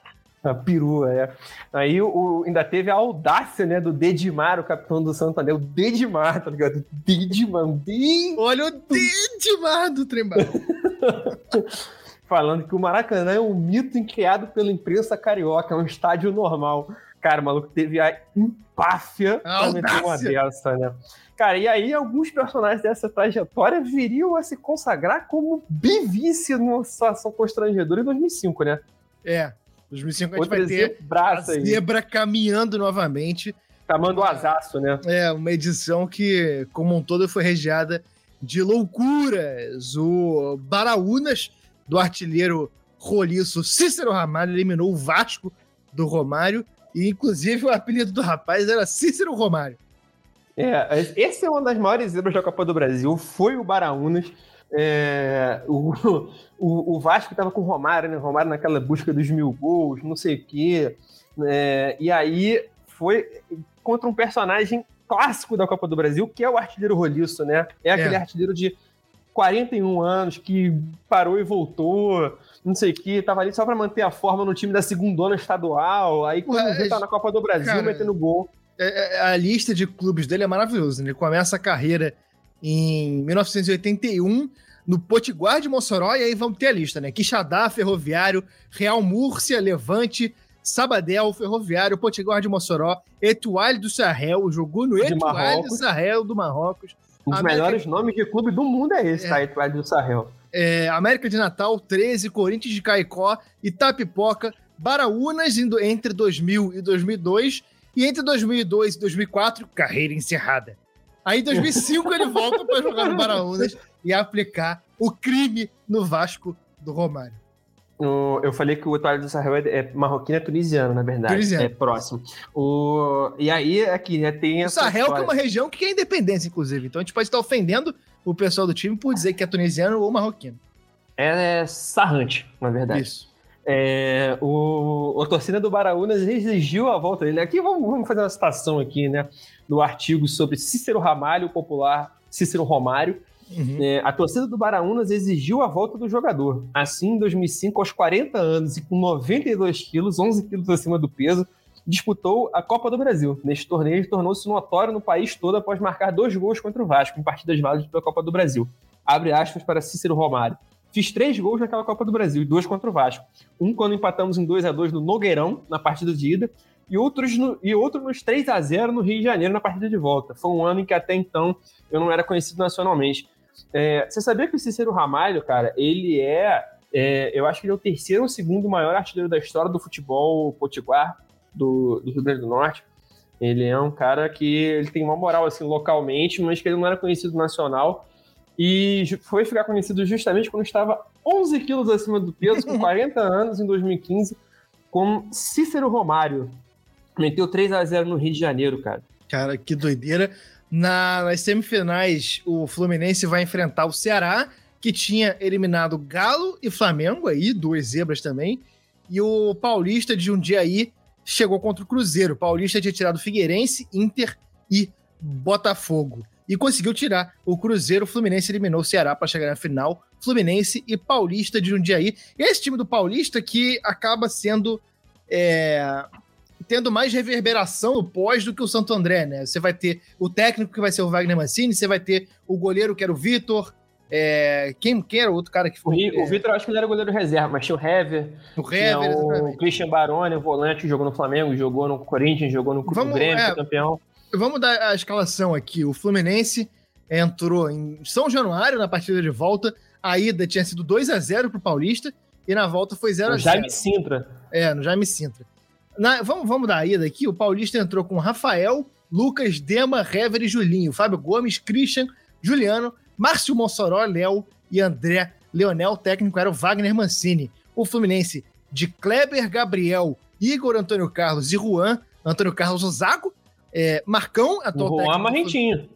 A 0.41 0.53
perua, 0.53 1.13
é. 1.13 1.33
Aí 1.73 2.01
o, 2.01 2.43
ainda 2.47 2.63
teve 2.63 2.89
a 2.89 2.93
audácia, 2.93 3.65
né, 3.65 3.81
do 3.81 3.91
Dedimar, 3.91 4.57
o 4.57 4.63
capitão 4.63 5.03
do 5.03 5.13
Santander. 5.13 5.53
O 5.53 5.59
Dedimar, 5.59 6.41
tá 6.41 6.49
ligado? 6.49 6.85
Dedimar. 6.91 7.65
Dedimar. 7.67 8.45
Olha 8.45 8.67
o 8.67 8.71
Dedimar 8.71 9.93
do 9.93 10.05
Trembal. 10.05 10.39
Falando 12.29 12.67
que 12.67 12.75
o 12.75 12.79
Maracanã 12.79 13.33
é 13.33 13.39
um 13.39 13.55
mito 13.55 14.01
criado 14.05 14.47
pela 14.53 14.71
imprensa 14.71 15.17
carioca, 15.17 15.73
é 15.73 15.77
um 15.77 15.85
estádio 15.85 16.31
normal. 16.31 16.87
Cara, 17.19 17.41
o 17.41 17.43
maluco 17.43 17.67
teve 17.69 17.99
a 17.99 18.21
empáfia 18.35 19.39
pra 19.39 19.73
meter 19.73 20.03
uma 20.03 20.15
dessa, 20.15 20.77
né? 20.77 20.93
Cara, 21.35 21.57
e 21.57 21.67
aí 21.67 21.91
alguns 21.91 22.29
personagens 22.29 22.83
dessa 22.83 23.09
trajetória 23.09 23.81
viriam 23.81 24.35
a 24.35 24.43
se 24.43 24.55
consagrar 24.55 25.27
como 25.27 25.63
bivice 25.67 26.55
numa 26.55 26.83
situação 26.83 27.31
constrangedora 27.31 28.01
em 28.01 28.03
2005, 28.03 28.63
né? 28.63 28.79
É, 29.25 29.51
2005 29.89 30.35
a 30.35 30.37
gente 30.37 30.49
vai 30.49 30.65
ter 30.65 30.99
a 31.09 31.41
zebra 31.41 32.01
caminhando 32.01 32.77
novamente. 32.77 33.55
Chamando 33.87 34.19
o 34.19 34.23
asaço, 34.23 34.79
né? 34.79 34.99
É, 35.05 35.31
uma 35.31 35.51
edição 35.51 36.05
que, 36.05 36.67
como 36.71 36.95
um 36.95 37.01
todo, 37.01 37.27
foi 37.27 37.41
regiada 37.41 38.03
de 38.39 38.61
loucuras. 38.61 39.95
O 39.95 40.57
Baraunas, 40.61 41.51
do 41.89 41.97
artilheiro 41.97 42.71
roliço 42.97 43.63
Cícero 43.63 44.11
Ramalho, 44.11 44.53
eliminou 44.53 44.91
o 44.91 44.95
Vasco 44.95 45.51
do 45.91 46.05
Romário. 46.05 46.63
E, 46.93 47.09
inclusive, 47.09 47.65
o 47.65 47.69
apelido 47.69 48.11
do 48.11 48.21
rapaz 48.21 48.69
era 48.69 48.85
Cícero 48.85 49.33
Romário. 49.33 49.77
É, 50.55 51.13
esse 51.15 51.45
é 51.45 51.49
uma 51.49 51.61
das 51.61 51.77
maiores 51.77 52.11
zebras 52.11 52.33
da 52.33 52.43
Copa 52.43 52.65
do 52.65 52.73
Brasil, 52.73 53.15
foi 53.17 53.55
o 53.55 53.63
Baraunas. 53.63 54.31
É, 54.71 55.61
o, 55.67 55.93
o, 56.59 56.95
o, 56.95 56.99
Vasco 56.99 57.33
estava 57.33 57.49
com 57.49 57.61
o 57.61 57.63
Romário, 57.63 58.09
né? 58.09 58.17
O 58.17 58.19
Romário 58.19 58.49
naquela 58.49 58.79
busca 58.79 59.11
dos 59.11 59.29
mil 59.29 59.51
gols, 59.51 60.03
não 60.03 60.15
sei 60.15 60.35
o 60.35 60.45
quê. 60.45 60.95
É, 61.45 61.95
e 61.99 62.11
aí 62.11 62.65
foi 62.85 63.25
contra 63.81 64.07
um 64.07 64.13
personagem 64.13 64.85
clássico 65.07 65.57
da 65.57 65.65
Copa 65.65 65.87
do 65.87 65.95
Brasil, 65.95 66.27
que 66.27 66.43
é 66.43 66.49
o 66.49 66.57
artilheiro 66.57 66.95
roliço, 66.95 67.43
né? 67.45 67.67
É 67.83 67.91
aquele 67.91 68.15
é. 68.15 68.17
artilheiro 68.17 68.53
de 68.53 68.77
41 69.33 70.01
anos 70.01 70.37
que 70.37 70.73
parou 71.07 71.39
e 71.39 71.43
voltou, 71.43 72.37
não 72.63 72.75
sei 72.75 72.91
o 72.91 72.93
que, 72.93 73.21
tava 73.21 73.41
ali 73.41 73.53
só 73.53 73.65
para 73.65 73.75
manter 73.75 74.01
a 74.01 74.11
forma 74.11 74.43
no 74.43 74.53
time 74.53 74.73
da 74.73 74.81
segundona 74.81 75.35
estadual. 75.35 76.25
Aí 76.25 76.41
quando 76.41 76.65
Ué, 76.65 76.87
tá 76.87 76.99
na 76.99 77.07
Copa 77.07 77.31
do 77.31 77.41
Brasil 77.41 77.67
cara, 77.67 77.81
metendo 77.81 78.13
gol. 78.13 78.49
É, 78.77 79.17
é, 79.17 79.21
a 79.21 79.37
lista 79.37 79.73
de 79.73 79.85
clubes 79.87 80.27
dele 80.27 80.43
é 80.43 80.47
maravilhosa. 80.47 81.01
Né? 81.01 81.09
Ele 81.09 81.17
começa 81.17 81.55
a 81.55 81.59
carreira 81.59 82.13
em 82.61 83.23
1981 83.23 84.49
no 84.85 84.97
Potiguar 84.97 85.61
de 85.61 85.69
Mossoró, 85.69 86.15
e 86.15 86.23
aí 86.23 86.33
vamos 86.33 86.57
ter 86.57 86.67
a 86.67 86.71
lista, 86.71 86.99
né? 86.99 87.11
Quixadá, 87.11 87.69
Ferroviário, 87.69 88.43
Real 88.71 89.01
Múrcia, 89.03 89.61
Levante, 89.61 90.33
Sabadell, 90.63 91.31
Ferroviário, 91.31 91.97
Potiguar 91.97 92.41
de 92.41 92.47
Mossoró, 92.47 92.99
Etoile 93.21 93.77
do 93.77 93.89
Sahel, 93.89 94.51
jogou 94.51 94.87
no 94.87 94.97
Etoile 94.97 95.61
do 95.61 95.75
Sahel 95.75 96.23
do 96.23 96.35
Marrocos. 96.35 96.95
Um 97.25 97.31
dos 97.31 97.39
América... 97.39 97.63
melhores 97.63 97.85
nomes 97.85 98.15
de 98.15 98.25
clube 98.25 98.51
do 98.51 98.63
mundo 98.63 98.93
é 98.93 99.05
esse, 99.05 99.25
é. 99.25 99.29
tá? 99.29 99.43
Etoile 99.43 99.73
do 99.73 99.83
Sahel. 99.83 100.31
É, 100.51 100.89
América 100.89 101.29
de 101.29 101.37
Natal, 101.37 101.79
13, 101.79 102.29
Corinthians 102.29 102.73
de 102.73 102.81
Caicó, 102.81 103.37
Itapipoca, 103.63 104.53
Baraunas 104.77 105.57
entre 105.57 106.13
2000 106.13 106.73
e 106.73 106.81
2002 106.81 107.63
e 107.95 108.05
entre 108.05 108.23
2002 108.23 108.95
e 108.95 108.99
2004, 108.99 109.67
carreira 109.75 110.13
encerrada. 110.13 110.77
Aí 111.23 111.41
em 111.41 111.43
2005 111.43 112.13
ele 112.13 112.27
volta 112.27 112.65
para 112.65 112.81
jogar 112.81 113.05
no 113.05 113.17
Baraunas 113.17 113.77
e 114.03 114.13
aplicar 114.13 114.81
o 114.97 115.11
crime 115.11 115.69
no 115.87 116.05
Vasco 116.05 116.55
do 116.79 116.93
Romário. 116.93 117.33
Eu 117.99 118.53
falei 118.53 118.77
que 118.77 118.87
o 118.87 118.95
Etoile 118.95 119.21
do 119.21 119.27
Sahel 119.27 119.55
é, 119.57 119.59
é 119.59 119.91
marroquino, 119.93 120.37
é 120.37 120.39
tunisiano, 120.39 120.93
na 120.93 121.03
verdade. 121.03 121.33
Tunisiano. 121.33 121.65
É 121.65 121.69
próximo. 121.69 122.21
O, 122.55 123.33
e 123.37 123.51
aí, 123.51 123.83
aqui, 123.85 124.17
né, 124.19 124.31
tem 124.31 124.63
O 124.63 124.69
Sahel 124.69 125.13
que 125.13 125.19
é 125.19 125.23
uma 125.23 125.33
região 125.33 125.69
que 125.69 125.83
é 125.83 125.91
independência, 125.91 126.47
inclusive. 126.47 126.87
Então 126.87 126.99
a 126.99 127.03
gente 127.03 127.13
pode 127.13 127.27
estar 127.27 127.37
ofendendo 127.37 127.93
o 128.23 128.33
pessoal 128.33 128.65
do 128.65 128.73
time 128.73 128.95
por 128.95 129.13
dizer 129.13 129.33
que 129.33 129.43
é 129.43 129.47
tunisiano 129.47 129.99
ou 129.99 130.09
marroquino. 130.11 130.57
É 131.17 131.65
sarrante, 131.67 132.45
na 132.61 132.69
verdade. 132.69 133.01
Isso. 133.01 133.29
É, 133.65 134.37
o, 134.41 135.21
a 135.21 135.27
torcida 135.27 135.59
do 135.59 135.69
Baraunas 135.69 136.21
exigiu 136.21 136.89
a 136.89 136.97
volta 136.97 137.25
dele. 137.25 137.41
Aqui 137.41 137.61
vamos, 137.61 137.87
vamos, 137.89 138.07
fazer 138.07 138.21
uma 138.21 138.29
citação 138.29 138.79
aqui, 138.79 139.09
né, 139.09 139.27
do 139.67 139.81
artigo 139.81 140.27
sobre 140.27 140.57
Cícero 140.57 140.99
Ramalho, 140.99 141.47
o 141.47 141.49
popular 141.49 142.17
Cícero 142.31 142.63
Romário. 142.63 143.21
Uhum. 143.51 143.77
É, 143.81 143.99
a 144.03 144.11
torcida 144.11 144.47
do 144.47 144.57
Baraunas 144.57 145.09
exigiu 145.09 145.61
a 145.61 145.67
volta 145.67 145.97
do 145.97 146.07
jogador. 146.07 146.65
Assim, 146.73 147.11
em 147.11 147.19
2005, 147.19 147.81
aos 147.81 147.91
40 147.91 148.37
anos 148.37 148.77
e 148.77 148.81
com 148.81 148.99
92 148.99 149.81
quilos, 149.83 150.19
11 150.19 150.47
quilos 150.47 150.69
acima 150.69 150.99
do 150.99 151.09
peso, 151.09 151.47
disputou 151.85 152.49
a 152.53 152.61
Copa 152.61 152.91
do 152.91 152.97
Brasil. 152.97 153.39
Neste 153.43 153.67
torneio, 153.67 154.07
tornou-se 154.07 154.47
notório 154.47 154.93
no 154.93 155.01
país 155.01 155.35
todo 155.35 155.57
após 155.57 155.79
marcar 155.79 156.11
dois 156.11 156.35
gols 156.35 156.59
contra 156.59 156.83
o 156.83 156.85
Vasco 156.85 157.19
em 157.19 157.23
partidas 157.23 157.59
válidas 157.59 157.89
pela 157.89 158.03
Copa 158.03 158.21
do 158.21 158.31
Brasil. 158.31 158.67
Abre 159.05 159.31
aspas 159.31 159.63
para 159.63 159.81
Cícero 159.81 160.13
Romário. 160.13 160.57
Fiz 160.91 161.11
três 161.11 161.39
gols 161.39 161.59
naquela 161.59 161.83
Copa 161.83 162.03
do 162.03 162.11
Brasil, 162.11 162.45
dois 162.45 162.65
contra 162.65 162.89
o 162.89 162.93
Vasco. 162.93 163.25
Um 163.59 163.73
quando 163.73 163.93
empatamos 163.93 164.37
em 164.37 164.45
2 164.45 164.65
a 164.65 164.71
2 164.71 164.91
no 164.91 165.01
Nogueirão, 165.01 165.61
na 165.69 165.77
partida 165.77 166.13
de 166.13 166.33
ida, 166.33 166.49
e, 166.89 166.97
outros 166.97 167.37
no, 167.37 167.59
e 167.61 167.75
outro 167.75 168.01
nos 168.01 168.23
3 168.23 168.49
a 168.49 168.59
0 168.59 168.91
no 168.91 169.01
Rio 169.01 169.19
de 169.19 169.23
Janeiro, 169.23 169.53
na 169.53 169.59
partida 169.59 169.87
de 169.87 169.97
volta. 169.97 170.33
Foi 170.33 170.49
um 170.49 170.65
ano 170.65 170.79
em 170.79 170.85
que 170.85 170.93
até 170.93 171.13
então 171.13 171.55
eu 171.91 171.99
não 171.99 172.11
era 172.11 172.23
conhecido 172.23 172.57
nacionalmente. 172.57 173.29
É, 173.73 174.07
você 174.09 174.21
sabia 174.21 174.47
que 174.47 174.55
o 174.55 174.59
Cícero 174.59 174.91
Ramalho, 174.91 175.41
cara, 175.43 175.73
ele 175.77 176.19
é, 176.19 176.63
é, 176.93 177.31
Eu 177.37 177.45
acho 177.45 177.61
que 177.61 177.67
ele 177.67 177.71
é 177.71 177.75
o 177.75 177.79
terceiro 177.79 178.23
ou 178.23 178.29
segundo 178.29 178.69
maior 178.69 178.95
artilheiro 178.95 179.29
da 179.29 179.37
história 179.37 179.71
do 179.71 179.79
futebol 179.79 180.53
potiguar 180.53 181.17
do, 181.53 182.01
do 182.03 182.11
Rio 182.11 182.23
Grande 182.23 182.41
do 182.41 182.47
Norte. 182.47 182.83
Ele 183.39 183.63
é 183.63 183.79
um 183.79 183.91
cara 183.91 184.27
que 184.27 184.45
ele 184.45 184.91
tem 184.91 185.03
uma 185.03 185.15
moral 185.15 185.45
assim 185.45 185.63
localmente, 185.63 186.41
mas 186.41 186.61
que 186.61 186.67
ele 186.67 186.75
não 186.75 186.85
era 186.85 186.97
conhecido 186.97 187.37
nacional. 187.37 188.05
E 188.57 189.05
foi 189.21 189.45
ficar 189.45 189.63
conhecido 189.63 190.05
justamente 190.05 190.51
quando 190.51 190.65
estava 190.65 191.05
11 191.25 191.61
quilos 191.61 191.89
acima 191.89 192.19
do 192.19 192.33
peso, 192.33 192.67
com 192.67 192.77
40 192.79 193.21
anos, 193.21 193.59
em 193.59 193.65
2015, 193.65 194.35
com 194.91 195.31
Cícero 195.31 195.87
Romário. 195.87 196.51
Meteu 197.17 197.47
3 197.47 197.71
a 197.71 197.85
0 197.85 198.09
no 198.09 198.17
Rio 198.17 198.33
de 198.33 198.39
Janeiro, 198.39 198.81
cara. 198.81 199.01
Cara, 199.29 199.57
que 199.57 199.75
doideira. 199.75 200.31
Na, 200.71 201.23
nas 201.23 201.41
semifinais, 201.41 202.41
o 202.45 202.67
Fluminense 202.67 203.25
vai 203.25 203.41
enfrentar 203.41 203.85
o 203.85 203.91
Ceará, 203.91 204.49
que 204.79 204.93
tinha 204.93 205.35
eliminado 205.39 205.97
Galo 205.97 206.57
e 206.61 206.69
Flamengo, 206.69 207.27
aí, 207.27 207.53
duas 207.53 207.87
zebras 207.87 208.21
também. 208.21 208.59
E 209.09 209.19
o 209.19 209.55
Paulista 209.55 210.15
de 210.15 210.31
um 210.31 210.39
dia 210.39 210.59
aí 210.59 210.93
chegou 211.25 211.59
contra 211.59 211.83
o 211.83 211.87
Cruzeiro. 211.87 212.33
O 212.33 212.37
Paulista 212.37 212.79
tinha 212.79 212.93
tirado 212.93 213.19
Figueirense, 213.19 213.87
Inter 213.93 214.37
e 214.69 214.89
Botafogo. 215.19 216.25
E 216.47 216.55
conseguiu 216.55 216.93
tirar 216.93 217.35
o 217.45 217.57
Cruzeiro. 217.57 218.05
O 218.05 218.07
Fluminense 218.07 218.51
eliminou 218.51 218.81
o 218.81 218.83
Ceará 218.83 219.15
para 219.15 219.27
chegar 219.27 219.47
na 219.47 219.55
final. 219.55 220.03
Fluminense 220.19 220.83
e 220.87 220.97
Paulista 220.97 221.61
de 221.61 221.69
Jundiaí. 221.69 222.15
Esse 222.37 222.61
time 222.61 222.77
do 222.77 222.85
Paulista 222.85 223.41
que 223.41 223.79
acaba 223.83 224.29
sendo. 224.29 224.81
É, 225.29 226.05
tendo 226.69 226.91
mais 226.91 227.11
reverberação 227.11 227.95
no 227.95 228.03
pós 228.03 228.45
do 228.45 228.53
que 228.53 228.61
o 228.61 228.67
Santo 228.67 228.93
André, 228.93 229.25
né? 229.25 229.43
Você 229.43 229.59
vai 229.59 229.73
ter 229.73 230.01
o 230.19 230.29
técnico 230.29 230.71
que 230.71 230.79
vai 230.79 230.91
ser 230.91 231.01
o 231.01 231.09
Wagner 231.09 231.35
Mancini, 231.35 231.73
você 231.73 231.87
vai 231.87 231.99
ter 231.99 232.29
o 232.47 232.55
goleiro 232.55 232.95
que 232.95 233.03
era 233.03 233.11
o 233.11 233.15
Vitor. 233.15 233.73
É, 234.11 234.75
quem, 234.79 235.01
quem 235.01 235.21
era 235.21 235.31
o 235.31 235.33
outro 235.33 235.51
cara 235.51 235.71
que 235.71 235.79
foi? 235.79 236.11
O, 236.11 236.23
o 236.23 236.27
Vitor, 236.27 236.51
acho 236.51 236.65
que 236.65 236.71
ele 236.71 236.77
era 236.77 236.85
goleiro 236.85 237.11
reserva, 237.11 237.49
mas 237.49 237.65
tinha 237.65 237.75
o 237.75 237.79
Hever. 237.79 238.29
O 238.55 238.61
Hever, 238.61 239.17
o 239.45 239.57
Christian 239.57 239.89
Baroni, 239.89 240.35
o 240.35 240.41
volante, 240.41 240.87
jogou 240.87 241.07
no 241.07 241.11
Flamengo, 241.11 241.55
jogou 241.57 241.87
no 241.87 241.97
Corinthians, 242.05 242.53
jogou 242.53 242.75
no 242.75 242.83
Vamos, 242.83 243.15
Grêmio, 243.15 243.43
é, 243.43 243.55
campeão. 243.55 243.99
Vamos 244.31 244.61
dar 244.61 244.79
a 244.79 244.93
escalação 244.93 245.55
aqui. 245.55 245.83
O 245.83 245.91
Fluminense 245.91 246.69
entrou 247.09 247.71
em 247.71 247.99
São 248.05 248.29
Januário 248.29 248.77
na 248.77 248.87
partida 248.87 249.19
de 249.23 249.29
volta. 249.31 249.73
A 250.03 250.19
ida 250.19 250.45
tinha 250.45 250.63
sido 250.63 250.83
2 250.83 251.09
a 251.09 251.17
0 251.17 251.49
pro 251.49 251.59
Paulista 251.59 252.13
e 252.47 252.53
na 252.53 252.67
volta 252.67 252.95
foi 252.95 253.11
0 253.11 253.33
a 253.33 253.37
0 253.37 253.41
Jaime 253.41 253.69
Sintra. 253.71 254.27
É, 254.51 254.71
no 254.73 254.83
Jaime 254.83 255.05
Sintra. 255.07 255.45
Na, 255.99 256.21
vamos, 256.21 256.47
vamos 256.47 256.65
dar 256.65 256.77
a 256.77 256.85
ida 256.85 257.05
aqui. 257.05 257.27
O 257.27 257.33
Paulista 257.33 257.77
entrou 257.77 258.05
com 258.05 258.17
Rafael, 258.17 258.89
Lucas, 259.11 259.59
Dema, 259.59 259.99
Hever 259.99 260.41
e 260.41 260.47
Julinho. 260.47 260.93
Fábio 260.93 261.17
Gomes, 261.17 261.57
Christian, 261.57 262.07
Juliano, 262.41 262.93
Márcio 263.17 263.53
Mossoró, 263.53 264.05
Léo 264.05 264.45
e 264.71 264.79
André 264.79 265.33
Leonel. 265.53 265.91
O 265.91 265.97
técnico 265.97 266.39
era 266.39 266.49
o 266.49 266.53
Wagner 266.53 266.95
Mancini. 266.95 267.51
O 267.75 267.83
Fluminense 267.83 268.45
de 268.71 268.87
Kleber, 268.87 269.49
Gabriel, 269.49 270.17
Igor 270.39 270.77
Antônio 270.77 271.09
Carlos 271.09 271.51
e 271.51 271.57
Juan, 271.57 271.99
Antônio 272.25 272.53
Carlos 272.53 272.81
Ozago, 272.81 273.33
é, 273.73 274.01
Marcão, 274.05 274.61
atual 274.63 274.93
o 274.93 275.03
Juan. 275.03 275.17
Marrentinho. 275.17 275.89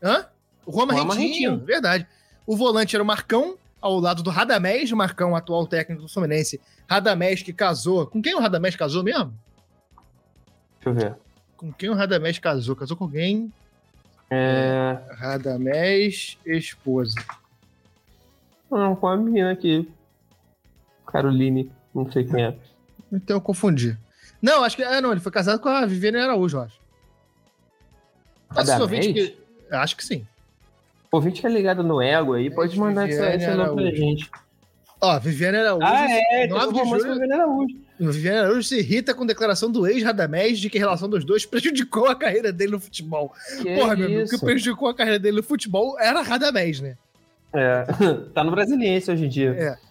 Hã? 0.00 0.26
O 0.64 0.70
Juan 0.70 0.86
Marrentinho, 0.86 1.08
Marrentinho, 1.08 1.58
verdade. 1.58 2.06
O 2.46 2.56
volante 2.56 2.94
era 2.94 3.02
o 3.02 3.06
Marcão, 3.06 3.56
ao 3.80 3.98
lado 3.98 4.22
do 4.22 4.30
Radamés, 4.30 4.92
o 4.92 4.96
Marcão, 4.96 5.34
atual 5.34 5.66
técnico 5.66 6.02
do 6.02 6.08
Fluminense. 6.08 6.60
Radamés 6.88 7.42
que 7.42 7.52
casou. 7.52 8.06
Com 8.06 8.22
quem 8.22 8.36
o 8.36 8.40
Radamés 8.40 8.76
casou 8.76 9.02
mesmo? 9.02 9.34
Eu 10.88 10.94
ver. 10.94 11.14
Com 11.56 11.72
quem 11.72 11.90
o 11.90 11.94
Radamés 11.94 12.38
casou? 12.38 12.74
Casou 12.74 12.96
com 12.96 13.04
alguém? 13.04 13.52
É... 14.30 14.98
Radamés, 15.16 16.38
esposa. 16.46 17.14
Não, 18.70 18.94
com 18.94 19.08
a 19.08 19.16
menina 19.16 19.52
aqui. 19.52 19.90
Caroline, 21.06 21.70
não 21.94 22.10
sei 22.10 22.24
quem 22.24 22.44
é. 22.44 22.54
Então 23.10 23.36
eu 23.36 23.40
confundi. 23.40 23.96
Não, 24.40 24.62
acho 24.62 24.76
que. 24.76 24.84
Ah, 24.84 25.00
não, 25.00 25.10
ele 25.10 25.20
foi 25.20 25.32
casado 25.32 25.60
com 25.60 25.68
a 25.68 25.84
Viviane 25.86 26.18
Araújo, 26.18 26.58
eu 26.58 26.62
acho. 26.62 26.78
Radamés? 28.50 29.06
Que... 29.06 29.36
Acho 29.70 29.96
que 29.96 30.04
sim. 30.04 30.26
O 31.10 31.16
ouvinte 31.16 31.40
que 31.40 31.46
é 31.46 31.50
ligado 31.50 31.82
no 31.82 32.00
ego 32.00 32.34
aí, 32.34 32.50
pode 32.50 32.78
mandar 32.78 33.08
esse, 33.08 33.20
esse 33.20 33.50
nome 33.54 33.82
pra 33.82 33.94
gente. 33.96 34.30
Ó, 35.00 35.18
Viviane 35.18 35.58
Araújo. 35.58 35.86
Ah, 35.86 36.06
é, 36.10 36.46
9 36.46 36.72
de 36.72 36.88
julho. 36.88 37.12
Viviane 37.14 37.32
Araújo. 37.32 37.87
Viviane 37.98 38.38
Araújo 38.38 38.62
se 38.62 38.78
irrita 38.78 39.14
com 39.14 39.24
a 39.24 39.26
declaração 39.26 39.70
do 39.70 39.86
ex-Radamés 39.86 40.58
de 40.58 40.70
que 40.70 40.78
a 40.78 40.80
relação 40.80 41.08
dos 41.08 41.24
dois 41.24 41.44
prejudicou 41.46 42.06
a 42.06 42.14
carreira 42.14 42.52
dele 42.52 42.72
no 42.72 42.80
futebol. 42.80 43.32
Que 43.60 43.74
Porra, 43.74 43.96
meu 43.96 44.06
amigo, 44.06 44.22
o 44.24 44.28
que 44.28 44.38
prejudicou 44.38 44.88
a 44.88 44.94
carreira 44.94 45.18
dele 45.18 45.38
no 45.38 45.42
futebol 45.42 45.98
era 45.98 46.22
Radamés, 46.22 46.80
né? 46.80 46.96
É, 47.52 47.84
tá 48.34 48.44
no 48.44 48.50
Brasiliense 48.50 49.10
hoje 49.10 49.24
em 49.24 49.28
dia. 49.28 49.50
É. 49.50 49.88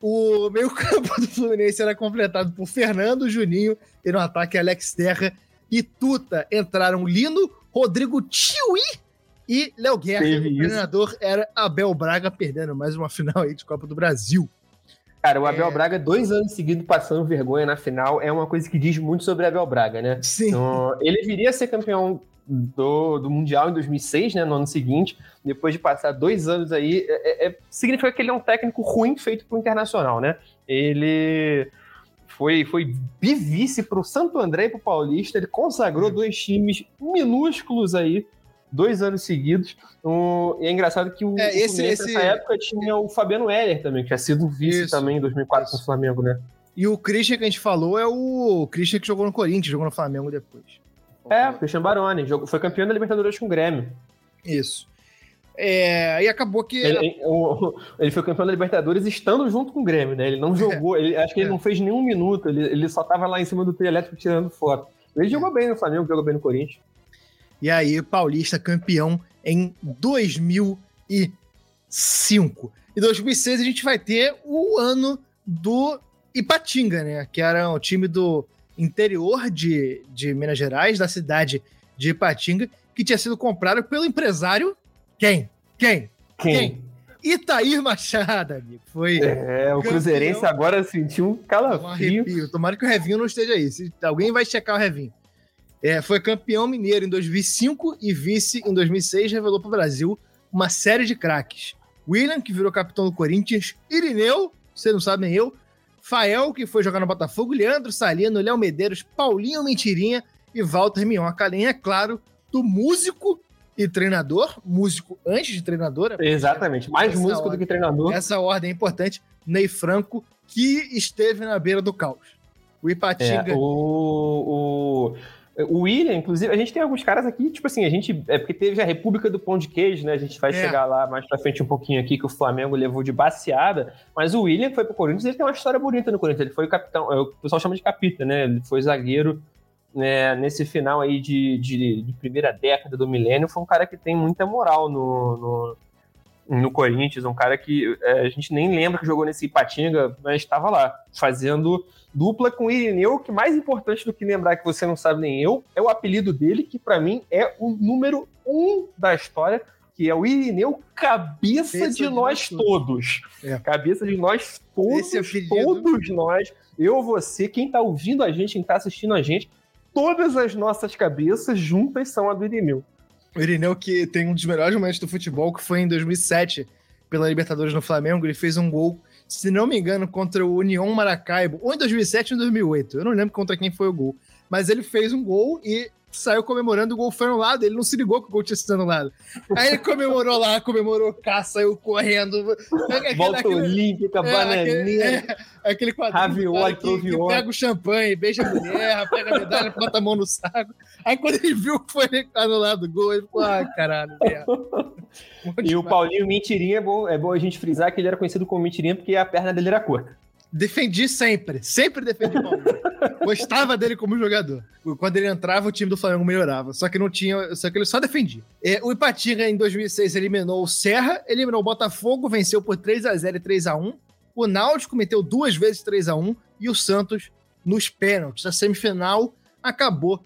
O 0.00 0.50
meio-campo 0.50 1.08
do 1.20 1.26
Fluminense 1.26 1.82
era 1.82 1.94
completado 1.94 2.52
por 2.52 2.66
Fernando, 2.66 3.28
Juninho 3.28 3.76
e 4.04 4.12
no 4.12 4.18
ataque 4.18 4.58
Alex 4.58 4.94
Terra 4.94 5.32
e 5.70 5.82
Tuta. 5.82 6.46
Entraram 6.52 7.06
Lino, 7.06 7.50
Rodrigo 7.72 8.20
Tiwi 8.22 8.80
e 9.48 9.72
Léo 9.76 9.98
Guerra. 9.98 10.24
O 10.24 10.56
treinador 10.56 11.16
era 11.20 11.48
Abel 11.54 11.92
Braga, 11.94 12.30
perdendo 12.30 12.74
mais 12.74 12.94
uma 12.94 13.08
final 13.08 13.42
aí 13.42 13.54
de 13.54 13.64
Copa 13.64 13.86
do 13.86 13.94
Brasil. 13.94 14.48
Cara, 15.26 15.40
o 15.40 15.46
Abel 15.46 15.66
é... 15.66 15.70
Braga, 15.72 15.98
dois 15.98 16.30
anos 16.30 16.52
seguidos 16.52 16.86
passando 16.86 17.24
vergonha 17.24 17.66
na 17.66 17.76
final, 17.76 18.22
é 18.22 18.30
uma 18.30 18.46
coisa 18.46 18.70
que 18.70 18.78
diz 18.78 18.96
muito 18.96 19.24
sobre 19.24 19.44
Abel 19.44 19.66
Braga, 19.66 20.00
né? 20.00 20.20
Sim. 20.22 20.48
Então, 20.48 20.96
ele 21.00 21.20
viria 21.26 21.50
a 21.50 21.52
ser 21.52 21.66
campeão 21.66 22.20
do, 22.46 23.18
do 23.18 23.28
Mundial 23.28 23.68
em 23.68 23.72
2006, 23.72 24.34
né, 24.34 24.44
no 24.44 24.54
ano 24.54 24.68
seguinte, 24.68 25.18
depois 25.44 25.74
de 25.74 25.80
passar 25.80 26.12
dois 26.12 26.46
anos 26.46 26.70
aí, 26.70 27.04
é, 27.08 27.48
é, 27.48 27.58
significa 27.68 28.12
que 28.12 28.22
ele 28.22 28.30
é 28.30 28.32
um 28.32 28.38
técnico 28.38 28.82
ruim 28.82 29.16
feito 29.16 29.44
pro 29.46 29.58
Internacional, 29.58 30.20
né? 30.20 30.36
Ele 30.68 31.68
foi, 32.28 32.64
foi 32.64 32.94
bivice 33.20 33.82
pro 33.82 34.04
Santo 34.04 34.38
André 34.38 34.66
e 34.66 34.68
pro 34.68 34.78
Paulista, 34.78 35.38
ele 35.38 35.48
consagrou 35.48 36.08
dois 36.08 36.40
times 36.40 36.84
minúsculos 37.00 37.96
aí 37.96 38.24
dois 38.76 39.02
anos 39.02 39.22
seguidos. 39.22 39.76
Um, 40.04 40.56
e 40.60 40.66
é 40.66 40.70
engraçado 40.70 41.10
que 41.10 41.24
o, 41.24 41.36
é, 41.38 41.48
esse, 41.56 41.84
esse... 41.84 42.06
nessa 42.06 42.20
época 42.20 42.56
tinha 42.58 42.94
o 42.94 43.08
Fabiano 43.08 43.50
Heller 43.50 43.82
também, 43.82 44.02
que 44.02 44.08
tinha 44.08 44.18
sido 44.18 44.48
vice 44.48 44.82
Isso. 44.82 44.90
também 44.90 45.16
em 45.16 45.20
2004 45.20 45.70
com 45.70 45.78
o 45.78 45.84
Flamengo, 45.84 46.22
né? 46.22 46.38
E 46.76 46.86
o 46.86 46.98
Christian 46.98 47.38
que 47.38 47.44
a 47.44 47.46
gente 47.46 47.58
falou 47.58 47.98
é 47.98 48.06
o 48.06 48.68
Christian 48.70 49.00
que 49.00 49.06
jogou 49.06 49.24
no 49.24 49.32
Corinthians, 49.32 49.66
jogou 49.66 49.86
no 49.86 49.90
Flamengo 49.90 50.30
depois. 50.30 50.64
É, 51.28 51.48
o 51.48 51.54
Christian 51.54 51.80
Baroni, 51.80 52.26
jogou, 52.26 52.46
foi 52.46 52.60
campeão 52.60 52.86
da 52.86 52.92
Libertadores 52.92 53.38
com 53.38 53.46
o 53.46 53.48
Grêmio. 53.48 53.88
Isso. 54.44 54.86
É, 55.58 56.22
e 56.22 56.28
acabou 56.28 56.62
que. 56.62 56.76
Ele, 56.76 57.16
ele, 57.98 58.10
foi 58.10 58.22
campeão 58.22 58.46
da 58.46 58.52
Libertadores 58.52 59.06
estando 59.06 59.48
junto 59.48 59.72
com 59.72 59.80
o 59.80 59.84
Grêmio, 59.84 60.14
né? 60.14 60.28
Ele 60.28 60.38
não 60.38 60.52
é. 60.52 60.56
jogou, 60.56 60.96
ele, 60.96 61.16
acho 61.16 61.32
que 61.32 61.40
ele 61.40 61.48
é. 61.48 61.50
não 61.50 61.58
fez 61.58 61.80
nenhum 61.80 62.02
minuto, 62.02 62.48
ele, 62.48 62.62
ele 62.62 62.88
só 62.88 63.02
tava 63.02 63.26
lá 63.26 63.40
em 63.40 63.44
cima 63.44 63.64
do 63.64 63.72
trio 63.72 63.88
elétrico 63.88 64.16
tirando 64.16 64.50
foto. 64.50 64.86
Ele 65.16 65.28
jogou 65.28 65.52
bem 65.52 65.68
no 65.68 65.76
Flamengo, 65.76 66.06
jogou 66.06 66.22
bem 66.22 66.34
no 66.34 66.40
Corinthians. 66.40 66.78
E 67.60 67.70
aí, 67.70 68.00
Paulista 68.02 68.58
campeão 68.58 69.20
em 69.44 69.74
2005. 69.82 72.72
Em 72.96 73.00
2006 73.00 73.60
a 73.60 73.64
gente 73.64 73.84
vai 73.84 73.98
ter 73.98 74.34
o 74.44 74.78
ano 74.78 75.18
do 75.46 76.00
Ipatinga, 76.34 77.04
né? 77.04 77.26
Que 77.30 77.40
era 77.40 77.70
um 77.70 77.78
time 77.78 78.08
do 78.08 78.44
interior 78.76 79.50
de, 79.50 80.02
de 80.12 80.34
Minas 80.34 80.58
Gerais, 80.58 80.98
da 80.98 81.08
cidade 81.08 81.62
de 81.96 82.10
Ipatinga, 82.10 82.68
que 82.94 83.04
tinha 83.04 83.18
sido 83.18 83.36
comprado 83.36 83.84
pelo 83.84 84.04
empresário. 84.04 84.76
Quem? 85.18 85.48
Quem? 85.78 86.10
Quem? 86.36 86.58
Quem? 86.58 86.86
Itair 87.22 87.82
Machado, 87.82 88.54
amigo. 88.54 88.80
Foi. 88.86 89.20
É, 89.20 89.74
o 89.74 89.82
Cruzeirense 89.82 90.44
agora 90.46 90.82
sentiu 90.84 91.30
um 91.30 91.36
calafrio. 91.36 92.24
Um 92.44 92.48
Tomara 92.48 92.76
que 92.76 92.84
o 92.84 92.88
Revinho 92.88 93.18
não 93.18 93.26
esteja 93.26 93.54
aí. 93.54 93.70
Se 93.70 93.92
alguém 94.02 94.32
vai 94.32 94.44
checar 94.44 94.76
o 94.76 94.78
Revinho. 94.78 95.12
É, 95.82 96.00
foi 96.00 96.20
campeão 96.20 96.66
mineiro 96.66 97.04
em 97.04 97.08
2005 97.08 97.98
e 98.00 98.12
vice 98.12 98.62
em 98.64 98.72
2006, 98.72 99.32
revelou 99.32 99.60
para 99.60 99.68
o 99.68 99.70
Brasil 99.70 100.18
uma 100.52 100.68
série 100.68 101.04
de 101.04 101.14
craques. 101.14 101.74
William, 102.08 102.40
que 102.40 102.52
virou 102.52 102.72
capitão 102.72 103.04
do 103.04 103.12
Corinthians, 103.12 103.74
Irineu, 103.90 104.52
vocês 104.74 104.92
não 104.92 105.00
sabem 105.00 105.32
eu, 105.32 105.54
Fael, 106.00 106.52
que 106.52 106.66
foi 106.66 106.82
jogar 106.82 107.00
no 107.00 107.06
Botafogo, 107.06 107.52
Leandro 107.52 107.90
Salino, 107.90 108.40
Léo 108.40 108.56
Medeiros, 108.56 109.02
Paulinho 109.02 109.64
Mentirinha 109.64 110.22
e 110.54 110.62
Walter 110.62 111.04
Minhoca, 111.04 111.44
além, 111.44 111.66
é 111.66 111.72
claro, 111.72 112.20
do 112.52 112.62
músico 112.62 113.40
e 113.76 113.86
treinador, 113.88 114.58
músico 114.64 115.18
antes 115.26 115.54
de 115.54 115.62
treinador. 115.62 116.16
Exatamente, 116.20 116.90
mais 116.90 117.14
músico 117.14 117.42
ordem, 117.42 117.52
do 117.52 117.58
que 117.58 117.66
treinador. 117.66 118.12
Essa 118.12 118.38
ordem 118.38 118.70
é 118.70 118.72
importante. 118.72 119.20
Ney 119.46 119.68
Franco, 119.68 120.24
que 120.46 120.88
esteve 120.96 121.44
na 121.44 121.58
beira 121.58 121.82
do 121.82 121.92
caos. 121.92 122.36
O 122.82 122.88
Ipatinga. 122.88 123.50
É, 123.50 123.54
o, 123.54 123.58
o, 123.58 125.16
o 125.64 125.80
William, 125.80 126.14
inclusive, 126.14 126.52
a 126.52 126.56
gente 126.56 126.72
tem 126.72 126.82
alguns 126.82 127.02
caras 127.02 127.24
aqui, 127.24 127.48
tipo 127.48 127.66
assim, 127.66 127.84
a 127.84 127.88
gente. 127.88 128.22
É 128.28 128.38
porque 128.38 128.52
teve 128.52 128.80
a 128.82 128.84
República 128.84 129.30
do 129.30 129.38
Pão 129.38 129.56
de 129.56 129.68
Queijo, 129.68 130.04
né? 130.04 130.12
A 130.12 130.18
gente 130.18 130.38
vai 130.38 130.50
é. 130.50 130.52
chegar 130.52 130.84
lá 130.84 131.06
mais 131.06 131.26
pra 131.26 131.38
frente 131.38 131.62
um 131.62 131.66
pouquinho 131.66 131.98
aqui, 131.98 132.18
que 132.18 132.26
o 132.26 132.28
Flamengo 132.28 132.76
levou 132.76 133.02
de 133.02 133.10
baseada. 133.10 133.94
Mas 134.14 134.34
o 134.34 134.42
William 134.42 134.70
foi 134.72 134.84
pro 134.84 134.92
Corinthians, 134.94 135.24
ele 135.24 135.36
tem 135.36 135.46
uma 135.46 135.52
história 135.52 135.80
bonita 135.80 136.12
no 136.12 136.18
Corinthians. 136.18 136.46
Ele 136.46 136.54
foi 136.54 136.66
o 136.66 136.68
capitão, 136.68 137.10
é, 137.10 137.18
o 137.18 137.26
pessoal 137.26 137.58
chama 137.58 137.74
de 137.74 137.82
capita, 137.82 138.24
né? 138.24 138.44
Ele 138.44 138.60
foi 138.60 138.82
zagueiro 138.82 139.42
né, 139.94 140.36
nesse 140.36 140.66
final 140.66 141.00
aí 141.00 141.18
de, 141.18 141.56
de, 141.56 142.02
de, 142.02 142.12
primeira 142.12 142.52
década 142.52 142.94
do 142.94 143.08
milênio. 143.08 143.48
Foi 143.48 143.62
um 143.62 143.66
cara 143.66 143.86
que 143.86 143.96
tem 143.96 144.14
muita 144.14 144.44
moral 144.44 144.90
no, 144.90 145.36
no 145.38 145.76
no 146.48 146.70
Corinthians, 146.70 147.24
um 147.24 147.34
cara 147.34 147.58
que 147.58 147.96
é, 148.02 148.20
a 148.20 148.28
gente 148.28 148.52
nem 148.52 148.74
lembra 148.74 148.98
que 148.98 149.06
jogou 149.06 149.24
nesse 149.24 149.46
Ipatinga, 149.46 150.16
mas 150.22 150.42
estava 150.42 150.70
lá, 150.70 150.94
fazendo 151.12 151.84
dupla 152.14 152.50
com 152.50 152.66
o 152.66 152.70
Irineu, 152.70 153.18
que 153.18 153.30
mais 153.30 153.54
importante 153.54 154.04
do 154.04 154.12
que 154.12 154.24
lembrar 154.24 154.56
que 154.56 154.64
você 154.64 154.86
não 154.86 154.96
sabe 154.96 155.20
nem 155.20 155.42
eu, 155.42 155.64
é 155.74 155.82
o 155.82 155.88
apelido 155.88 156.32
dele, 156.32 156.62
que 156.62 156.78
para 156.78 157.00
mim 157.00 157.22
é 157.30 157.54
o 157.58 157.70
número 157.70 158.28
um 158.46 158.88
da 158.96 159.14
história, 159.14 159.60
que 159.94 160.08
é 160.08 160.14
o 160.14 160.24
Irineu 160.24 160.80
Cabeça 160.94 161.76
Esse 161.76 162.02
de 162.02 162.08
nós 162.08 162.48
todos. 162.48 163.22
É. 163.42 163.58
Cabeça 163.58 164.06
de 164.06 164.16
nós 164.16 164.60
todos, 164.74 165.10
todos 165.48 166.08
nós, 166.10 166.52
eu, 166.78 167.02
você, 167.02 167.48
quem 167.48 167.70
tá 167.70 167.80
ouvindo 167.80 168.22
a 168.22 168.30
gente, 168.30 168.54
quem 168.54 168.62
tá 168.62 168.76
assistindo 168.76 169.14
a 169.14 169.22
gente, 169.22 169.50
todas 169.92 170.36
as 170.36 170.54
nossas 170.54 170.94
cabeças 170.94 171.58
juntas 171.58 172.08
são 172.10 172.30
a 172.30 172.34
do 172.34 172.44
Irineu. 172.44 172.84
O 173.36 173.42
Irineu 173.42 173.76
que 173.76 174.06
tem 174.06 174.26
um 174.26 174.32
dos 174.34 174.46
melhores 174.46 174.74
momentos 174.74 174.98
do 174.98 175.06
futebol, 175.06 175.52
que 175.52 175.62
foi 175.62 175.80
em 175.80 175.88
2007, 175.88 176.66
pela 177.10 177.28
Libertadores 177.28 177.74
no 177.74 177.82
Flamengo, 177.82 178.24
ele 178.24 178.32
fez 178.32 178.56
um 178.56 178.70
gol, 178.70 178.98
se 179.28 179.50
não 179.50 179.66
me 179.66 179.78
engano, 179.78 180.08
contra 180.08 180.44
o 180.44 180.56
União 180.56 180.90
Maracaibo, 180.94 181.60
ou 181.62 181.74
em 181.74 181.76
2007 181.76 182.32
ou 182.32 182.36
em 182.36 182.38
2008, 182.40 182.98
eu 182.98 183.04
não 183.04 183.12
lembro 183.12 183.34
contra 183.34 183.54
quem 183.54 183.70
foi 183.70 183.88
o 183.88 183.92
gol, 183.92 184.16
mas 184.48 184.70
ele 184.70 184.82
fez 184.82 185.12
um 185.12 185.22
gol 185.22 185.60
e 185.62 185.90
saiu 186.10 186.42
comemorando, 186.42 186.94
o 186.94 186.96
gol 186.96 187.10
foi 187.10 187.26
anulado, 187.26 187.64
ele 187.64 187.74
não 187.74 187.82
se 187.82 187.96
ligou 187.96 188.22
que 188.22 188.28
o 188.28 188.30
gol 188.30 188.42
tinha 188.42 188.56
sido 188.56 188.74
anulado. 188.74 189.12
Aí 189.56 189.68
ele 189.68 189.78
comemorou 189.78 190.38
lá, 190.38 190.60
comemorou 190.60 191.12
cá, 191.12 191.42
saiu 191.42 191.76
correndo. 191.76 192.56
Aquele, 192.90 193.14
Volta 193.14 193.38
aquele, 193.40 193.54
olímpica, 193.54 194.18
é, 194.18 194.22
bananinha. 194.22 194.72
Aquele, 194.72 195.02
é, 195.02 195.36
aquele 195.64 195.92
quadrinho 195.92 196.52
que, 196.76 197.00
que 197.00 197.18
pega 197.26 197.48
o 197.48 197.52
champanhe, 197.52 198.16
beija 198.16 198.42
a 198.42 198.54
mulher, 198.54 199.08
pega 199.10 199.34
a 199.34 199.38
medalha, 199.38 199.70
bota 199.70 199.98
a 199.98 200.00
mão 200.00 200.16
no 200.16 200.26
saco. 200.26 200.74
Aí 201.04 201.16
quando 201.16 201.34
ele 201.34 201.54
viu 201.54 201.78
que 201.80 201.92
foi 201.92 202.08
anulado 202.34 202.84
o 202.84 202.90
gol, 202.90 203.12
ele 203.12 203.26
falou, 203.30 203.46
ah, 203.46 203.64
caralho. 203.76 204.16
e 205.62 205.76
o 205.76 205.82
Paulinho 205.82 206.26
Mentirinha, 206.26 206.78
é 206.78 206.80
bom, 206.80 207.08
é 207.08 207.18
bom 207.18 207.32
a 207.32 207.38
gente 207.38 207.58
frisar 207.58 207.92
que 207.92 208.00
ele 208.00 208.08
era 208.08 208.16
conhecido 208.16 208.46
como 208.46 208.62
Mentirinha 208.62 208.94
porque 208.94 209.16
a 209.16 209.24
perna 209.24 209.52
dele 209.52 209.68
era 209.68 209.80
curta. 209.80 210.16
Defendi 210.56 211.06
sempre, 211.06 211.62
sempre 211.62 212.02
defendi 212.02 212.38
o 212.38 212.42
Paulinho. 212.42 212.64
Gostava 213.22 213.76
dele 213.76 213.94
como 213.94 214.18
jogador. 214.18 214.64
Quando 214.98 215.18
ele 215.18 215.26
entrava, 215.26 215.68
o 215.68 215.72
time 215.72 215.90
do 215.90 215.98
Flamengo 215.98 216.24
melhorava. 216.24 216.72
Só 216.72 216.88
que 216.88 216.98
não 216.98 217.10
tinha. 217.10 217.54
Só 217.54 217.68
que 217.70 217.76
ele 217.76 217.84
só 217.84 218.00
defendia. 218.00 218.42
É, 218.64 218.80
o 218.82 218.90
Ipatinga, 218.90 219.46
em 219.46 219.54
2006, 219.54 220.16
eliminou 220.16 220.62
o 220.62 220.66
Serra, 220.66 221.22
eliminou 221.28 221.60
o 221.60 221.64
Botafogo, 221.64 222.26
venceu 222.26 222.62
por 222.62 222.78
3 222.78 223.04
a 223.04 223.14
0 223.14 223.36
e 223.36 223.40
3 223.40 223.66
a 223.66 223.76
1 223.76 223.98
O 224.34 224.46
Náutico 224.46 224.96
meteu 224.96 225.22
duas 225.22 225.54
vezes 225.54 225.82
3 225.82 226.08
a 226.08 226.16
1 226.16 226.34
e 226.58 226.70
o 226.70 226.74
Santos, 226.74 227.30
nos 227.62 227.90
pênaltis. 227.90 228.46
A 228.46 228.52
semifinal 228.52 229.34
acabou 229.62 230.24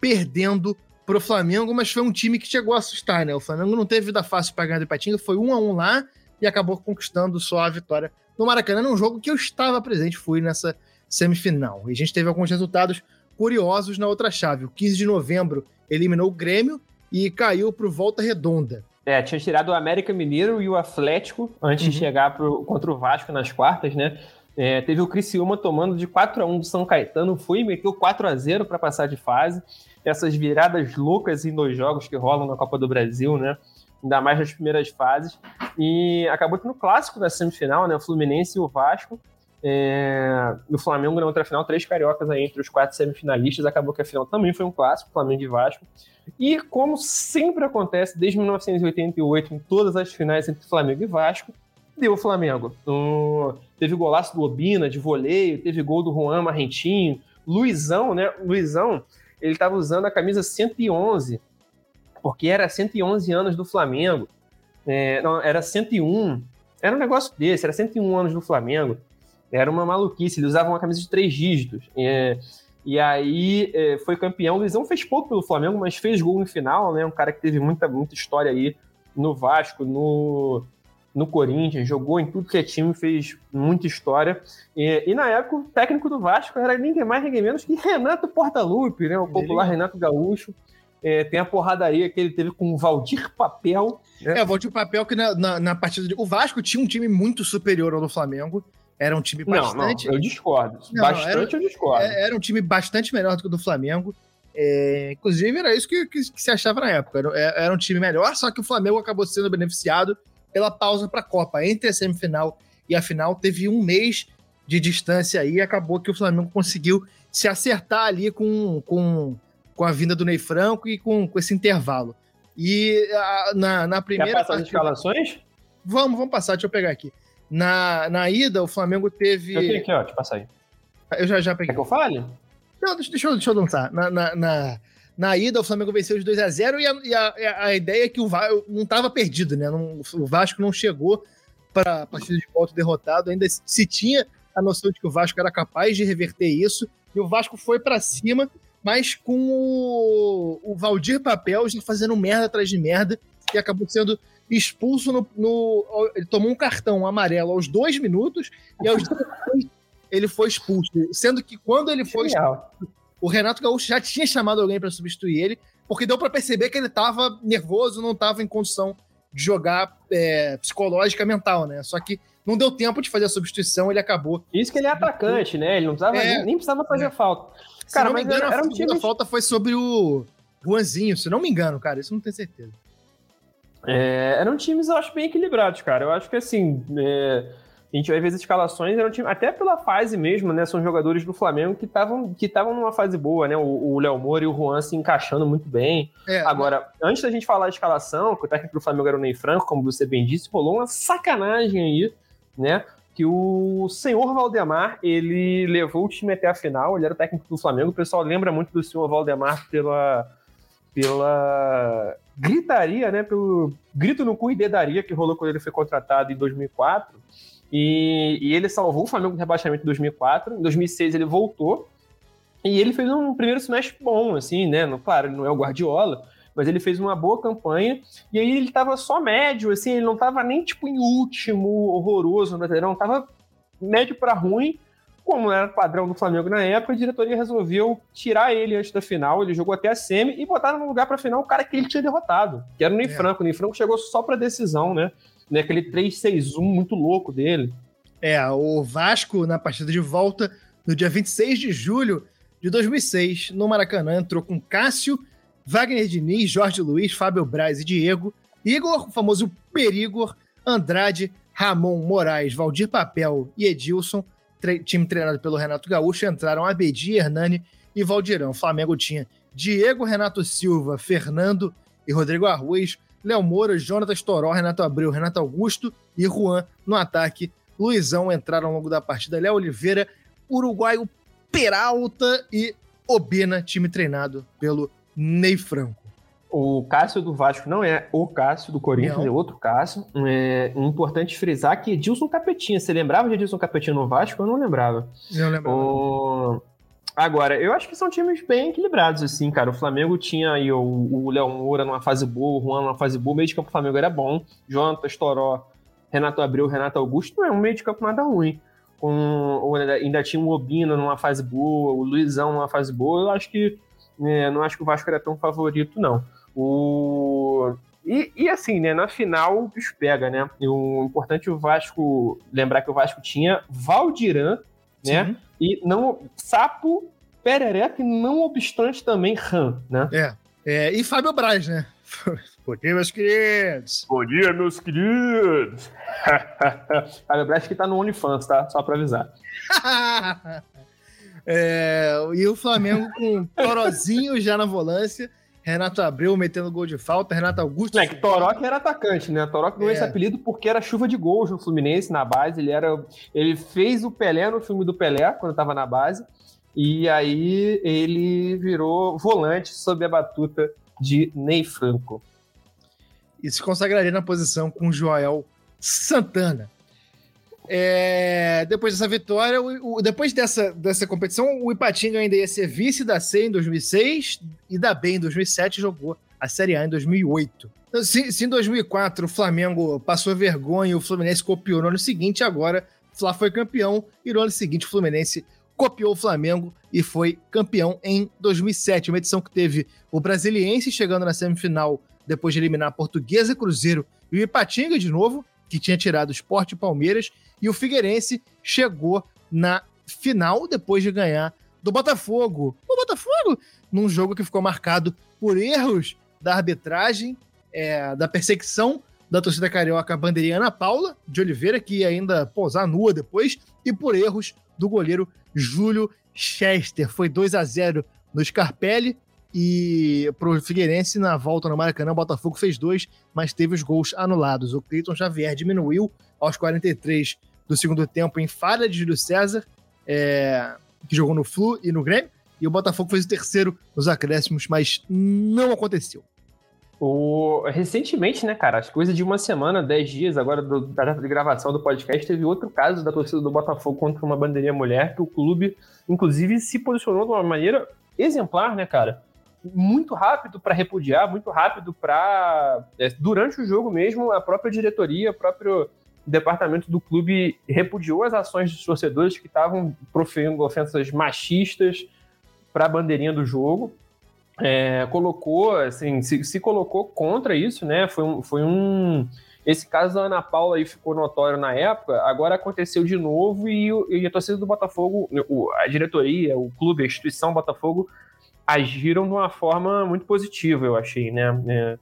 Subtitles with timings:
[0.00, 0.74] perdendo
[1.04, 3.34] pro Flamengo, mas foi um time que chegou a assustar, né?
[3.34, 6.08] O Flamengo não teve vida fácil para ganhar do Ipatinga, foi 1 a 1 lá
[6.40, 10.40] e acabou conquistando só a vitória no Maracanã, num jogo que eu estava presente, fui
[10.40, 10.76] nessa
[11.08, 11.84] semifinal.
[11.86, 13.02] E a gente teve alguns resultados
[13.36, 14.64] curiosos na outra chave.
[14.64, 16.80] O 15 de novembro eliminou o Grêmio
[17.12, 18.84] e caiu para o Volta Redonda.
[19.04, 21.90] É, tinha tirado o América Mineiro e o Atlético antes uhum.
[21.90, 24.18] de chegar pro, contra o Vasco nas quartas, né?
[24.56, 27.92] É, teve o Criciúma tomando de 4 a 1 do São Caetano, foi e meteu
[27.92, 29.62] 4 a 0 para passar de fase.
[30.04, 33.56] Essas viradas loucas em dois jogos que rolam na Copa do Brasil, né?
[34.02, 35.38] Ainda mais nas primeiras fases.
[35.78, 37.96] E acabou tendo clássico da semifinal, né?
[37.96, 39.18] O Fluminense e o Vasco.
[39.62, 43.66] É, no Flamengo, na outra final, três cariocas aí entre os quatro semifinalistas.
[43.66, 45.84] Acabou que a final também foi um clássico, Flamengo e Vasco.
[46.38, 51.52] E como sempre acontece desde 1988, em todas as finais entre Flamengo e Vasco,
[51.96, 52.74] deu o Flamengo.
[53.78, 58.32] teve golaço do Obina, de voleio, teve gol do Juan Marrentinho, Luizão, né?
[58.44, 59.02] Luizão,
[59.40, 61.40] ele estava usando a camisa 111,
[62.26, 64.28] porque era 111 anos do Flamengo.
[64.84, 66.42] É, não, era 101.
[66.82, 68.98] Era um negócio desse, era 101 anos do Flamengo.
[69.52, 71.88] Era uma maluquice, ele usava uma camisa de três dígitos.
[71.96, 72.36] É,
[72.84, 74.56] e aí é, foi campeão.
[74.56, 77.06] O Luizão fez pouco pelo Flamengo, mas fez gol no final, né?
[77.06, 78.74] Um cara que teve muita, muita história aí
[79.14, 80.64] no Vasco, no,
[81.14, 84.42] no Corinthians, jogou em tudo que é time, fez muita história.
[84.76, 88.26] E, e, na época, o técnico do Vasco era ninguém mais, ninguém menos que Renato
[88.26, 89.16] Portaluppi, né?
[89.16, 90.52] O popular Renato Gaúcho.
[91.08, 94.00] É, tem a porradaria que ele teve com o Valdir Papel.
[94.20, 94.40] Né?
[94.40, 96.16] É, o Valdir Papel que na, na, na partida de...
[96.18, 98.64] O Vasco tinha um time muito superior ao do Flamengo.
[98.98, 100.06] Era um time bastante.
[100.06, 100.80] Não, não eu discordo.
[100.92, 102.04] Não, bastante era, eu discordo.
[102.04, 104.12] É, era um time bastante melhor do que o do Flamengo.
[104.52, 107.20] É, inclusive, era isso que, que, que, se achava na época.
[107.20, 110.18] Era, é, era, um time melhor, só que o Flamengo acabou sendo beneficiado
[110.52, 111.64] pela pausa para a Copa.
[111.64, 114.26] Entre a semifinal e a final, teve um mês
[114.66, 119.36] de distância aí e acabou que o Flamengo conseguiu se acertar ali com, com,
[119.76, 122.16] com a vinda do Ney Franco e com, com esse intervalo.
[122.56, 124.32] E a, na, na primeira.
[124.32, 124.62] Quer passar partida...
[124.62, 125.38] as escalações?
[125.84, 127.12] Vamos, vamos passar, deixa eu pegar aqui.
[127.48, 129.54] Na, na ida, o Flamengo teve.
[129.54, 130.46] Eu tenho aqui, ó, te passa aí.
[131.18, 131.68] Eu já, já peguei.
[131.68, 132.24] Quer que eu fale?
[132.82, 133.92] Não, deixa, deixa, eu, deixa eu lançar.
[133.92, 134.80] Na, na, na,
[135.16, 137.14] na, ida, o Flamengo venceu de 2x0 e, a, e
[137.46, 139.70] a, a, ideia é que o Vasco não estava perdido, né?
[139.70, 141.24] Não, o Vasco não chegou
[141.72, 143.30] para a partida de volta derrotado.
[143.30, 146.88] Ainda se tinha a noção de que o Vasco era capaz de reverter isso.
[147.14, 148.50] E o Vasco foi para cima,
[148.82, 153.18] mas com o, o Valdir Papel já fazendo merda atrás de merda
[153.52, 154.18] e acabou sendo
[154.50, 158.50] expulso no, no, Ele tomou um cartão amarelo aos dois minutos
[158.82, 159.66] e aos dois
[160.10, 160.90] ele foi expulso.
[161.12, 162.62] Sendo que quando ele foi expulso,
[163.20, 165.58] o Renato Gaúcho já tinha chamado alguém para substituir ele,
[165.88, 168.96] porque deu para perceber que ele estava nervoso, não estava em condição
[169.32, 171.82] de jogar é, psicológica mental, né?
[171.82, 174.44] Só que não deu tempo de fazer a substituição, ele acabou.
[174.54, 175.78] Isso que ele é atacante, né?
[175.78, 177.10] Ele não precisava, é, nem precisava fazer é.
[177.10, 177.52] falta.
[177.92, 178.92] Cara, mas engano, era, era um time...
[178.92, 180.24] a falta foi sobre o
[180.64, 182.72] Juanzinho, se não me engano, cara, isso não tenho certeza.
[183.86, 186.04] É, eram times, eu acho, bem equilibrados, cara.
[186.04, 187.46] Eu acho que, assim, é,
[187.92, 190.66] a gente vai ver as escalações, eram time, até pela fase mesmo, né?
[190.66, 193.56] São jogadores do Flamengo que estavam que numa fase boa, né?
[193.56, 196.10] O Léo Moura e o Juan se encaixando muito bem.
[196.26, 197.10] É, Agora, mas...
[197.10, 199.66] antes da gente falar de escalação, que o técnico do Flamengo era o Ney Franco,
[199.66, 202.12] como você bem disse, rolou uma sacanagem aí,
[202.56, 202.84] né?
[203.14, 207.56] Que o senhor Valdemar, ele levou o time até a final, ele era técnico do
[207.56, 207.90] Flamengo.
[207.90, 210.30] O pessoal lembra muito do senhor Valdemar pela
[210.96, 216.32] pela gritaria, né, pelo grito no cu e dedaria que rolou quando ele foi contratado
[216.32, 217.14] em 2004.
[217.70, 220.54] E, e ele salvou o Flamengo do rebaixamento em 2004.
[220.54, 221.86] Em 2006 ele voltou
[222.64, 224.86] e ele fez um primeiro semestre bom, assim, né?
[225.04, 226.24] Claro, ele não é o Guardiola,
[226.56, 228.00] mas ele fez uma boa campanha.
[228.32, 232.52] E aí ele tava só médio, assim, ele não tava nem tipo em último, horroroso
[232.52, 233.28] no Brasileirão, tava
[233.80, 234.78] médio para ruim
[235.26, 239.42] como era padrão do Flamengo na época, a diretoria resolveu tirar ele antes da final.
[239.42, 241.88] Ele jogou até a semi e botaram no lugar para final o cara que ele
[241.88, 243.08] tinha derrotado, que era o Ney é.
[243.08, 243.42] Franco.
[243.42, 245.10] O Ney Franco chegou só para decisão, né?
[245.50, 245.60] né?
[245.60, 247.74] Aquele 3-6-1 muito louco dele.
[248.22, 250.48] É, o Vasco, na partida de volta,
[250.86, 252.24] no dia 26 de julho
[252.62, 255.18] de 2006, no Maracanã, entrou com Cássio,
[255.66, 258.32] Wagner Diniz, Jorge Luiz, Fábio Braz e Diego,
[258.64, 264.24] Igor, o famoso Perigor, Andrade, Ramon, Moraes, Valdir Papel e Edilson,
[264.60, 267.62] tre time treinado pelo Renato Gaúcho, entraram Abedi, Hernani
[267.94, 268.50] e Valdirão.
[268.50, 271.74] O Flamengo tinha Diego, Renato Silva, Fernando
[272.06, 277.50] e Rodrigo Arrues, Léo Moura, Jonatas Toró, Renato Abreu, Renato Augusto e Juan no ataque.
[277.78, 279.40] Luizão entraram ao longo da partida.
[279.40, 280.06] Léo Oliveira,
[280.48, 281.08] Uruguaio
[281.50, 282.74] Peralta e
[283.08, 286.06] Obina, time treinado pelo Ney Franco.
[286.50, 289.26] O Cássio do Vasco não é o Cássio do Corinthians, não.
[289.26, 290.06] é outro Cássio.
[290.26, 292.78] É importante frisar que Edilson Capetinha.
[292.78, 294.42] Você lembrava de Edilson Capetinha no Vasco?
[294.42, 295.08] Eu não lembrava.
[295.32, 295.76] Não lembrava.
[295.76, 296.62] O...
[297.16, 299.70] Agora, eu acho que são times bem equilibrados, assim, cara.
[299.70, 303.18] O Flamengo tinha aí o, o Léo Moura numa fase boa, o Juan numa fase
[303.18, 304.44] boa, o meio de campo do Flamengo era bom.
[304.68, 305.66] Jonatas, Toró,
[306.10, 308.60] Renato Abreu, Renato Augusto, não é um meio de campo nada ruim.
[308.98, 313.22] Com, ainda tinha o Obina numa fase boa, o Luizão numa fase boa.
[313.22, 313.78] Eu acho que.
[314.20, 316.24] É, não acho que o Vasco era tão favorito, não.
[316.54, 317.76] O...
[318.04, 320.48] E, e, assim, né, na final o bicho pega, né?
[320.60, 324.58] E o importante é o Vasco lembrar que o Vasco tinha Valdiran,
[325.04, 325.36] né?
[325.60, 327.10] E não Sapo,
[327.42, 330.08] Perereca e não obstante também Ram, né?
[330.12, 330.34] É.
[330.64, 331.86] é e Fábio Braz, né?
[332.64, 334.06] Bom dia, meus queridos.
[334.08, 335.90] Bom dia, meus queridos.
[337.26, 338.68] Fábio Braz que tá no OnlyFans, tá?
[338.70, 339.32] Só pra avisar.
[341.46, 345.30] é, e o Flamengo com Torozinho já na volância
[345.66, 347.98] Renato Abreu metendo gol de falta, Renato Augusto.
[347.98, 349.44] É que Toró que era atacante, né?
[349.48, 349.94] Toró que ganhou é.
[349.94, 352.60] esse apelido porque era chuva de gols no Fluminense, na base.
[352.60, 356.24] Ele, era, ele fez o Pelé no filme do Pelé, quando estava na base.
[356.76, 360.70] E aí ele virou volante sob a batuta
[361.00, 362.22] de Ney Franco.
[363.42, 365.44] E se consagraria na posição com Joel
[365.80, 366.70] Santana.
[367.68, 372.66] É, depois dessa vitória, o, o, depois dessa, dessa competição, o Ipatinga ainda ia ser
[372.66, 374.40] vice da C em 2006
[374.70, 377.70] e da B em 2007 jogou a Série A em 2008.
[377.88, 381.98] Então, se, se, em 2004 o Flamengo passou vergonha e o Fluminense copiou no ano
[381.98, 385.44] seguinte, agora o Fla foi campeão e no ano seguinte o Fluminense
[385.76, 389.10] copiou o Flamengo e foi campeão em 2007.
[389.10, 394.04] Uma edição que teve o Brasiliense chegando na semifinal depois de eliminar a Portuguesa, Cruzeiro
[394.32, 398.42] e o Ipatinga de novo, que tinha tirado o Sport e Palmeiras e o Figueirense
[398.62, 402.76] chegou na final depois de ganhar do Botafogo.
[402.88, 403.58] O Botafogo,
[403.90, 407.36] num jogo que ficou marcado por erros da arbitragem,
[407.72, 413.12] é, da perseguição da torcida carioca bandeirinha Ana Paula de Oliveira, que ainda pousar nua
[413.12, 417.08] depois, e por erros do goleiro Júlio Chester.
[417.08, 419.16] Foi 2 a 0 no Scarpelli
[419.58, 424.12] e pro Figueirense na volta no Maracanã, o Botafogo fez dois, mas teve os gols
[424.14, 424.74] anulados.
[424.74, 429.64] O Cleiton Xavier diminuiu aos 43 do segundo tempo em falha de Júlio César,
[430.06, 430.74] é,
[431.08, 432.28] que jogou no Flu e no Grêmio,
[432.60, 436.22] e o Botafogo fez o terceiro nos acréscimos, mas não aconteceu.
[437.00, 437.62] O...
[437.66, 441.28] Recentemente, né, cara, as coisas de uma semana, dez dias agora do, da data de
[441.28, 445.22] gravação do podcast, teve outro caso da torcida do Botafogo contra uma bandeirinha mulher, que
[445.22, 447.88] o clube, inclusive, se posicionou de uma maneira
[448.18, 449.24] exemplar, né, cara?
[449.64, 452.84] Muito rápido para repudiar, muito rápido para.
[452.98, 455.90] É, durante o jogo mesmo, a própria diretoria, o próprio
[456.26, 462.06] departamento do clube repudiou as ações dos torcedores que estavam proferindo ofensas machistas
[462.72, 463.92] para a bandeirinha do jogo.
[464.60, 468.08] É, colocou, assim, se, se, colocou contra isso, né?
[468.08, 469.28] Foi um, foi um.
[469.64, 473.90] Esse caso da Ana Paula aí ficou notório na época, agora aconteceu de novo e,
[474.10, 475.28] e a torcida do Botafogo,
[475.76, 478.08] a diretoria, o clube, a instituição Botafogo
[478.66, 481.62] agiram de uma forma muito positiva, eu achei, né?
[481.68, 481.98] É,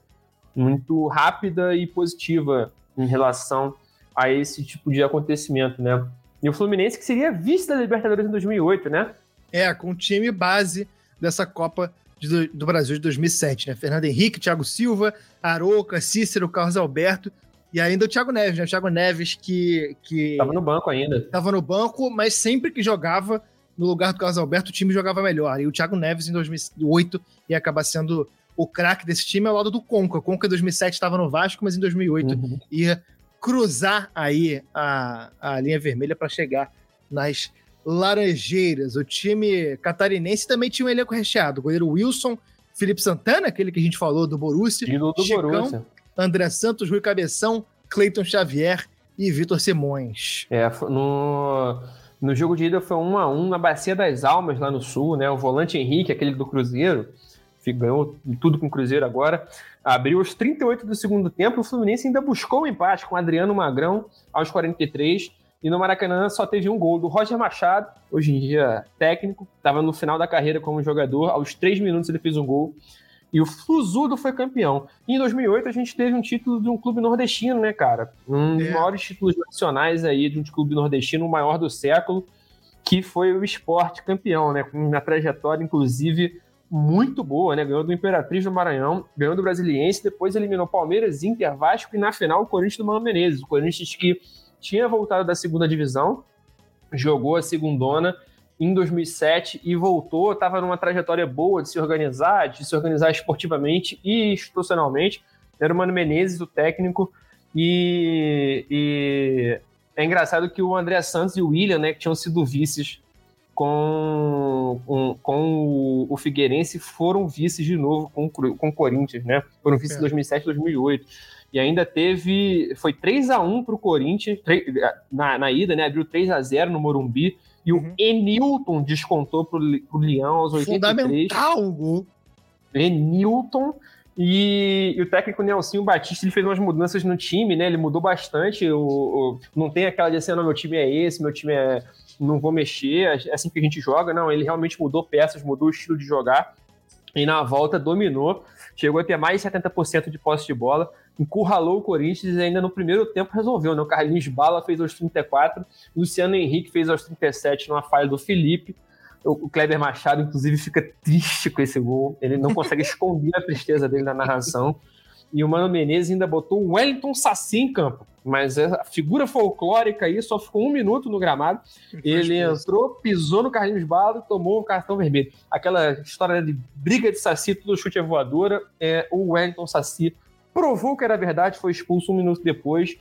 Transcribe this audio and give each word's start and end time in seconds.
muito 0.54 1.06
rápida 1.08 1.74
e 1.74 1.86
positiva 1.86 2.72
em 2.96 3.06
relação 3.06 3.74
a 4.14 4.30
esse 4.30 4.64
tipo 4.64 4.90
de 4.90 5.02
acontecimento, 5.02 5.82
né? 5.82 6.06
E 6.42 6.48
o 6.48 6.52
Fluminense 6.52 6.98
que 6.98 7.04
seria 7.04 7.32
vice 7.32 7.68
da 7.68 7.74
Libertadores 7.74 8.26
em 8.26 8.30
2008, 8.30 8.88
né? 8.88 9.10
É, 9.52 9.72
com 9.74 9.90
o 9.90 9.94
time 9.94 10.30
base 10.30 10.88
dessa 11.20 11.44
Copa 11.44 11.92
de, 12.18 12.48
do 12.48 12.66
Brasil 12.66 12.94
de 12.94 13.02
2007, 13.02 13.68
né? 13.68 13.74
Fernando 13.74 14.04
Henrique, 14.04 14.40
Thiago 14.40 14.64
Silva, 14.64 15.12
Arouca, 15.42 16.00
Cícero, 16.00 16.48
Carlos 16.48 16.76
Alberto 16.76 17.32
e 17.72 17.80
ainda 17.80 18.04
o 18.04 18.08
Thiago 18.08 18.30
Neves, 18.30 18.58
né? 18.58 18.64
O 18.64 18.68
Thiago 18.68 18.88
Neves 18.88 19.34
que, 19.34 19.96
que... 20.02 20.36
Tava 20.36 20.52
no 20.52 20.60
banco 20.60 20.90
ainda. 20.90 21.20
Tava 21.22 21.50
no 21.50 21.60
banco, 21.60 22.08
mas 22.10 22.34
sempre 22.34 22.70
que 22.70 22.82
jogava 22.82 23.42
no 23.76 23.86
lugar 23.86 24.12
do 24.12 24.18
Carlos 24.18 24.38
Alberto, 24.38 24.70
o 24.70 24.72
time 24.72 24.92
jogava 24.92 25.22
melhor. 25.22 25.60
E 25.60 25.66
o 25.66 25.72
Thiago 25.72 25.96
Neves, 25.96 26.28
em 26.28 26.32
2008, 26.32 27.20
ia 27.48 27.58
acabar 27.58 27.84
sendo 27.84 28.28
o 28.56 28.66
craque 28.66 29.04
desse 29.04 29.26
time 29.26 29.48
ao 29.48 29.56
lado 29.56 29.70
do 29.70 29.80
Conca. 29.80 30.18
O 30.18 30.22
Conca, 30.22 30.46
em 30.46 30.50
2007, 30.50 30.94
estava 30.94 31.18
no 31.18 31.28
Vasco, 31.28 31.64
mas 31.64 31.76
em 31.76 31.80
2008 31.80 32.34
uhum. 32.34 32.58
ia 32.70 33.02
cruzar 33.40 34.10
aí 34.14 34.62
a, 34.72 35.30
a 35.40 35.60
linha 35.60 35.78
vermelha 35.78 36.16
para 36.16 36.28
chegar 36.28 36.72
nas 37.10 37.52
Laranjeiras. 37.84 38.96
O 38.96 39.04
time 39.04 39.76
catarinense 39.78 40.46
também 40.46 40.70
tinha 40.70 40.86
um 40.86 40.88
elenco 40.88 41.14
recheado. 41.14 41.60
O 41.60 41.64
goleiro 41.64 41.88
Wilson, 41.88 42.38
Felipe 42.74 43.02
Santana, 43.02 43.48
aquele 43.48 43.70
que 43.70 43.80
a 43.80 43.82
gente 43.82 43.98
falou 43.98 44.26
do 44.26 44.38
Borussia, 44.38 44.86
do 44.98 45.22
Chicão, 45.22 45.42
Borussia. 45.42 45.84
André 46.16 46.48
Santos, 46.48 46.88
Rui 46.88 47.00
Cabeção, 47.00 47.66
Cleiton 47.88 48.24
Xavier 48.24 48.86
e 49.18 49.30
Vitor 49.30 49.60
Simões. 49.60 50.46
É, 50.48 50.68
no, 50.88 51.82
No 52.24 52.34
jogo 52.34 52.56
de 52.56 52.64
ida 52.64 52.80
foi 52.80 52.96
1 52.96 53.18
a 53.18 53.28
1 53.28 53.48
na 53.50 53.58
Bacia 53.58 53.94
das 53.94 54.24
Almas, 54.24 54.58
lá 54.58 54.70
no 54.70 54.80
Sul, 54.80 55.14
né? 55.14 55.28
O 55.28 55.36
volante 55.36 55.76
Henrique, 55.76 56.10
aquele 56.10 56.34
do 56.34 56.46
Cruzeiro, 56.46 57.10
que 57.62 57.70
ganhou 57.70 58.16
tudo 58.40 58.58
com 58.58 58.66
o 58.66 58.70
Cruzeiro 58.70 59.04
agora, 59.04 59.46
abriu 59.84 60.18
os 60.18 60.32
38 60.32 60.86
do 60.86 60.94
segundo 60.94 61.28
tempo. 61.28 61.60
O 61.60 61.62
Fluminense 61.62 62.06
ainda 62.06 62.22
buscou 62.22 62.62
um 62.62 62.66
empate 62.66 63.04
com 63.04 63.14
Adriano 63.14 63.54
Magrão 63.54 64.06
aos 64.32 64.50
43. 64.50 65.32
E 65.62 65.68
no 65.68 65.78
Maracanã 65.78 66.30
só 66.30 66.46
teve 66.46 66.66
um 66.70 66.78
gol 66.78 66.98
do 66.98 67.08
Roger 67.08 67.36
Machado, 67.36 67.88
hoje 68.10 68.34
em 68.34 68.40
dia 68.40 68.86
técnico, 68.98 69.46
estava 69.58 69.82
no 69.82 69.92
final 69.92 70.18
da 70.18 70.26
carreira 70.26 70.58
como 70.58 70.82
jogador. 70.82 71.28
Aos 71.28 71.52
três 71.52 71.78
minutos 71.78 72.08
ele 72.08 72.18
fez 72.18 72.38
um 72.38 72.46
gol. 72.46 72.74
E 73.34 73.40
o 73.40 73.44
Flusudo 73.44 74.16
foi 74.16 74.32
campeão. 74.32 74.86
E 75.08 75.16
em 75.16 75.18
2008 75.18 75.68
a 75.68 75.72
gente 75.72 75.96
teve 75.96 76.14
um 76.14 76.22
título 76.22 76.62
de 76.62 76.68
um 76.68 76.78
clube 76.78 77.00
nordestino, 77.00 77.60
né, 77.60 77.72
cara? 77.72 78.12
Um 78.28 78.56
dos 78.56 78.68
é. 78.68 78.70
maiores 78.70 79.02
títulos 79.02 79.34
nacionais 79.36 80.04
aí 80.04 80.30
de 80.30 80.38
um 80.38 80.44
clube 80.44 80.72
nordestino, 80.72 81.26
o 81.26 81.28
maior 81.28 81.58
do 81.58 81.68
século, 81.68 82.24
que 82.84 83.02
foi 83.02 83.32
o 83.32 83.42
esporte 83.42 84.04
campeão, 84.04 84.52
né? 84.52 84.62
Com 84.62 84.86
uma 84.86 85.00
trajetória, 85.00 85.64
inclusive, 85.64 86.40
muito 86.70 87.24
boa, 87.24 87.56
né? 87.56 87.64
Ganhou 87.64 87.82
do 87.82 87.92
Imperatriz 87.92 88.44
do 88.44 88.52
Maranhão, 88.52 89.04
ganhou 89.16 89.34
do 89.34 89.42
Brasiliense, 89.42 90.04
depois 90.04 90.36
eliminou 90.36 90.64
Palmeiras, 90.68 91.24
Inter, 91.24 91.56
Vasco 91.56 91.96
e 91.96 91.98
na 91.98 92.12
final 92.12 92.42
o 92.42 92.46
Corinthians 92.46 92.78
do 92.78 92.84
Mano 92.84 93.00
Menezes. 93.00 93.42
O 93.42 93.48
Corinthians 93.48 93.96
que 93.96 94.20
tinha 94.60 94.86
voltado 94.86 95.26
da 95.26 95.34
segunda 95.34 95.66
divisão, 95.66 96.22
jogou 96.92 97.34
a 97.34 97.42
segundona 97.42 98.14
em 98.58 98.72
2007 98.72 99.60
e 99.64 99.74
voltou, 99.74 100.32
estava 100.32 100.60
numa 100.60 100.76
trajetória 100.76 101.26
boa 101.26 101.62
de 101.62 101.68
se 101.68 101.78
organizar, 101.78 102.48
de 102.48 102.64
se 102.64 102.74
organizar 102.74 103.10
esportivamente 103.10 103.98
e 104.04 104.32
institucionalmente. 104.32 105.22
Era 105.58 105.72
o 105.72 105.76
Mano 105.76 105.92
Menezes, 105.92 106.40
o 106.40 106.46
técnico, 106.46 107.12
e, 107.54 108.66
e, 108.68 109.60
é 109.96 110.04
engraçado 110.04 110.50
que 110.50 110.60
o 110.60 110.74
André 110.74 111.00
Santos 111.02 111.36
e 111.36 111.42
o 111.42 111.48
William, 111.48 111.78
né, 111.78 111.92
que 111.92 112.00
tinham 112.00 112.14
sido 112.14 112.44
vices 112.44 113.00
com, 113.54 114.80
com, 114.84 115.18
com 115.22 116.06
o 116.10 116.16
Figueirense, 116.16 116.80
foram 116.80 117.28
vices 117.28 117.64
de 117.64 117.76
novo 117.76 118.10
com, 118.12 118.28
com 118.28 118.68
o 118.68 118.72
Corinthians, 118.72 119.24
né? 119.24 119.42
Foram 119.62 119.78
vices 119.78 119.96
em 119.96 119.98
é. 119.98 120.00
2007 120.00 120.42
e 120.42 120.46
2008. 120.46 121.06
E 121.52 121.60
ainda 121.60 121.86
teve. 121.86 122.74
Foi 122.74 122.92
3 122.92 123.30
a 123.30 123.38
1 123.38 123.62
para 123.62 123.76
o 123.76 123.78
Corinthians, 123.78 124.40
3, 124.44 124.64
na, 125.10 125.38
na 125.38 125.52
ida, 125.52 125.76
né? 125.76 125.86
Abriu 125.86 126.04
3 126.04 126.30
a 126.30 126.42
0 126.42 126.72
no 126.72 126.80
Morumbi. 126.80 127.38
E 127.64 127.72
uhum. 127.72 127.90
o 127.90 127.94
Enilton 127.98 128.82
descontou 128.82 129.44
pro, 129.44 129.60
pro 129.90 129.98
Leão 129.98 130.34
aos 130.34 130.52
83. 130.52 131.28
Fundamental 131.32 131.72
gol. 131.72 132.06
Enilton. 132.74 133.74
E, 134.16 134.94
e, 134.96 135.02
o 135.02 135.10
técnico 135.10 135.42
Nelsinho 135.42 135.82
Batista 135.82 136.24
ele 136.24 136.32
fez 136.32 136.46
umas 136.46 136.58
mudanças 136.58 137.02
no 137.02 137.16
time, 137.16 137.56
né? 137.56 137.66
Ele 137.66 137.76
mudou 137.76 138.00
bastante. 138.00 138.70
O, 138.70 138.80
o 138.80 139.40
não 139.56 139.70
tem 139.70 139.86
aquela 139.86 140.10
de 140.10 140.16
assim, 140.16 140.32
não, 140.32 140.44
meu 140.44 140.54
time 140.54 140.76
é 140.76 140.88
esse, 140.88 141.22
meu 141.22 141.32
time 141.32 141.52
é. 141.52 141.82
Não 142.20 142.38
vou 142.38 142.52
mexer, 142.52 143.26
é 143.26 143.34
assim 143.34 143.50
que 143.50 143.58
a 143.58 143.62
gente 143.62 143.80
joga. 143.80 144.14
Não, 144.14 144.30
ele 144.30 144.44
realmente 144.44 144.80
mudou 144.80 145.02
peças, 145.02 145.42
mudou 145.42 145.66
o 145.66 145.70
estilo 145.70 145.98
de 145.98 146.04
jogar. 146.04 146.54
E 147.14 147.26
na 147.26 147.42
volta 147.42 147.78
dominou. 147.78 148.44
Chegou 148.76 149.00
a 149.00 149.04
ter 149.04 149.16
mais 149.16 149.42
de 149.42 149.48
70% 149.48 150.10
de 150.10 150.18
posse 150.18 150.46
de 150.46 150.54
bola 150.54 150.90
encurralou 151.18 151.78
o 151.78 151.82
Corinthians 151.82 152.36
e 152.36 152.42
ainda 152.42 152.60
no 152.60 152.70
primeiro 152.70 153.06
tempo 153.06 153.30
resolveu, 153.32 153.74
né? 153.74 153.82
O 153.82 153.86
Carlinhos 153.86 154.26
Bala 154.28 154.62
fez 154.62 154.80
aos 154.80 154.94
34, 154.94 155.64
Luciano 155.94 156.34
Henrique 156.34 156.70
fez 156.70 156.88
aos 156.88 157.04
37 157.04 157.68
numa 157.68 157.82
falha 157.82 158.08
do 158.08 158.18
Felipe. 158.18 158.74
O 159.24 159.48
Kleber 159.48 159.78
Machado, 159.78 160.20
inclusive, 160.20 160.58
fica 160.58 160.86
triste 161.02 161.48
com 161.48 161.62
esse 161.62 161.80
gol. 161.80 162.18
Ele 162.20 162.36
não 162.36 162.52
consegue 162.52 162.82
esconder 162.82 163.30
a 163.34 163.40
tristeza 163.40 163.88
dele 163.88 164.02
na 164.02 164.12
narração. 164.12 164.76
E 165.32 165.42
o 165.42 165.48
Mano 165.48 165.68
Menezes 165.68 166.12
ainda 166.12 166.26
botou 166.26 166.62
o 166.62 166.74
Wellington 166.74 167.14
Saci 167.14 167.58
em 167.58 167.72
campo. 167.72 168.06
Mas 168.22 168.58
a 168.58 168.84
figura 168.84 169.26
folclórica 169.26 170.06
aí 170.06 170.20
só 170.22 170.38
ficou 170.38 170.66
um 170.66 170.72
minuto 170.72 171.08
no 171.10 171.18
gramado. 171.18 171.60
Ele 172.02 172.38
entrou, 172.38 172.90
pisou 172.90 173.42
no 173.42 173.50
Carlinhos 173.50 173.84
Bala 173.84 174.22
e 174.24 174.28
tomou 174.28 174.60
o 174.60 174.64
cartão 174.64 174.96
vermelho. 174.96 175.32
Aquela 175.50 175.92
história 176.00 176.42
de 176.42 176.56
briga 176.74 177.10
de 177.10 177.18
Saci, 177.18 177.54
tudo 177.54 177.76
chute 177.76 177.98
é 177.98 178.02
voadora. 178.02 178.62
É, 178.78 179.08
o 179.10 179.32
Wellington 179.32 179.66
Saci 179.66 180.14
provou 180.54 180.96
que 180.96 181.04
era 181.04 181.16
verdade, 181.16 181.58
foi 181.58 181.72
expulso 181.72 182.12
um 182.12 182.16
minuto 182.16 182.42
depois. 182.42 182.96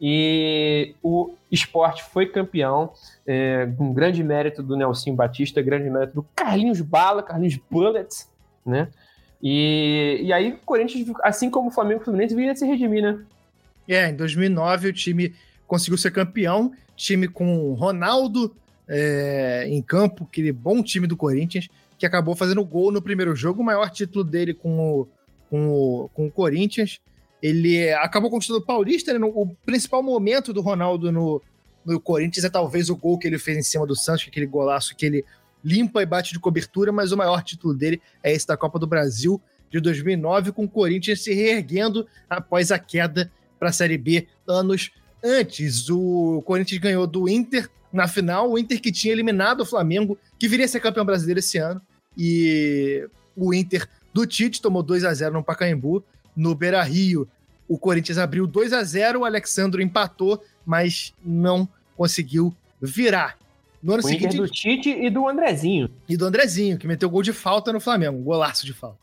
E 0.00 0.94
o 1.02 1.34
esporte 1.52 2.02
foi 2.02 2.26
campeão, 2.26 2.92
é, 3.24 3.68
grande 3.92 4.24
mérito 4.24 4.62
do 4.62 4.76
Nelson 4.76 5.14
Batista, 5.14 5.62
grande 5.62 5.88
mérito 5.88 6.14
do 6.14 6.26
Carlinhos 6.34 6.80
Bala, 6.80 7.22
Carlinhos 7.22 7.56
Bullets, 7.70 8.28
né? 8.66 8.88
E, 9.40 10.20
e 10.22 10.32
aí 10.32 10.52
o 10.52 10.58
Corinthians, 10.58 11.06
assim 11.22 11.48
como 11.48 11.68
o 11.68 11.70
Flamengo 11.70 12.00
e 12.00 12.02
o 12.02 12.04
Fluminense, 12.04 12.34
vinha 12.34 12.56
se 12.56 12.66
redimir, 12.66 13.02
né? 13.02 13.20
É, 13.86 14.08
em 14.08 14.16
2009 14.16 14.88
o 14.88 14.92
time 14.92 15.34
conseguiu 15.66 15.98
ser 15.98 16.10
campeão, 16.10 16.72
time 16.96 17.28
com 17.28 17.74
Ronaldo 17.74 18.54
é, 18.88 19.66
em 19.68 19.80
campo, 19.80 20.24
aquele 20.24 20.50
bom 20.50 20.82
time 20.82 21.06
do 21.06 21.16
Corinthians, 21.16 21.68
que 21.98 22.06
acabou 22.06 22.34
fazendo 22.34 22.64
gol 22.64 22.90
no 22.90 23.00
primeiro 23.00 23.36
jogo, 23.36 23.62
o 23.62 23.64
maior 23.64 23.90
título 23.90 24.24
dele 24.24 24.54
com 24.54 25.00
o 25.00 25.08
com 25.54 25.68
o, 25.68 26.08
com 26.08 26.26
o 26.26 26.30
Corinthians. 26.32 27.00
Ele 27.40 27.92
acabou 27.92 28.28
conquistando 28.28 28.58
o 28.58 28.66
Paulista, 28.66 29.16
né? 29.16 29.24
o 29.24 29.46
principal 29.64 30.02
momento 30.02 30.52
do 30.52 30.60
Ronaldo 30.60 31.12
no, 31.12 31.40
no 31.86 32.00
Corinthians 32.00 32.44
é 32.44 32.50
talvez 32.50 32.90
o 32.90 32.96
gol 32.96 33.18
que 33.18 33.28
ele 33.28 33.38
fez 33.38 33.56
em 33.56 33.62
cima 33.62 33.86
do 33.86 33.94
Santos, 33.94 34.26
aquele 34.26 34.46
golaço 34.46 34.96
que 34.96 35.06
ele 35.06 35.24
limpa 35.62 36.02
e 36.02 36.06
bate 36.06 36.32
de 36.32 36.40
cobertura, 36.40 36.90
mas 36.90 37.12
o 37.12 37.16
maior 37.16 37.44
título 37.44 37.72
dele 37.72 38.02
é 38.20 38.32
esse 38.32 38.48
da 38.48 38.56
Copa 38.56 38.80
do 38.80 38.86
Brasil 38.86 39.40
de 39.70 39.78
2009, 39.78 40.50
com 40.50 40.64
o 40.64 40.68
Corinthians 40.68 41.22
se 41.22 41.32
reerguendo 41.32 42.04
após 42.28 42.72
a 42.72 42.78
queda 42.78 43.30
para 43.56 43.68
a 43.68 43.72
Série 43.72 43.96
B 43.96 44.26
anos 44.48 44.90
antes. 45.22 45.88
O 45.88 46.42
Corinthians 46.44 46.80
ganhou 46.80 47.06
do 47.06 47.28
Inter 47.28 47.70
na 47.92 48.08
final, 48.08 48.50
o 48.50 48.58
Inter 48.58 48.80
que 48.80 48.90
tinha 48.90 49.12
eliminado 49.12 49.60
o 49.60 49.66
Flamengo, 49.66 50.18
que 50.36 50.48
viria 50.48 50.64
a 50.64 50.68
ser 50.68 50.80
campeão 50.80 51.04
brasileiro 51.04 51.38
esse 51.38 51.58
ano, 51.58 51.80
e 52.18 53.08
o 53.36 53.54
Inter 53.54 53.88
do 54.14 54.24
Tite, 54.24 54.62
tomou 54.62 54.82
2 54.82 55.04
a 55.04 55.12
0 55.12 55.34
no 55.34 55.42
Pacaembu. 55.42 56.04
No 56.36 56.54
Beira 56.54 56.82
Rio, 56.82 57.28
o 57.68 57.76
Corinthians 57.76 58.16
abriu 58.16 58.46
2 58.46 58.72
a 58.72 58.82
0 58.82 59.20
o 59.20 59.24
Alexandro 59.24 59.82
empatou, 59.82 60.42
mas 60.64 61.12
não 61.22 61.68
conseguiu 61.96 62.54
virar. 62.80 63.36
No 63.82 63.92
ano 63.92 64.02
o 64.02 64.06
seguinte. 64.06 64.36
do 64.36 64.48
Tite 64.48 64.88
e 64.88 65.10
do 65.10 65.28
Andrezinho. 65.28 65.90
E 66.08 66.16
do 66.16 66.24
Andrezinho, 66.24 66.78
que 66.78 66.86
meteu 66.86 67.10
gol 67.10 67.22
de 67.22 67.32
falta 67.32 67.72
no 67.72 67.80
Flamengo, 67.80 68.16
um 68.16 68.22
golaço 68.22 68.64
de 68.64 68.72
falta. 68.72 68.98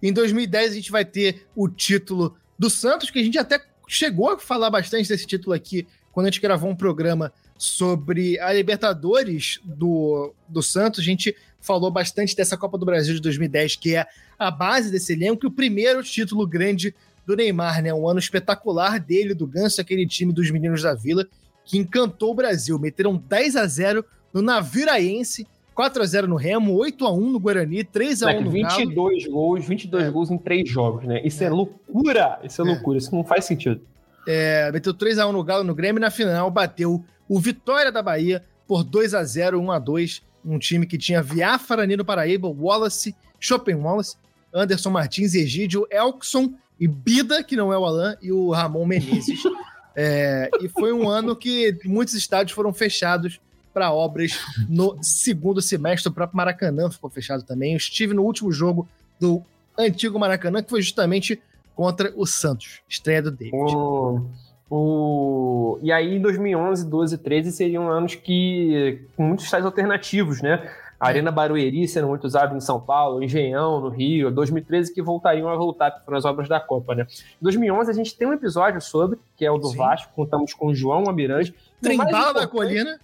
Em 0.00 0.12
2010, 0.12 0.72
a 0.72 0.74
gente 0.74 0.92
vai 0.92 1.04
ter 1.04 1.46
o 1.54 1.68
título 1.68 2.36
do 2.58 2.70
Santos, 2.70 3.10
que 3.10 3.18
a 3.18 3.22
gente 3.22 3.36
até 3.36 3.60
chegou 3.86 4.30
a 4.30 4.38
falar 4.38 4.70
bastante 4.70 5.08
desse 5.08 5.26
título 5.26 5.54
aqui 5.54 5.86
quando 6.12 6.26
a 6.26 6.30
gente 6.30 6.40
gravou 6.40 6.70
um 6.70 6.76
programa 6.76 7.32
sobre 7.56 8.38
a 8.38 8.52
Libertadores 8.52 9.60
do, 9.64 10.32
do 10.48 10.62
Santos. 10.62 11.00
A 11.00 11.02
gente 11.02 11.34
falou 11.60 11.90
bastante 11.90 12.36
dessa 12.36 12.56
Copa 12.56 12.78
do 12.78 12.86
Brasil 12.86 13.14
de 13.14 13.20
2010, 13.20 13.76
que 13.76 13.96
é 13.96 14.06
a 14.38 14.50
base 14.50 14.90
desse 14.90 15.12
elenco, 15.12 15.44
e 15.44 15.48
o 15.48 15.50
primeiro 15.50 16.02
título 16.02 16.46
grande 16.46 16.94
do 17.26 17.36
Neymar, 17.36 17.82
né? 17.82 17.92
Um 17.92 18.08
ano 18.08 18.18
espetacular 18.18 18.98
dele, 18.98 19.34
do 19.34 19.46
Ganso, 19.46 19.80
aquele 19.80 20.06
time 20.06 20.32
dos 20.32 20.50
meninos 20.50 20.82
da 20.82 20.94
Vila, 20.94 21.26
que 21.64 21.76
encantou 21.76 22.30
o 22.30 22.34
Brasil. 22.34 22.78
Meteram 22.78 23.16
10 23.16 23.56
a 23.56 23.66
0 23.66 24.04
no 24.32 24.40
Naviraense, 24.40 25.46
4 25.74 26.02
a 26.02 26.06
0 26.06 26.26
no 26.26 26.36
Remo, 26.36 26.74
8 26.74 27.06
a 27.06 27.12
1 27.12 27.30
no 27.30 27.38
Guarani, 27.38 27.84
3 27.84 28.22
a 28.22 28.30
1 28.30 28.40
no 28.40 28.50
22 28.50 29.24
Galo. 29.24 29.34
gols, 29.34 29.64
22 29.66 30.04
é. 30.04 30.10
gols 30.10 30.30
em 30.30 30.38
3 30.38 30.68
jogos, 30.68 31.04
né? 31.04 31.20
Isso 31.24 31.42
é, 31.44 31.46
é 31.46 31.50
loucura! 31.50 32.40
Isso 32.42 32.62
é, 32.62 32.64
é, 32.64 32.68
loucura, 32.68 32.98
isso 32.98 33.14
não 33.14 33.22
faz 33.22 33.44
sentido. 33.44 33.80
É, 34.26 34.72
meteu 34.72 34.94
3 34.94 35.18
a 35.18 35.26
1 35.26 35.32
no 35.32 35.44
Galo 35.44 35.64
no 35.64 35.74
Grêmio 35.74 36.00
e 36.00 36.02
na 36.02 36.10
final 36.10 36.50
bateu 36.50 37.04
o 37.28 37.38
Vitória 37.38 37.92
da 37.92 38.02
Bahia 38.02 38.42
por 38.66 38.82
2 38.82 39.14
a 39.14 39.22
0 39.22 39.60
1 39.60 39.70
a 39.70 39.78
2 39.78 40.22
um 40.44 40.58
time 40.58 40.86
que 40.86 40.98
tinha 40.98 41.22
Viafra, 41.22 41.86
Nino 41.86 42.04
Paraíba, 42.04 42.48
Wallace, 42.48 43.14
Chopin 43.38 43.74
Wallace, 43.74 44.16
Anderson 44.52 44.90
Martins, 44.90 45.34
Egídio, 45.34 45.86
Elkson 45.90 46.54
e 46.78 46.86
Bida, 46.86 47.42
que 47.42 47.56
não 47.56 47.72
é 47.72 47.78
o 47.78 47.84
Alan, 47.84 48.16
e 48.22 48.32
o 48.32 48.50
Ramon 48.50 48.86
Menezes. 48.86 49.42
é, 49.94 50.48
e 50.60 50.68
foi 50.68 50.92
um 50.92 51.08
ano 51.08 51.34
que 51.36 51.78
muitos 51.84 52.14
estádios 52.14 52.54
foram 52.54 52.72
fechados 52.72 53.40
para 53.72 53.92
obras 53.92 54.40
no 54.68 54.98
segundo 55.02 55.60
semestre. 55.60 56.08
O 56.08 56.12
próprio 56.12 56.36
Maracanã 56.36 56.90
ficou 56.90 57.10
fechado 57.10 57.42
também. 57.42 57.72
Eu 57.72 57.76
estive 57.76 58.14
no 58.14 58.22
último 58.22 58.50
jogo 58.50 58.88
do 59.20 59.42
antigo 59.78 60.18
Maracanã, 60.18 60.62
que 60.62 60.70
foi 60.70 60.82
justamente 60.82 61.40
contra 61.74 62.12
o 62.16 62.26
Santos, 62.26 62.80
estreia 62.88 63.22
do 63.22 63.30
David. 63.30 63.54
Oh. 63.54 64.22
O... 64.70 65.78
E 65.82 65.90
aí, 65.90 66.16
em 66.16 66.20
2011, 66.20 66.86
12, 66.86 67.18
13 67.18 67.52
seriam 67.52 67.88
anos 67.88 68.14
que 68.14 69.02
com 69.16 69.24
muitos 69.24 69.46
estádios 69.46 69.66
alternativos, 69.66 70.42
né? 70.42 70.70
A 71.00 71.08
Arena 71.08 71.30
Barueri 71.30 71.86
sendo 71.86 72.08
muito 72.08 72.24
usada 72.24 72.56
em 72.56 72.60
São 72.60 72.80
Paulo, 72.80 73.22
Engenhão, 73.22 73.80
no 73.80 73.88
Rio, 73.88 74.32
2013 74.32 74.92
que 74.92 75.00
voltariam 75.00 75.48
a 75.48 75.56
voltar 75.56 75.92
para 75.92 76.18
as 76.18 76.24
obras 76.24 76.48
da 76.48 76.58
Copa, 76.58 76.94
né? 76.94 77.06
Em 77.40 77.42
2011 77.44 77.90
a 77.90 77.94
gente 77.94 78.16
tem 78.16 78.26
um 78.26 78.32
episódio 78.32 78.80
sobre, 78.80 79.18
que 79.36 79.46
é 79.46 79.50
o 79.50 79.58
do 79.58 79.68
Sim. 79.68 79.76
Vasco, 79.76 80.12
contamos 80.14 80.52
com 80.52 80.66
o 80.66 80.74
João 80.74 81.04
Almirante. 81.06 81.54
Trembala 81.80 82.34
da 82.34 82.46
Colina. 82.48 82.98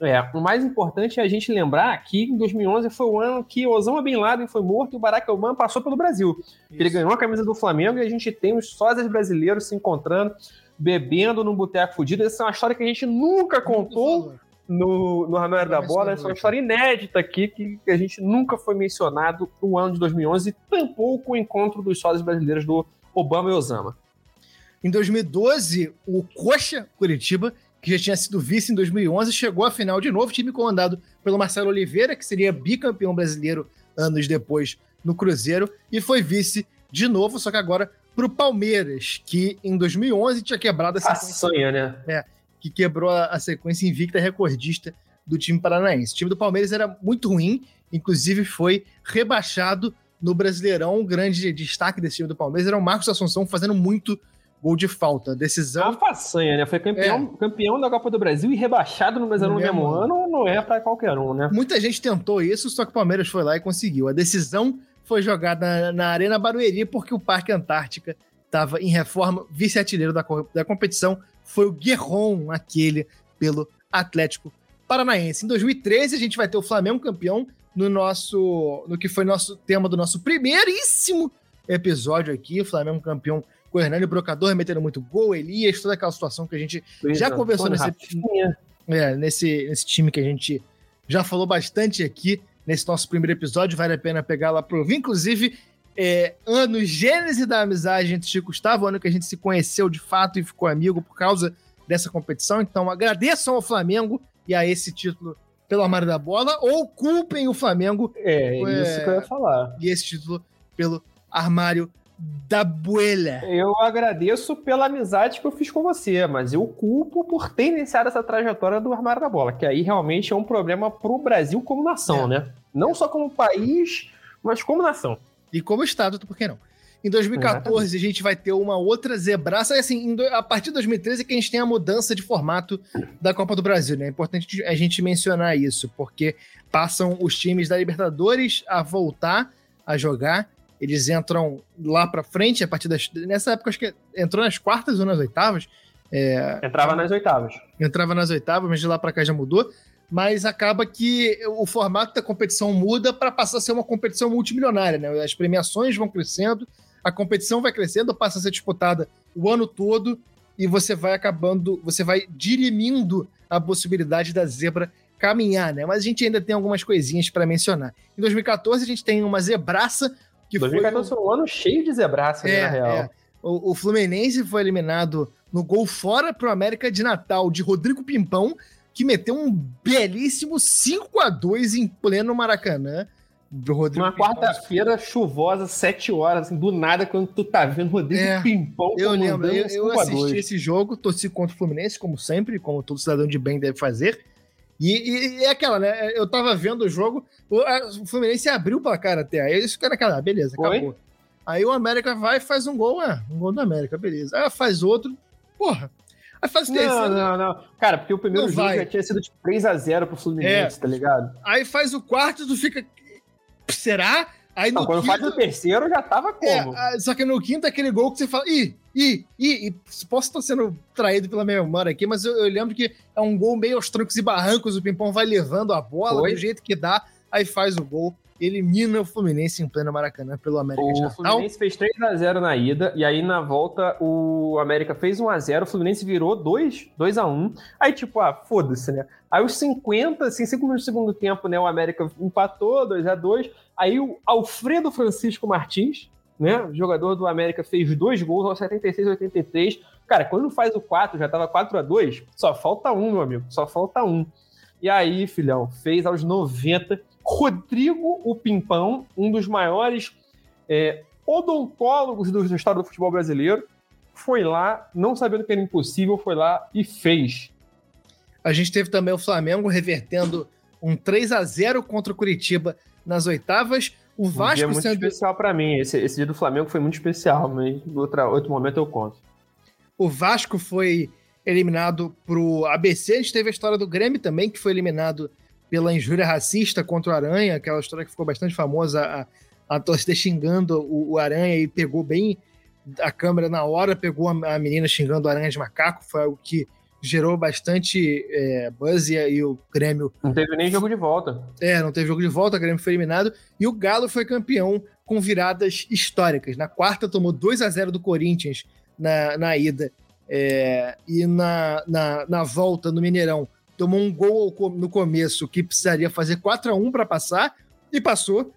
É, 0.00 0.20
o 0.32 0.40
mais 0.40 0.64
importante 0.64 1.18
é 1.18 1.24
a 1.24 1.28
gente 1.28 1.52
lembrar 1.52 1.96
que 2.04 2.22
em 2.22 2.36
2011 2.36 2.88
foi 2.88 3.06
o 3.06 3.20
ano 3.20 3.42
que 3.42 3.66
Osama 3.66 4.00
Bin 4.00 4.14
Laden 4.14 4.46
foi 4.46 4.62
morto 4.62 4.92
e 4.92 4.96
o 4.96 5.00
Barack 5.00 5.28
Obama 5.28 5.56
passou 5.56 5.82
pelo 5.82 5.96
Brasil. 5.96 6.36
Isso. 6.40 6.56
Ele 6.70 6.88
ganhou 6.88 7.10
a 7.10 7.16
camisa 7.16 7.44
do 7.44 7.52
Flamengo 7.52 7.98
e 7.98 8.02
a 8.02 8.08
gente 8.08 8.30
tem 8.30 8.56
os 8.56 8.70
sósias 8.70 9.08
brasileiros 9.08 9.66
se 9.66 9.74
encontrando 9.74 10.32
bebendo 10.78 11.42
num 11.42 11.54
boteco 11.54 11.94
fudido. 11.94 12.22
Essa 12.22 12.42
é 12.42 12.46
uma 12.46 12.52
história 12.52 12.76
que 12.76 12.82
a 12.82 12.86
gente 12.86 13.04
nunca 13.04 13.60
contou 13.60 14.34
no, 14.68 15.26
no 15.26 15.66
da 15.66 15.80
Bola. 15.80 16.12
Essa 16.12 16.24
é 16.24 16.26
uma 16.26 16.34
história 16.34 16.58
inédita 16.58 17.18
aqui, 17.18 17.48
que, 17.48 17.78
que 17.84 17.90
a 17.90 17.96
gente 17.96 18.20
nunca 18.20 18.58
foi 18.58 18.74
mencionado 18.74 19.50
no 19.62 19.78
ano 19.78 19.94
de 19.94 20.00
2011, 20.00 20.54
tampouco 20.70 21.32
o 21.32 21.36
encontro 21.36 21.82
dos 21.82 21.98
sócios 21.98 22.22
brasileiros 22.22 22.64
do 22.64 22.86
Obama 23.14 23.50
e 23.50 23.52
Osama. 23.52 23.96
Em 24.84 24.90
2012, 24.90 25.92
o 26.06 26.22
Coxa 26.22 26.88
Curitiba, 26.96 27.52
que 27.80 27.90
já 27.90 27.98
tinha 27.98 28.16
sido 28.16 28.38
vice 28.38 28.70
em 28.70 28.74
2011, 28.74 29.32
chegou 29.32 29.64
à 29.64 29.70
final 29.70 30.00
de 30.00 30.12
novo, 30.12 30.32
time 30.32 30.52
comandado 30.52 31.00
pelo 31.24 31.38
Marcelo 31.38 31.68
Oliveira, 31.68 32.14
que 32.14 32.24
seria 32.24 32.52
bicampeão 32.52 33.14
brasileiro 33.14 33.68
anos 33.96 34.28
depois 34.28 34.78
no 35.04 35.14
Cruzeiro, 35.14 35.68
e 35.90 36.00
foi 36.00 36.22
vice 36.22 36.66
de 36.92 37.08
novo, 37.08 37.38
só 37.38 37.50
que 37.50 37.56
agora 37.56 37.90
para 38.18 38.26
o 38.26 38.28
Palmeiras, 38.28 39.22
que 39.24 39.60
em 39.62 39.78
2011 39.78 40.42
tinha 40.42 40.58
quebrado 40.58 40.98
a 40.98 41.00
sequência. 41.00 41.28
Façanha, 41.28 41.70
né? 41.70 41.94
É, 42.08 42.24
que 42.58 42.68
quebrou 42.68 43.10
a, 43.10 43.26
a 43.26 43.38
sequência 43.38 43.86
invicta 43.86 44.18
recordista 44.18 44.92
do 45.24 45.38
time 45.38 45.60
paranaense. 45.60 46.14
O 46.14 46.16
time 46.16 46.28
do 46.28 46.36
Palmeiras 46.36 46.72
era 46.72 46.98
muito 47.00 47.28
ruim, 47.28 47.64
inclusive 47.92 48.44
foi 48.44 48.84
rebaixado 49.04 49.94
no 50.20 50.34
Brasileirão. 50.34 50.98
O 50.98 51.04
grande 51.04 51.52
destaque 51.52 52.00
desse 52.00 52.16
time 52.16 52.28
do 52.28 52.34
Palmeiras 52.34 52.66
era 52.66 52.76
o 52.76 52.82
Marcos 52.82 53.08
Assunção 53.08 53.46
fazendo 53.46 53.72
muito 53.72 54.18
gol 54.60 54.74
de 54.74 54.88
falta. 54.88 55.36
Decisão. 55.36 55.84
Uma 55.84 55.96
façanha, 55.96 56.56
né? 56.56 56.66
Foi 56.66 56.80
campeão, 56.80 57.30
é. 57.32 57.38
campeão 57.38 57.80
da 57.80 57.88
Copa 57.88 58.10
do 58.10 58.18
Brasil 58.18 58.50
e 58.50 58.56
rebaixado 58.56 59.20
no 59.20 59.28
Brasileirão 59.28 59.60
no 59.60 59.64
mesmo 59.64 59.86
ano, 59.86 60.26
não 60.26 60.48
é 60.48 60.60
para 60.60 60.80
qualquer 60.80 61.16
um, 61.16 61.34
né? 61.34 61.48
Muita 61.52 61.80
gente 61.80 62.02
tentou 62.02 62.42
isso, 62.42 62.68
só 62.68 62.84
que 62.84 62.90
o 62.90 62.94
Palmeiras 62.94 63.28
foi 63.28 63.44
lá 63.44 63.56
e 63.56 63.60
conseguiu. 63.60 64.08
A 64.08 64.12
decisão 64.12 64.80
foi 65.08 65.22
jogada 65.22 65.90
na 65.90 66.08
Arena 66.08 66.38
Barueri 66.38 66.84
porque 66.84 67.14
o 67.14 67.18
Parque 67.18 67.50
Antártica 67.50 68.14
estava 68.44 68.78
em 68.78 68.88
reforma. 68.88 69.46
Vice-artilheiro 69.50 70.12
da, 70.12 70.24
da 70.54 70.64
competição 70.66 71.18
foi 71.42 71.64
o 71.64 71.72
Guerron, 71.72 72.52
aquele 72.52 73.06
pelo 73.38 73.66
Atlético 73.90 74.52
Paranaense. 74.86 75.46
Em 75.46 75.48
2013, 75.48 76.14
a 76.14 76.18
gente 76.18 76.36
vai 76.36 76.46
ter 76.46 76.58
o 76.58 76.62
Flamengo 76.62 77.00
campeão 77.00 77.48
no 77.74 77.88
nosso. 77.88 78.84
no 78.86 78.98
que 78.98 79.08
foi 79.08 79.24
nosso 79.24 79.56
tema 79.56 79.88
do 79.88 79.96
nosso 79.96 80.20
primeiríssimo 80.20 81.32
episódio 81.66 82.34
aqui. 82.34 82.60
O 82.60 82.64
Flamengo 82.66 83.00
campeão 83.00 83.42
com 83.70 83.78
o 83.78 83.80
Hernani 83.80 84.04
Brocador 84.04 84.54
metendo 84.54 84.80
muito 84.80 85.00
gol, 85.00 85.34
Elias, 85.34 85.80
toda 85.80 85.94
aquela 85.94 86.12
situação 86.12 86.46
que 86.46 86.54
a 86.54 86.58
gente 86.58 86.84
já 87.10 87.30
conversou 87.30 87.70
nesse, 87.70 87.92
é, 88.86 89.14
nesse, 89.14 89.68
nesse 89.68 89.86
time 89.86 90.10
que 90.10 90.20
a 90.20 90.22
gente 90.22 90.62
já 91.06 91.24
falou 91.24 91.46
bastante 91.46 92.02
aqui 92.02 92.40
nesse 92.68 92.86
nosso 92.86 93.08
primeiro 93.08 93.32
episódio. 93.32 93.78
Vale 93.78 93.94
a 93.94 93.98
pena 93.98 94.22
pegar 94.22 94.50
lá 94.50 94.62
pro 94.62 94.80
ouvir. 94.80 94.96
Inclusive, 94.96 95.58
é, 95.96 96.34
ano 96.46 96.84
gênese 96.84 97.46
da 97.46 97.62
amizade 97.62 98.12
entre 98.12 98.28
Chico 98.28 98.48
e 98.48 98.48
Gustavo, 98.48 98.86
ano 98.86 99.00
que 99.00 99.08
a 99.08 99.10
gente 99.10 99.24
se 99.24 99.38
conheceu 99.38 99.88
de 99.88 99.98
fato 99.98 100.38
e 100.38 100.44
ficou 100.44 100.68
amigo 100.68 101.00
por 101.00 101.16
causa 101.16 101.56
dessa 101.88 102.10
competição. 102.10 102.60
Então, 102.60 102.90
agradeçam 102.90 103.54
ao 103.54 103.62
Flamengo 103.62 104.20
e 104.46 104.54
a 104.54 104.66
esse 104.66 104.92
título 104.92 105.34
pelo 105.66 105.82
armário 105.82 106.06
da 106.06 106.18
bola, 106.18 106.58
ou 106.60 106.86
culpem 106.86 107.48
o 107.48 107.54
Flamengo. 107.54 108.12
É, 108.16 108.58
é 108.58 108.82
isso 108.82 109.02
que 109.02 109.08
eu 109.08 109.14
ia 109.14 109.22
falar. 109.22 109.74
E 109.80 109.90
esse 109.90 110.04
título 110.04 110.44
pelo 110.76 111.02
armário 111.30 111.90
da 112.18 112.64
Buelha. 112.64 113.42
Eu 113.46 113.76
agradeço 113.78 114.56
pela 114.56 114.86
amizade 114.86 115.40
que 115.40 115.46
eu 115.46 115.52
fiz 115.52 115.70
com 115.70 115.82
você, 115.82 116.26
mas 116.26 116.52
eu 116.52 116.66
culpo 116.66 117.22
por 117.24 117.50
ter 117.50 117.66
iniciado 117.66 118.08
essa 118.08 118.22
trajetória 118.22 118.80
do 118.80 118.92
armário 118.92 119.20
da 119.20 119.28
bola, 119.28 119.52
que 119.52 119.64
aí 119.64 119.82
realmente 119.82 120.32
é 120.32 120.36
um 120.36 120.42
problema 120.42 120.90
para 120.90 121.10
o 121.10 121.18
Brasil 121.18 121.60
como 121.62 121.84
nação, 121.84 122.24
é. 122.24 122.26
né? 122.26 122.48
Não 122.74 122.94
só 122.94 123.06
como 123.06 123.30
país, 123.30 124.10
mas 124.42 124.62
como 124.62 124.82
nação. 124.82 125.18
E 125.52 125.60
como 125.60 125.84
Estado, 125.84 126.18
por 126.18 126.36
que 126.36 126.48
não? 126.48 126.58
Em 127.02 127.10
2014, 127.10 127.96
a 127.96 128.00
gente 128.00 128.24
vai 128.24 128.34
ter 128.34 128.52
uma 128.52 128.76
outra 128.76 129.16
zebraça. 129.16 129.78
Assim, 129.78 130.16
a 130.32 130.42
partir 130.42 130.66
de 130.66 130.74
2013 130.74 131.22
é 131.22 131.24
que 131.24 131.32
a 131.32 131.36
gente 131.36 131.50
tem 131.50 131.60
a 131.60 131.66
mudança 131.66 132.12
de 132.12 132.22
formato 132.22 132.80
da 133.20 133.32
Copa 133.32 133.54
do 133.54 133.62
Brasil, 133.62 133.96
né? 133.96 134.06
É 134.06 134.08
importante 134.08 134.64
a 134.64 134.74
gente 134.74 135.00
mencionar 135.00 135.56
isso, 135.56 135.88
porque 135.96 136.34
passam 136.72 137.16
os 137.20 137.38
times 137.38 137.68
da 137.68 137.78
Libertadores 137.78 138.64
a 138.66 138.82
voltar 138.82 139.52
a 139.86 139.96
jogar 139.96 140.50
eles 140.80 141.08
entram 141.08 141.60
lá 141.82 142.06
para 142.06 142.22
frente 142.22 142.62
a 142.62 142.68
partir 142.68 142.88
das. 142.88 143.10
Nessa 143.12 143.52
época, 143.52 143.70
acho 143.70 143.78
que 143.78 143.94
entrou 144.16 144.44
nas 144.44 144.58
quartas 144.58 145.00
ou 145.00 145.06
nas 145.06 145.18
oitavas. 145.18 145.68
É... 146.10 146.60
Entrava 146.62 146.94
nas 146.94 147.10
oitavas. 147.10 147.54
Entrava 147.78 148.14
nas 148.14 148.30
oitavas, 148.30 148.68
mas 148.68 148.80
de 148.80 148.86
lá 148.86 148.98
para 148.98 149.12
cá 149.12 149.24
já 149.24 149.32
mudou. 149.32 149.70
Mas 150.10 150.44
acaba 150.44 150.86
que 150.86 151.38
o 151.48 151.66
formato 151.66 152.14
da 152.14 152.22
competição 152.22 152.72
muda 152.72 153.12
para 153.12 153.30
passar 153.30 153.58
a 153.58 153.60
ser 153.60 153.72
uma 153.72 153.84
competição 153.84 154.30
multimilionária, 154.30 154.98
né? 154.98 155.08
As 155.22 155.34
premiações 155.34 155.96
vão 155.96 156.08
crescendo, 156.08 156.66
a 157.04 157.12
competição 157.12 157.60
vai 157.60 157.72
crescendo, 157.72 158.14
passa 158.14 158.38
a 158.38 158.42
ser 158.42 158.50
disputada 158.50 159.06
o 159.36 159.50
ano 159.50 159.66
todo 159.66 160.18
e 160.58 160.66
você 160.66 160.94
vai 160.94 161.12
acabando, 161.12 161.80
você 161.84 162.02
vai 162.02 162.22
dirimindo 162.30 163.28
a 163.50 163.60
possibilidade 163.60 164.32
da 164.32 164.46
zebra 164.46 164.90
caminhar, 165.18 165.74
né? 165.74 165.84
Mas 165.84 165.98
a 165.98 166.02
gente 166.02 166.24
ainda 166.24 166.40
tem 166.40 166.54
algumas 166.54 166.82
coisinhas 166.82 167.28
para 167.28 167.44
mencionar. 167.44 167.94
Em 168.16 168.20
2014 168.20 168.84
a 168.84 168.86
gente 168.86 169.04
tem 169.04 169.22
uma 169.22 169.40
zebraça 169.40 170.16
que 170.48 170.58
2014 170.58 171.08
foi, 171.08 171.18
um 171.18 171.30
ano 171.30 171.46
cheio 171.46 171.84
de 171.84 171.92
zebraça, 171.92 172.46
né, 172.46 172.54
é, 172.54 172.62
na 172.62 172.68
real. 172.68 172.90
É. 172.90 173.10
O, 173.42 173.70
o, 173.70 173.74
Fluminense 173.74 174.44
foi 174.44 174.60
eliminado 174.60 175.32
no 175.52 175.62
gol 175.62 175.86
fora 175.86 176.32
pro 176.32 176.50
América 176.50 176.90
de 176.90 177.02
Natal 177.02 177.50
de 177.50 177.62
Rodrigo 177.62 178.02
Pimpão, 178.02 178.56
que 178.92 179.04
meteu 179.04 179.34
um 179.34 179.50
belíssimo 179.84 180.58
5 180.58 181.20
a 181.20 181.30
2 181.30 181.74
em 181.74 181.86
pleno 181.86 182.34
Maracanã. 182.34 183.06
Do 183.50 183.72
Rodrigo 183.72 184.04
Uma 184.04 184.12
quarta-feira 184.12 184.98
chuvosa, 184.98 185.66
7 185.66 186.12
horas, 186.12 186.48
assim, 186.48 186.56
do 186.56 186.70
nada, 186.70 187.06
quando 187.06 187.28
tu 187.28 187.42
tá 187.42 187.64
vendo 187.64 187.90
Rodrigo 187.90 188.22
é, 188.22 188.42
Pimpão. 188.42 188.94
Eu 188.98 189.12
lembro, 189.12 189.46
eu, 189.46 189.66
eu 189.66 190.00
assisti 190.00 190.36
esse 190.36 190.58
jogo, 190.58 190.98
torci 190.98 191.30
contra 191.30 191.54
o 191.54 191.58
Fluminense, 191.58 191.98
como 191.98 192.18
sempre, 192.18 192.58
como 192.58 192.82
todo 192.82 192.98
cidadão 192.98 193.26
de 193.26 193.38
bem 193.38 193.58
deve 193.58 193.78
fazer. 193.78 194.22
E, 194.80 195.40
e, 195.40 195.44
é 195.44 195.50
aquela, 195.50 195.78
né? 195.78 196.12
Eu 196.14 196.28
tava 196.28 196.54
vendo 196.54 196.82
o 196.82 196.88
jogo, 196.88 197.26
o, 197.50 197.60
a, 197.60 197.88
o 197.88 198.06
Fluminense 198.06 198.48
abriu 198.48 198.78
o 198.78 198.80
placar 198.80 199.18
até. 199.18 199.40
Aí 199.40 199.54
eles 199.54 199.72
ficaram 199.72 199.92
naquela, 199.92 200.20
beleza, 200.22 200.54
acabou. 200.58 200.90
Oi? 200.90 200.94
Aí 201.44 201.64
o 201.64 201.72
América 201.72 202.14
vai 202.14 202.36
e 202.36 202.40
faz 202.40 202.66
um 202.66 202.76
gol, 202.76 203.02
é, 203.02 203.22
um 203.30 203.38
gol 203.38 203.52
do 203.52 203.60
América, 203.60 203.96
beleza. 203.96 204.36
Aí 204.36 204.50
faz 204.50 204.82
outro, 204.82 205.16
porra. 205.58 205.90
Aí 206.40 206.48
faz 206.48 206.68
o 206.68 206.72
terceiro. 206.72 207.08
Não, 207.08 207.36
não, 207.36 207.38
não. 207.38 207.64
Cara, 207.80 207.98
porque 207.98 208.14
o 208.14 208.18
primeiro 208.18 208.46
não 208.46 208.52
jogo 208.52 208.68
vai. 208.68 208.78
já 208.78 208.86
tinha 208.86 209.02
sido 209.02 209.20
de 209.20 209.32
3x0 209.44 210.06
pro 210.06 210.16
Fluminense, 210.16 210.76
é. 210.76 210.80
tá 210.80 210.86
ligado? 210.86 211.36
Aí 211.44 211.64
faz 211.64 211.94
o 211.94 212.00
quarto, 212.00 212.46
tu 212.46 212.56
fica. 212.56 212.84
Será? 213.68 214.28
Aí 214.58 214.72
não, 214.72 214.84
quando 214.84 215.02
quinto... 215.02 215.12
faz 215.12 215.22
o 215.22 215.36
terceiro, 215.36 215.88
já 215.88 216.02
tava 216.02 216.30
é, 216.42 216.62
como? 216.64 216.76
É, 216.76 216.98
só 216.98 217.14
que 217.14 217.24
no 217.24 217.40
quinto 217.40 217.64
é 217.64 217.68
aquele 217.68 217.92
gol 217.92 218.10
que 218.10 218.18
você 218.18 218.26
fala, 218.26 218.42
ih, 218.48 218.74
ih, 218.92 219.24
ih, 219.38 219.74
posso 220.10 220.28
estar 220.28 220.42
sendo 220.42 220.76
traído 220.92 221.28
pela 221.28 221.44
minha 221.44 221.62
memória 221.62 221.92
aqui, 221.92 222.08
mas 222.08 222.24
eu, 222.24 222.36
eu, 222.38 222.50
lembro 222.50 222.74
que 222.74 222.92
é 223.14 223.20
um 223.20 223.38
gol 223.38 223.56
meio 223.56 223.76
aos 223.76 223.88
trancos 223.88 224.16
e 224.16 224.22
barrancos, 224.22 224.76
o 224.76 224.82
Pimpão 224.82 225.12
vai 225.12 225.24
levando 225.24 225.72
a 225.72 225.80
bola 225.80 226.18
Foi? 226.22 226.32
do 226.32 226.36
jeito 226.36 226.60
que 226.60 226.74
dá, 226.74 227.04
aí 227.30 227.44
faz 227.44 227.76
o 227.76 227.84
gol 227.84 228.16
elimina 228.40 229.00
o 229.00 229.04
Fluminense 229.04 229.62
em 229.62 229.68
pleno 229.68 229.92
Maracanã 229.92 230.38
pelo 230.38 230.58
América 230.58 230.86
o 230.86 230.92
de 230.92 231.00
Natal. 231.00 231.12
O 231.12 231.28
Fluminense 231.28 231.58
fez 231.58 231.76
3x0 231.76 232.40
na 232.40 232.56
ida, 232.56 232.92
e 232.94 233.04
aí 233.04 233.22
na 233.22 233.40
volta 233.40 233.96
o 234.00 234.58
América 234.60 234.94
fez 234.94 235.20
1x0, 235.20 235.62
o 235.62 235.66
Fluminense 235.66 236.04
virou 236.04 236.36
2, 236.36 236.90
2x1. 236.98 237.58
Aí, 237.78 237.92
tipo, 237.92 238.20
ah, 238.20 238.34
foda-se, 238.34 238.92
né? 238.92 239.06
Aí 239.30 239.44
os 239.44 239.56
50, 239.56 240.24
assim, 240.24 240.46
5 240.46 240.62
minutos 240.62 240.82
do 240.82 240.86
segundo 240.86 241.12
tempo, 241.12 241.48
né? 241.48 241.58
O 241.58 241.66
América 241.66 242.10
empatou 242.18 242.88
2x2. 242.88 243.50
Aí 243.76 244.00
o 244.00 244.18
Alfredo 244.24 244.90
Francisco 244.90 245.46
Martins, 245.46 246.10
né? 246.38 246.68
Jogador 246.72 247.14
do 247.14 247.26
América, 247.26 247.62
fez 247.64 247.94
dois 247.96 248.22
gols 248.22 248.46
aos 248.46 248.58
76 248.58 249.06
e 249.06 249.10
83. 249.10 249.80
Cara, 250.06 250.24
quando 250.24 250.50
faz 250.50 250.74
o 250.74 250.80
4, 250.80 251.18
já 251.18 251.28
tava 251.28 251.46
4 251.46 251.78
a 251.78 251.82
2 251.82 252.24
só 252.34 252.54
falta 252.54 252.92
um, 252.92 253.12
meu 253.12 253.20
amigo, 253.20 253.44
só 253.50 253.66
falta 253.66 254.02
um. 254.02 254.24
E 254.80 254.88
aí, 254.88 255.26
filhão, 255.26 255.68
fez 255.68 256.06
aos 256.06 256.22
90 256.22 257.00
Rodrigo 257.28 258.22
o 258.24 258.34
Pimpão, 258.34 259.06
um 259.14 259.30
dos 259.30 259.46
maiores 259.46 260.16
é, 260.66 261.02
odontólogos 261.26 262.30
do, 262.30 262.56
estado 262.56 262.78
do 262.78 262.84
futebol 262.84 263.10
brasileiro, 263.10 263.64
foi 264.14 264.42
lá, 264.42 264.88
não 264.94 265.14
sabendo 265.14 265.44
que 265.44 265.52
era 265.52 265.60
impossível, 265.60 266.16
foi 266.16 266.34
lá 266.34 266.66
e 266.72 266.82
fez. 266.82 267.52
A 268.42 268.50
gente 268.54 268.72
teve 268.72 268.88
também 268.88 269.12
o 269.12 269.18
Flamengo 269.18 269.68
revertendo 269.68 270.48
um 270.82 270.96
3 270.96 271.32
a 271.32 271.44
0 271.44 271.82
contra 271.82 272.14
o 272.14 272.16
Curitiba 272.16 272.74
nas 273.04 273.26
oitavas. 273.26 273.94
O 274.16 274.26
Vasco 274.30 274.54
um 274.54 274.56
dia 274.56 274.68
muito 274.68 274.82
sendo... 274.82 274.94
especial 274.94 275.34
para 275.34 275.52
mim. 275.52 275.78
Esse, 275.78 275.98
esse, 275.98 276.16
dia 276.16 276.26
do 276.26 276.34
Flamengo 276.34 276.70
foi 276.70 276.80
muito 276.80 276.94
especial, 276.94 277.46
mas 277.50 277.76
em 277.86 277.94
outra, 277.94 278.26
outro 278.26 278.48
momento 278.48 278.78
eu 278.78 278.86
conto. 278.86 279.18
O 279.98 280.08
Vasco 280.08 280.58
foi 280.58 281.10
eliminado 281.44 282.16
pro 282.24 282.64
ABC. 282.64 283.12
A 283.12 283.16
gente 283.16 283.34
teve 283.34 283.50
a 283.50 283.52
história 283.52 283.76
do 283.76 283.86
Grêmio 283.86 284.18
também, 284.18 284.48
que 284.48 284.58
foi 284.58 284.72
eliminado 284.72 285.30
pela 285.70 285.92
injúria 285.92 286.26
racista 286.26 286.82
contra 286.82 287.12
o 287.12 287.14
Aranha, 287.14 287.56
aquela 287.56 287.80
história 287.80 288.04
que 288.04 288.10
ficou 288.10 288.24
bastante 288.24 288.54
famosa, 288.54 289.04
a, 289.68 289.76
a 289.76 289.80
torcida 289.80 290.14
xingando 290.14 290.80
o, 290.80 291.12
o, 291.12 291.18
Aranha 291.18 291.56
e 291.56 291.68
pegou 291.68 292.02
bem 292.02 292.38
a 293.00 293.12
câmera 293.12 293.48
na 293.48 293.64
hora, 293.64 293.94
pegou 293.94 294.28
a, 294.28 294.54
a 294.54 294.58
menina 294.58 294.88
xingando 294.88 295.28
o 295.28 295.30
Aranha 295.30 295.50
de 295.50 295.58
macaco, 295.58 296.04
foi 296.04 296.22
algo 296.22 296.38
que 296.42 296.66
gerou 297.00 297.36
bastante 297.36 298.26
é, 298.30 298.70
buzz 298.70 299.08
e, 299.08 299.14
e, 299.14 299.44
o 299.44 299.58
Grêmio... 299.72 300.12
Não 300.22 300.32
teve 300.32 300.56
nem 300.56 300.70
jogo 300.70 300.88
de 300.88 300.96
volta. 300.96 301.42
É, 301.60 301.80
não 301.80 301.92
teve 301.92 302.08
jogo 302.08 302.20
de 302.20 302.28
volta, 302.28 302.56
o 302.56 302.60
Grêmio 302.60 302.82
foi 302.82 302.92
eliminado, 302.92 303.32
e 303.60 303.66
o 303.66 303.72
Galo 303.72 304.08
foi 304.08 304.24
campeão 304.24 304.82
com 305.04 305.20
viradas 305.20 305.86
históricas. 305.90 306.56
Na 306.56 306.66
quarta 306.66 307.08
tomou 307.08 307.30
2 307.30 307.62
a 307.62 307.68
0 307.68 307.92
do 307.92 308.00
Corinthians 308.00 308.64
na, 308.98 309.38
na 309.38 309.56
ida, 309.56 309.92
é, 310.28 310.96
e 311.06 311.26
na, 311.26 311.82
na, 311.86 312.26
na 312.28 312.42
volta 312.42 312.90
no 312.90 313.00
Mineirão 313.00 313.48
tomou 313.78 314.00
um 314.00 314.12
gol 314.12 314.54
no 314.76 314.90
começo 314.90 315.48
que 315.48 315.62
precisaria 315.62 316.10
fazer 316.10 316.36
4 316.36 316.72
a 316.72 316.74
1 316.74 316.90
para 316.90 317.06
passar 317.06 317.54
e 317.90 318.00
passou. 318.00 318.52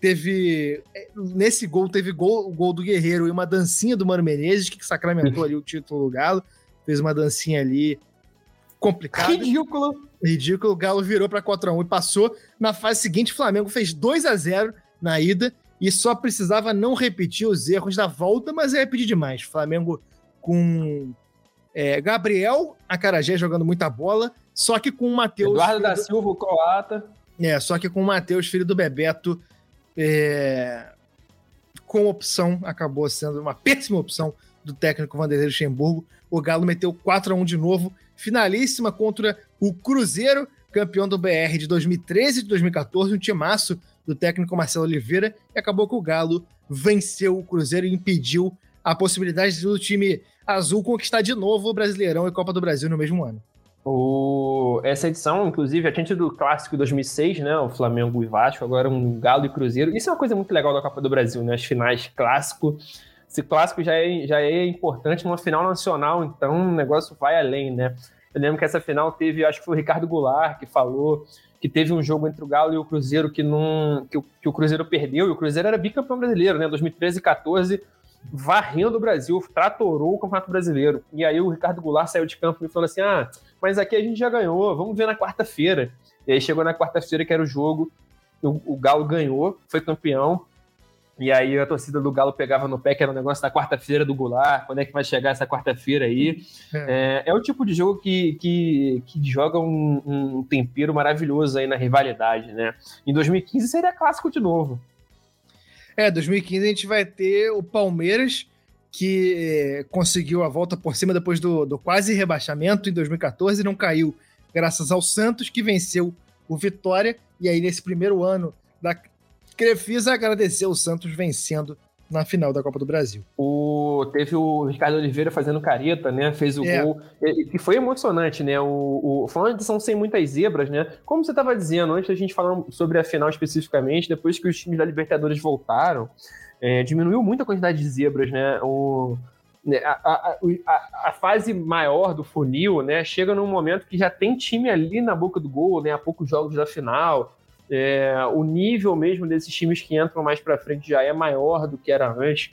Teve. 0.00 0.82
Nesse 1.14 1.66
gol, 1.66 1.88
teve 1.88 2.10
gol, 2.12 2.48
o 2.48 2.52
gol 2.54 2.72
do 2.72 2.82
Guerreiro 2.82 3.28
e 3.28 3.30
uma 3.30 3.44
dancinha 3.44 3.94
do 3.94 4.06
Mano 4.06 4.22
Menezes, 4.22 4.70
que 4.70 4.86
sacramentou 4.86 5.44
ali 5.44 5.54
o 5.54 5.60
título 5.60 6.04
do 6.04 6.10
Galo. 6.10 6.42
Fez 6.86 7.00
uma 7.00 7.12
dancinha 7.12 7.60
ali 7.60 7.98
complicada. 8.78 9.30
Ridículo. 9.30 10.08
Ridículo. 10.24 10.72
O 10.72 10.76
Galo 10.76 11.02
virou 11.02 11.28
para 11.28 11.42
4x1 11.42 11.84
e 11.84 11.88
passou. 11.88 12.34
Na 12.58 12.72
fase 12.72 13.00
seguinte, 13.00 13.32
o 13.32 13.36
Flamengo 13.36 13.68
fez 13.68 13.92
2 13.92 14.24
a 14.24 14.34
0 14.34 14.72
na 15.02 15.20
ida 15.20 15.52
e 15.78 15.90
só 15.90 16.14
precisava 16.14 16.72
não 16.72 16.94
repetir 16.94 17.46
os 17.46 17.68
erros 17.68 17.96
da 17.96 18.06
volta, 18.06 18.52
mas 18.52 18.72
é 18.72 18.86
pedir 18.86 19.06
demais. 19.06 19.42
Flamengo 19.42 20.00
com 20.40 21.12
é, 21.74 22.00
Gabriel 22.00 22.76
Acarajé 22.88 23.36
jogando 23.36 23.64
muita 23.64 23.88
bola, 23.90 24.32
só 24.60 24.78
que 24.78 24.92
com 24.92 25.06
o 25.06 25.16
Matheus. 25.16 25.52
Eduardo 25.52 25.80
da 25.80 25.96
Silva, 25.96 26.28
o 26.28 26.36
croata. 26.36 27.02
É, 27.40 27.58
só 27.58 27.78
que 27.78 27.88
com 27.88 28.02
o 28.02 28.04
Matheus, 28.04 28.46
filho 28.46 28.66
do 28.66 28.74
Bebeto, 28.74 29.40
é... 29.96 30.92
com 31.86 32.06
opção, 32.06 32.60
acabou 32.62 33.08
sendo 33.08 33.40
uma 33.40 33.54
péssima 33.54 33.98
opção 33.98 34.34
do 34.62 34.74
técnico 34.74 35.16
Vanderlei 35.16 35.46
Luxemburgo. 35.46 36.04
O 36.30 36.42
Galo 36.42 36.66
meteu 36.66 36.92
4 36.92 37.32
a 37.32 37.36
1 37.38 37.44
de 37.46 37.56
novo, 37.56 37.90
finalíssima 38.14 38.92
contra 38.92 39.38
o 39.58 39.72
Cruzeiro, 39.72 40.46
campeão 40.70 41.08
do 41.08 41.16
BR 41.16 41.56
de 41.58 41.66
2013 41.66 42.40
e 42.40 42.42
de 42.42 42.48
2014, 42.50 43.14
um 43.14 43.18
timaço 43.18 43.80
do 44.06 44.14
técnico 44.14 44.54
Marcelo 44.54 44.84
Oliveira, 44.84 45.34
e 45.54 45.58
acabou 45.58 45.88
que 45.88 45.94
o 45.94 46.02
Galo 46.02 46.44
venceu 46.68 47.38
o 47.38 47.42
Cruzeiro 47.42 47.86
e 47.86 47.94
impediu 47.94 48.54
a 48.84 48.94
possibilidade 48.94 49.58
do 49.62 49.78
time 49.78 50.20
azul 50.46 50.84
conquistar 50.84 51.22
de 51.22 51.34
novo 51.34 51.70
o 51.70 51.74
Brasileirão 51.74 52.28
e 52.28 52.30
Copa 52.30 52.52
do 52.52 52.60
Brasil 52.60 52.90
no 52.90 52.98
mesmo 52.98 53.24
ano. 53.24 53.42
O... 53.84 54.80
Essa 54.84 55.08
edição, 55.08 55.48
inclusive, 55.48 55.82
já 55.82 55.92
tinha 55.92 56.04
tido 56.04 56.26
o 56.26 56.36
clássico 56.36 56.76
2006, 56.76 57.40
né? 57.40 57.56
O 57.58 57.68
Flamengo 57.68 58.22
e 58.22 58.26
Vasco, 58.26 58.64
agora 58.64 58.88
um 58.88 59.18
Galo 59.18 59.46
e 59.46 59.48
Cruzeiro. 59.48 59.96
Isso 59.96 60.10
é 60.10 60.12
uma 60.12 60.18
coisa 60.18 60.34
muito 60.34 60.52
legal 60.52 60.74
da 60.74 60.82
Copa 60.82 61.00
do 61.00 61.08
Brasil, 61.08 61.42
né? 61.42 61.54
As 61.54 61.64
finais 61.64 62.10
clássico. 62.14 62.76
Esse 63.28 63.42
clássico 63.42 63.82
já 63.82 63.94
é, 63.94 64.26
já 64.26 64.40
é 64.40 64.66
importante 64.66 65.24
numa 65.24 65.38
final 65.38 65.62
nacional, 65.62 66.24
então 66.24 66.68
o 66.68 66.72
negócio 66.72 67.16
vai 67.18 67.38
além, 67.38 67.70
né? 67.70 67.94
Eu 68.34 68.40
lembro 68.40 68.58
que 68.58 68.64
essa 68.64 68.80
final 68.80 69.12
teve, 69.12 69.44
acho 69.44 69.60
que 69.60 69.64
foi 69.64 69.74
o 69.74 69.76
Ricardo 69.76 70.06
Goulart 70.06 70.58
que 70.58 70.66
falou 70.66 71.24
que 71.60 71.68
teve 71.68 71.92
um 71.92 72.02
jogo 72.02 72.26
entre 72.26 72.42
o 72.42 72.46
Galo 72.46 72.72
e 72.72 72.78
o 72.78 72.84
Cruzeiro 72.84 73.30
que, 73.30 73.42
não, 73.42 74.06
que, 74.10 74.16
o, 74.16 74.22
que 74.22 74.48
o 74.48 74.52
Cruzeiro 74.52 74.84
perdeu, 74.84 75.26
e 75.28 75.30
o 75.30 75.36
Cruzeiro 75.36 75.68
era 75.68 75.76
bicampeão 75.76 76.18
brasileiro, 76.18 76.58
né? 76.58 76.66
2013 76.66 77.18
e 77.18 77.20
14 77.20 77.82
varrendo 78.32 78.96
o 78.96 79.00
Brasil, 79.00 79.42
tratorou 79.52 80.14
o 80.14 80.18
Campeonato 80.18 80.50
Brasileiro. 80.50 81.02
E 81.12 81.24
aí 81.24 81.40
o 81.40 81.48
Ricardo 81.48 81.80
Goulart 81.80 82.08
saiu 82.08 82.26
de 82.26 82.36
campo 82.36 82.64
e 82.64 82.68
falou 82.68 82.84
assim: 82.84 83.00
ah, 83.00 83.30
mas 83.60 83.78
aqui 83.78 83.96
a 83.96 84.00
gente 84.00 84.18
já 84.18 84.28
ganhou, 84.28 84.76
vamos 84.76 84.96
ver 84.96 85.06
na 85.06 85.16
quarta-feira. 85.16 85.92
E 86.26 86.32
aí 86.32 86.40
chegou 86.40 86.62
na 86.62 86.74
quarta-feira, 86.74 87.24
que 87.24 87.32
era 87.32 87.42
o 87.42 87.46
jogo, 87.46 87.90
o, 88.42 88.60
o, 88.74 88.76
Galo 88.76 89.04
ganhou, 89.04 89.58
foi 89.68 89.80
campeão. 89.80 90.44
E 91.18 91.30
aí 91.30 91.58
a 91.58 91.66
torcida 91.66 92.00
do 92.00 92.10
Galo 92.10 92.32
pegava 92.32 92.66
no 92.66 92.78
pé, 92.78 92.94
que 92.94 93.02
era 93.02 93.12
o 93.12 93.14
um 93.14 93.16
negócio 93.16 93.42
da 93.42 93.50
quarta-feira 93.50 94.06
do 94.06 94.14
Goulart, 94.14 94.66
quando 94.66 94.78
é 94.78 94.86
que 94.86 94.92
vai 94.92 95.04
chegar 95.04 95.30
essa 95.30 95.46
quarta-feira 95.46 96.06
aí. 96.06 96.42
É. 96.72 97.22
É, 97.26 97.30
é, 97.30 97.34
o 97.34 97.42
tipo 97.42 97.66
de 97.66 97.74
jogo 97.74 98.00
que, 98.00 98.34
que, 98.34 99.02
que 99.06 99.22
joga 99.30 99.58
um, 99.58 100.02
um 100.06 100.42
tempero 100.42 100.94
maravilhoso 100.94 101.58
aí 101.58 101.66
na 101.66 101.76
rivalidade, 101.76 102.52
né? 102.52 102.74
Em 103.06 103.12
2015 103.12 103.68
seria 103.68 103.92
clássico 103.92 104.30
de 104.30 104.40
novo. 104.40 104.80
É, 106.00 106.10
2015 106.10 106.64
a 106.64 106.68
gente 106.68 106.86
vai 106.86 107.04
ter 107.04 107.50
o 107.50 107.62
Palmeiras, 107.62 108.46
que 108.90 109.34
eh, 109.36 109.84
conseguiu 109.90 110.42
a 110.42 110.48
volta 110.48 110.74
por 110.74 110.96
cima 110.96 111.12
depois 111.12 111.38
do, 111.38 111.66
do 111.66 111.78
quase 111.78 112.14
rebaixamento 112.14 112.88
em 112.88 112.92
2014, 112.94 113.62
não 113.62 113.74
caiu 113.74 114.16
graças 114.54 114.90
ao 114.90 115.02
Santos, 115.02 115.50
que 115.50 115.62
venceu 115.62 116.14
o 116.48 116.56
Vitória. 116.56 117.18
E 117.38 117.50
aí, 117.50 117.60
nesse 117.60 117.82
primeiro 117.82 118.24
ano 118.24 118.54
da 118.80 118.98
Crefisa, 119.54 120.14
agradeceu 120.14 120.70
o 120.70 120.74
Santos 120.74 121.12
vencendo 121.12 121.76
na 122.10 122.24
final 122.24 122.52
da 122.52 122.62
Copa 122.62 122.78
do 122.78 122.84
Brasil. 122.84 123.22
O, 123.38 124.04
teve 124.12 124.34
o 124.34 124.64
Ricardo 124.64 124.96
Oliveira 124.96 125.30
fazendo 125.30 125.60
careta, 125.60 126.10
né? 126.10 126.32
Fez 126.32 126.58
o 126.58 126.64
é. 126.64 126.82
gol. 126.82 127.00
E, 127.22 127.56
foi 127.58 127.76
emocionante, 127.76 128.42
né? 128.42 128.58
O, 128.58 129.22
o, 129.24 129.28
foi 129.28 129.42
uma 129.42 129.50
edição 129.50 129.78
sem 129.78 129.94
muitas 129.94 130.30
zebras, 130.30 130.68
né? 130.68 130.86
Como 131.06 131.24
você 131.24 131.30
estava 131.30 131.54
dizendo, 131.54 131.92
antes 131.92 132.08
da 132.08 132.14
gente 132.14 132.34
falar 132.34 132.62
sobre 132.70 132.98
a 132.98 133.04
final 133.04 133.28
especificamente, 133.28 134.08
depois 134.08 134.38
que 134.38 134.48
os 134.48 134.58
times 134.58 134.76
da 134.76 134.84
Libertadores 134.84 135.40
voltaram, 135.40 136.10
é, 136.60 136.82
diminuiu 136.82 137.22
muito 137.22 137.44
a 137.44 137.46
quantidade 137.46 137.78
de 137.78 137.88
zebras, 137.88 138.30
né? 138.30 138.58
O, 138.60 139.16
né, 139.64 139.78
a, 139.84 139.90
a, 139.90 140.38
a, 140.66 141.08
a, 141.08 141.12
fase 141.12 141.54
maior 141.54 142.12
do 142.12 142.24
funil, 142.24 142.82
né? 142.82 143.04
Chega 143.04 143.34
num 143.34 143.46
momento 143.46 143.86
que 143.86 143.96
já 143.96 144.10
tem 144.10 144.36
time 144.36 144.68
ali 144.68 145.00
na 145.00 145.14
boca 145.14 145.38
do 145.38 145.48
gol, 145.48 145.80
né? 145.80 145.92
Há 145.92 145.98
poucos 145.98 146.28
jogos 146.28 146.56
da 146.56 146.66
final. 146.66 147.36
É, 147.70 148.26
o 148.32 148.42
nível 148.42 148.96
mesmo 148.96 149.26
desses 149.26 149.54
times 149.54 149.80
que 149.80 149.96
entram 149.96 150.24
mais 150.24 150.40
para 150.40 150.58
frente 150.58 150.88
já 150.88 151.02
é 151.02 151.12
maior 151.12 151.68
do 151.68 151.78
que 151.78 151.92
era 151.92 152.10
antes. 152.12 152.50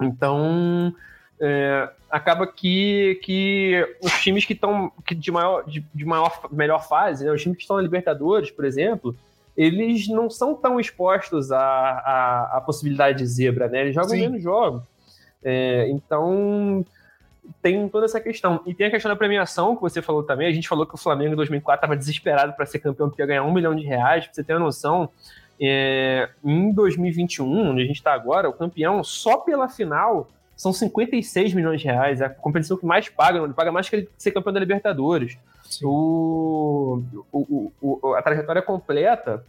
Então, 0.00 0.94
é, 1.38 1.88
acaba 2.10 2.46
que, 2.46 3.20
que 3.22 3.96
os 4.02 4.12
times 4.20 4.44
que 4.44 4.54
estão 4.54 4.90
de 5.10 5.30
maior, 5.30 5.64
de, 5.64 5.84
de, 5.94 6.04
maior, 6.04 6.48
melhor 6.50 6.88
fase, 6.88 7.24
né, 7.24 7.30
os 7.30 7.42
times 7.42 7.56
que 7.58 7.62
estão 7.62 7.76
na 7.76 7.82
Libertadores, 7.82 8.50
por 8.50 8.64
exemplo, 8.64 9.14
eles 9.56 10.08
não 10.08 10.30
são 10.30 10.54
tão 10.54 10.80
expostos 10.80 11.52
à, 11.52 11.60
à, 11.60 12.56
à 12.56 12.60
possibilidade 12.60 13.18
de 13.18 13.26
zebra, 13.26 13.68
né? 13.68 13.80
Eles 13.82 13.94
jogam 13.94 14.10
Sim. 14.10 14.20
menos 14.20 14.42
jogos. 14.42 14.82
É, 15.42 15.88
então, 15.90 16.84
tem 17.62 17.88
toda 17.88 18.06
essa 18.06 18.20
questão. 18.20 18.60
E 18.66 18.74
tem 18.74 18.86
a 18.86 18.90
questão 18.90 19.10
da 19.10 19.16
premiação, 19.16 19.74
que 19.74 19.82
você 19.82 20.00
falou 20.02 20.22
também. 20.22 20.46
A 20.46 20.52
gente 20.52 20.68
falou 20.68 20.86
que 20.86 20.94
o 20.94 20.98
Flamengo 20.98 21.32
em 21.32 21.36
2004 21.36 21.78
estava 21.78 21.96
desesperado 21.96 22.52
para 22.52 22.66
ser 22.66 22.78
campeão, 22.78 23.08
porque 23.08 23.22
ia 23.22 23.26
ganhar 23.26 23.42
um 23.44 23.52
milhão 23.52 23.74
de 23.74 23.84
reais. 23.84 24.24
Pra 24.24 24.34
você 24.34 24.44
ter 24.44 24.54
uma 24.54 24.60
noção, 24.60 25.08
é, 25.60 26.28
em 26.44 26.72
2021, 26.72 27.70
onde 27.70 27.82
a 27.82 27.86
gente 27.86 27.96
está 27.96 28.12
agora, 28.12 28.48
o 28.48 28.52
campeão, 28.52 29.02
só 29.02 29.38
pela 29.38 29.68
final, 29.68 30.28
são 30.56 30.72
56 30.72 31.54
milhões 31.54 31.80
de 31.80 31.86
reais. 31.86 32.20
É 32.20 32.26
a 32.26 32.30
competição 32.30 32.76
que 32.76 32.86
mais 32.86 33.08
paga, 33.08 33.38
ele 33.38 33.52
paga 33.52 33.72
mais 33.72 33.88
que 33.88 33.96
ele 33.96 34.08
ser 34.16 34.30
campeão 34.30 34.52
da 34.52 34.60
Libertadores. 34.60 35.38
O, 35.82 37.02
o, 37.30 37.72
o, 37.80 38.14
a 38.14 38.22
trajetória 38.22 38.62
completa, 38.62 39.44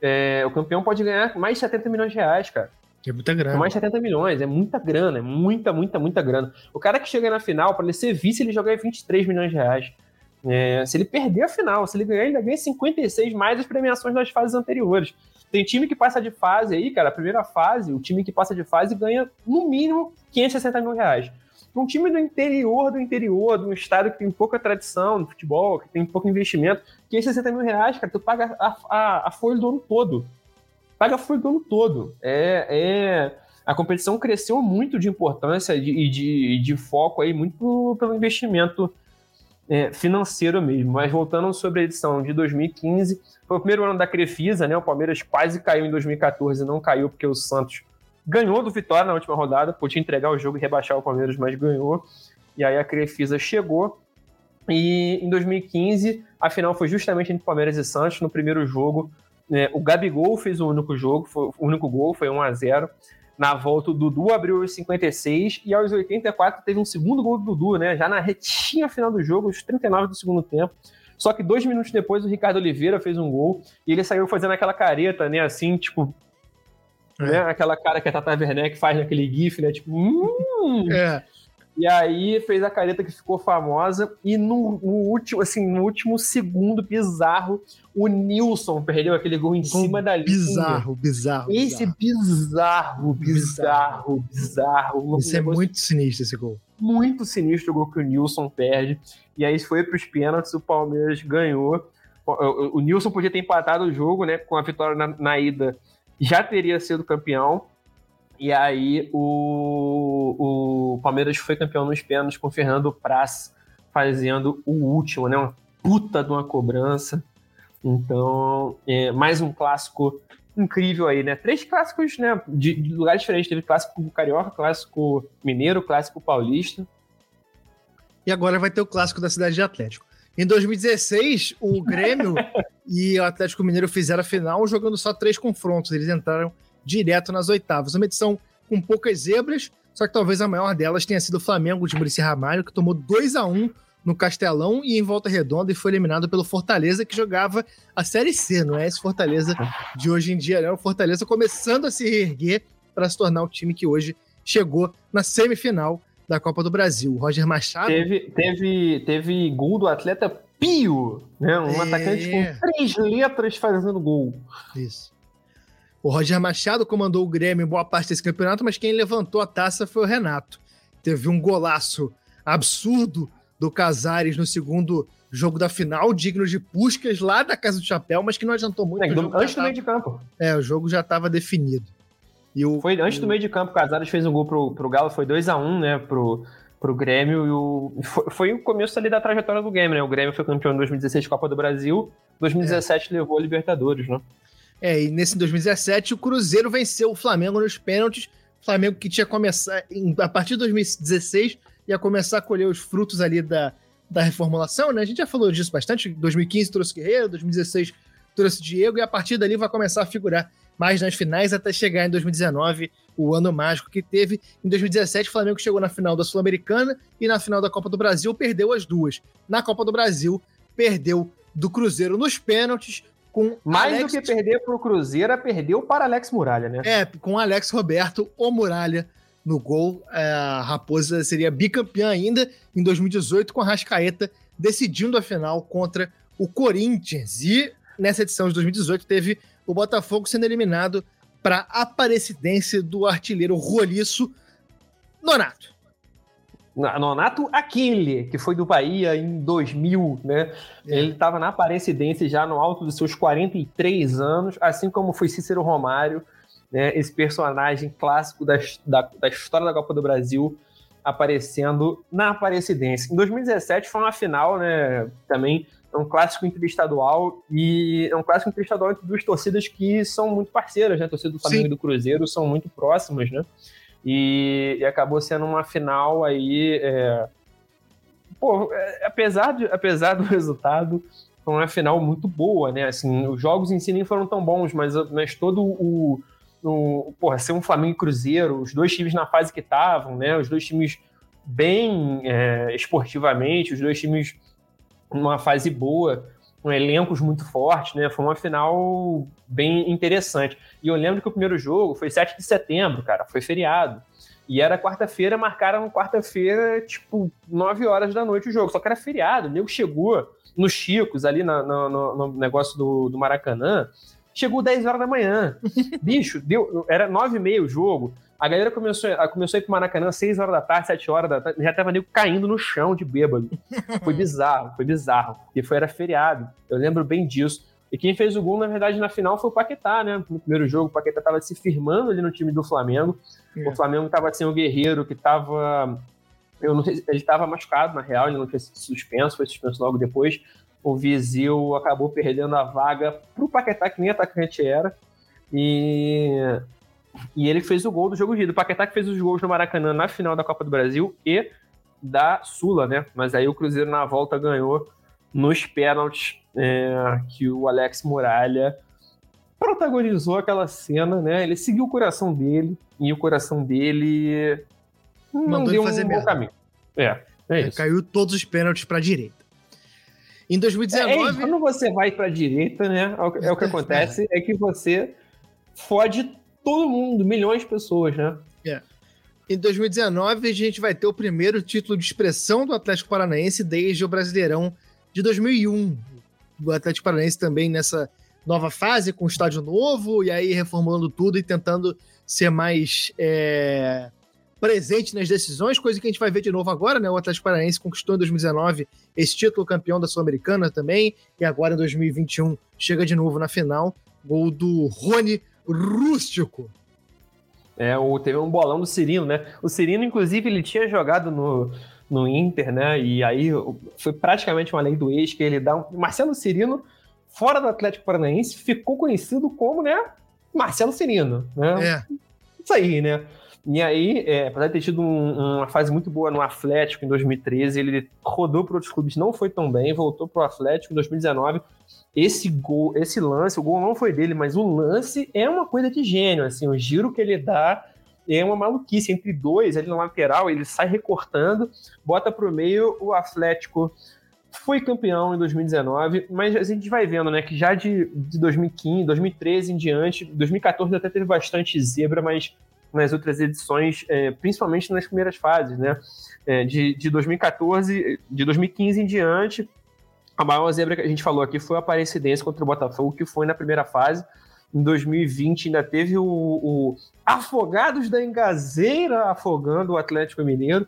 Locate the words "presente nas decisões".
394.60-395.78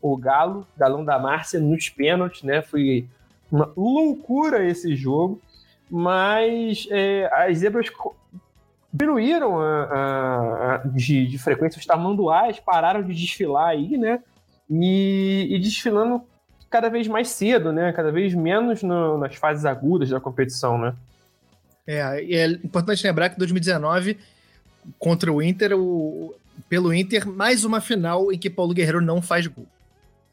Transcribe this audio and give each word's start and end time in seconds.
o 0.00 0.16
Galo, 0.16 0.66
Galão 0.76 1.04
da 1.04 1.18
Márcia, 1.18 1.60
nos 1.60 1.88
pênaltis, 1.88 2.42
né? 2.42 2.62
Foi 2.62 3.06
uma 3.50 3.70
loucura 3.76 4.64
esse 4.64 4.96
jogo, 4.96 5.40
mas 5.90 6.88
é, 6.90 7.28
as 7.32 7.58
zebras 7.58 7.88
diminuíram 8.92 9.60
a, 9.60 9.82
a, 9.84 10.74
a, 10.74 10.78
de, 10.86 11.26
de 11.26 11.38
frequência, 11.38 11.78
os 11.78 11.86
tamanduás 11.86 12.58
pararam 12.60 13.02
de 13.02 13.14
desfilar 13.14 13.68
aí, 13.68 13.96
né? 13.96 14.20
E, 14.70 15.46
e, 15.50 15.58
desfilando 15.60 16.22
cada 16.68 16.88
vez 16.88 17.06
mais 17.06 17.28
cedo, 17.28 17.72
né? 17.72 17.92
Cada 17.92 18.10
vez 18.10 18.34
menos 18.34 18.82
no, 18.82 19.18
nas 19.18 19.34
fases 19.36 19.64
agudas 19.64 20.10
da 20.10 20.20
competição, 20.20 20.78
né? 20.78 20.94
É, 21.86 22.24
e 22.24 22.34
é 22.34 22.46
importante 22.46 23.06
lembrar 23.06 23.30
que 23.30 23.38
2019, 23.38 24.18
contra 24.98 25.32
o 25.32 25.40
Inter, 25.40 25.78
o, 25.78 26.34
pelo 26.68 26.92
Inter, 26.92 27.28
mais 27.28 27.64
uma 27.64 27.80
final 27.80 28.32
em 28.32 28.38
que 28.38 28.50
Paulo 28.50 28.74
Guerreiro 28.74 29.00
não 29.00 29.22
faz 29.22 29.46
gol. 29.46 29.66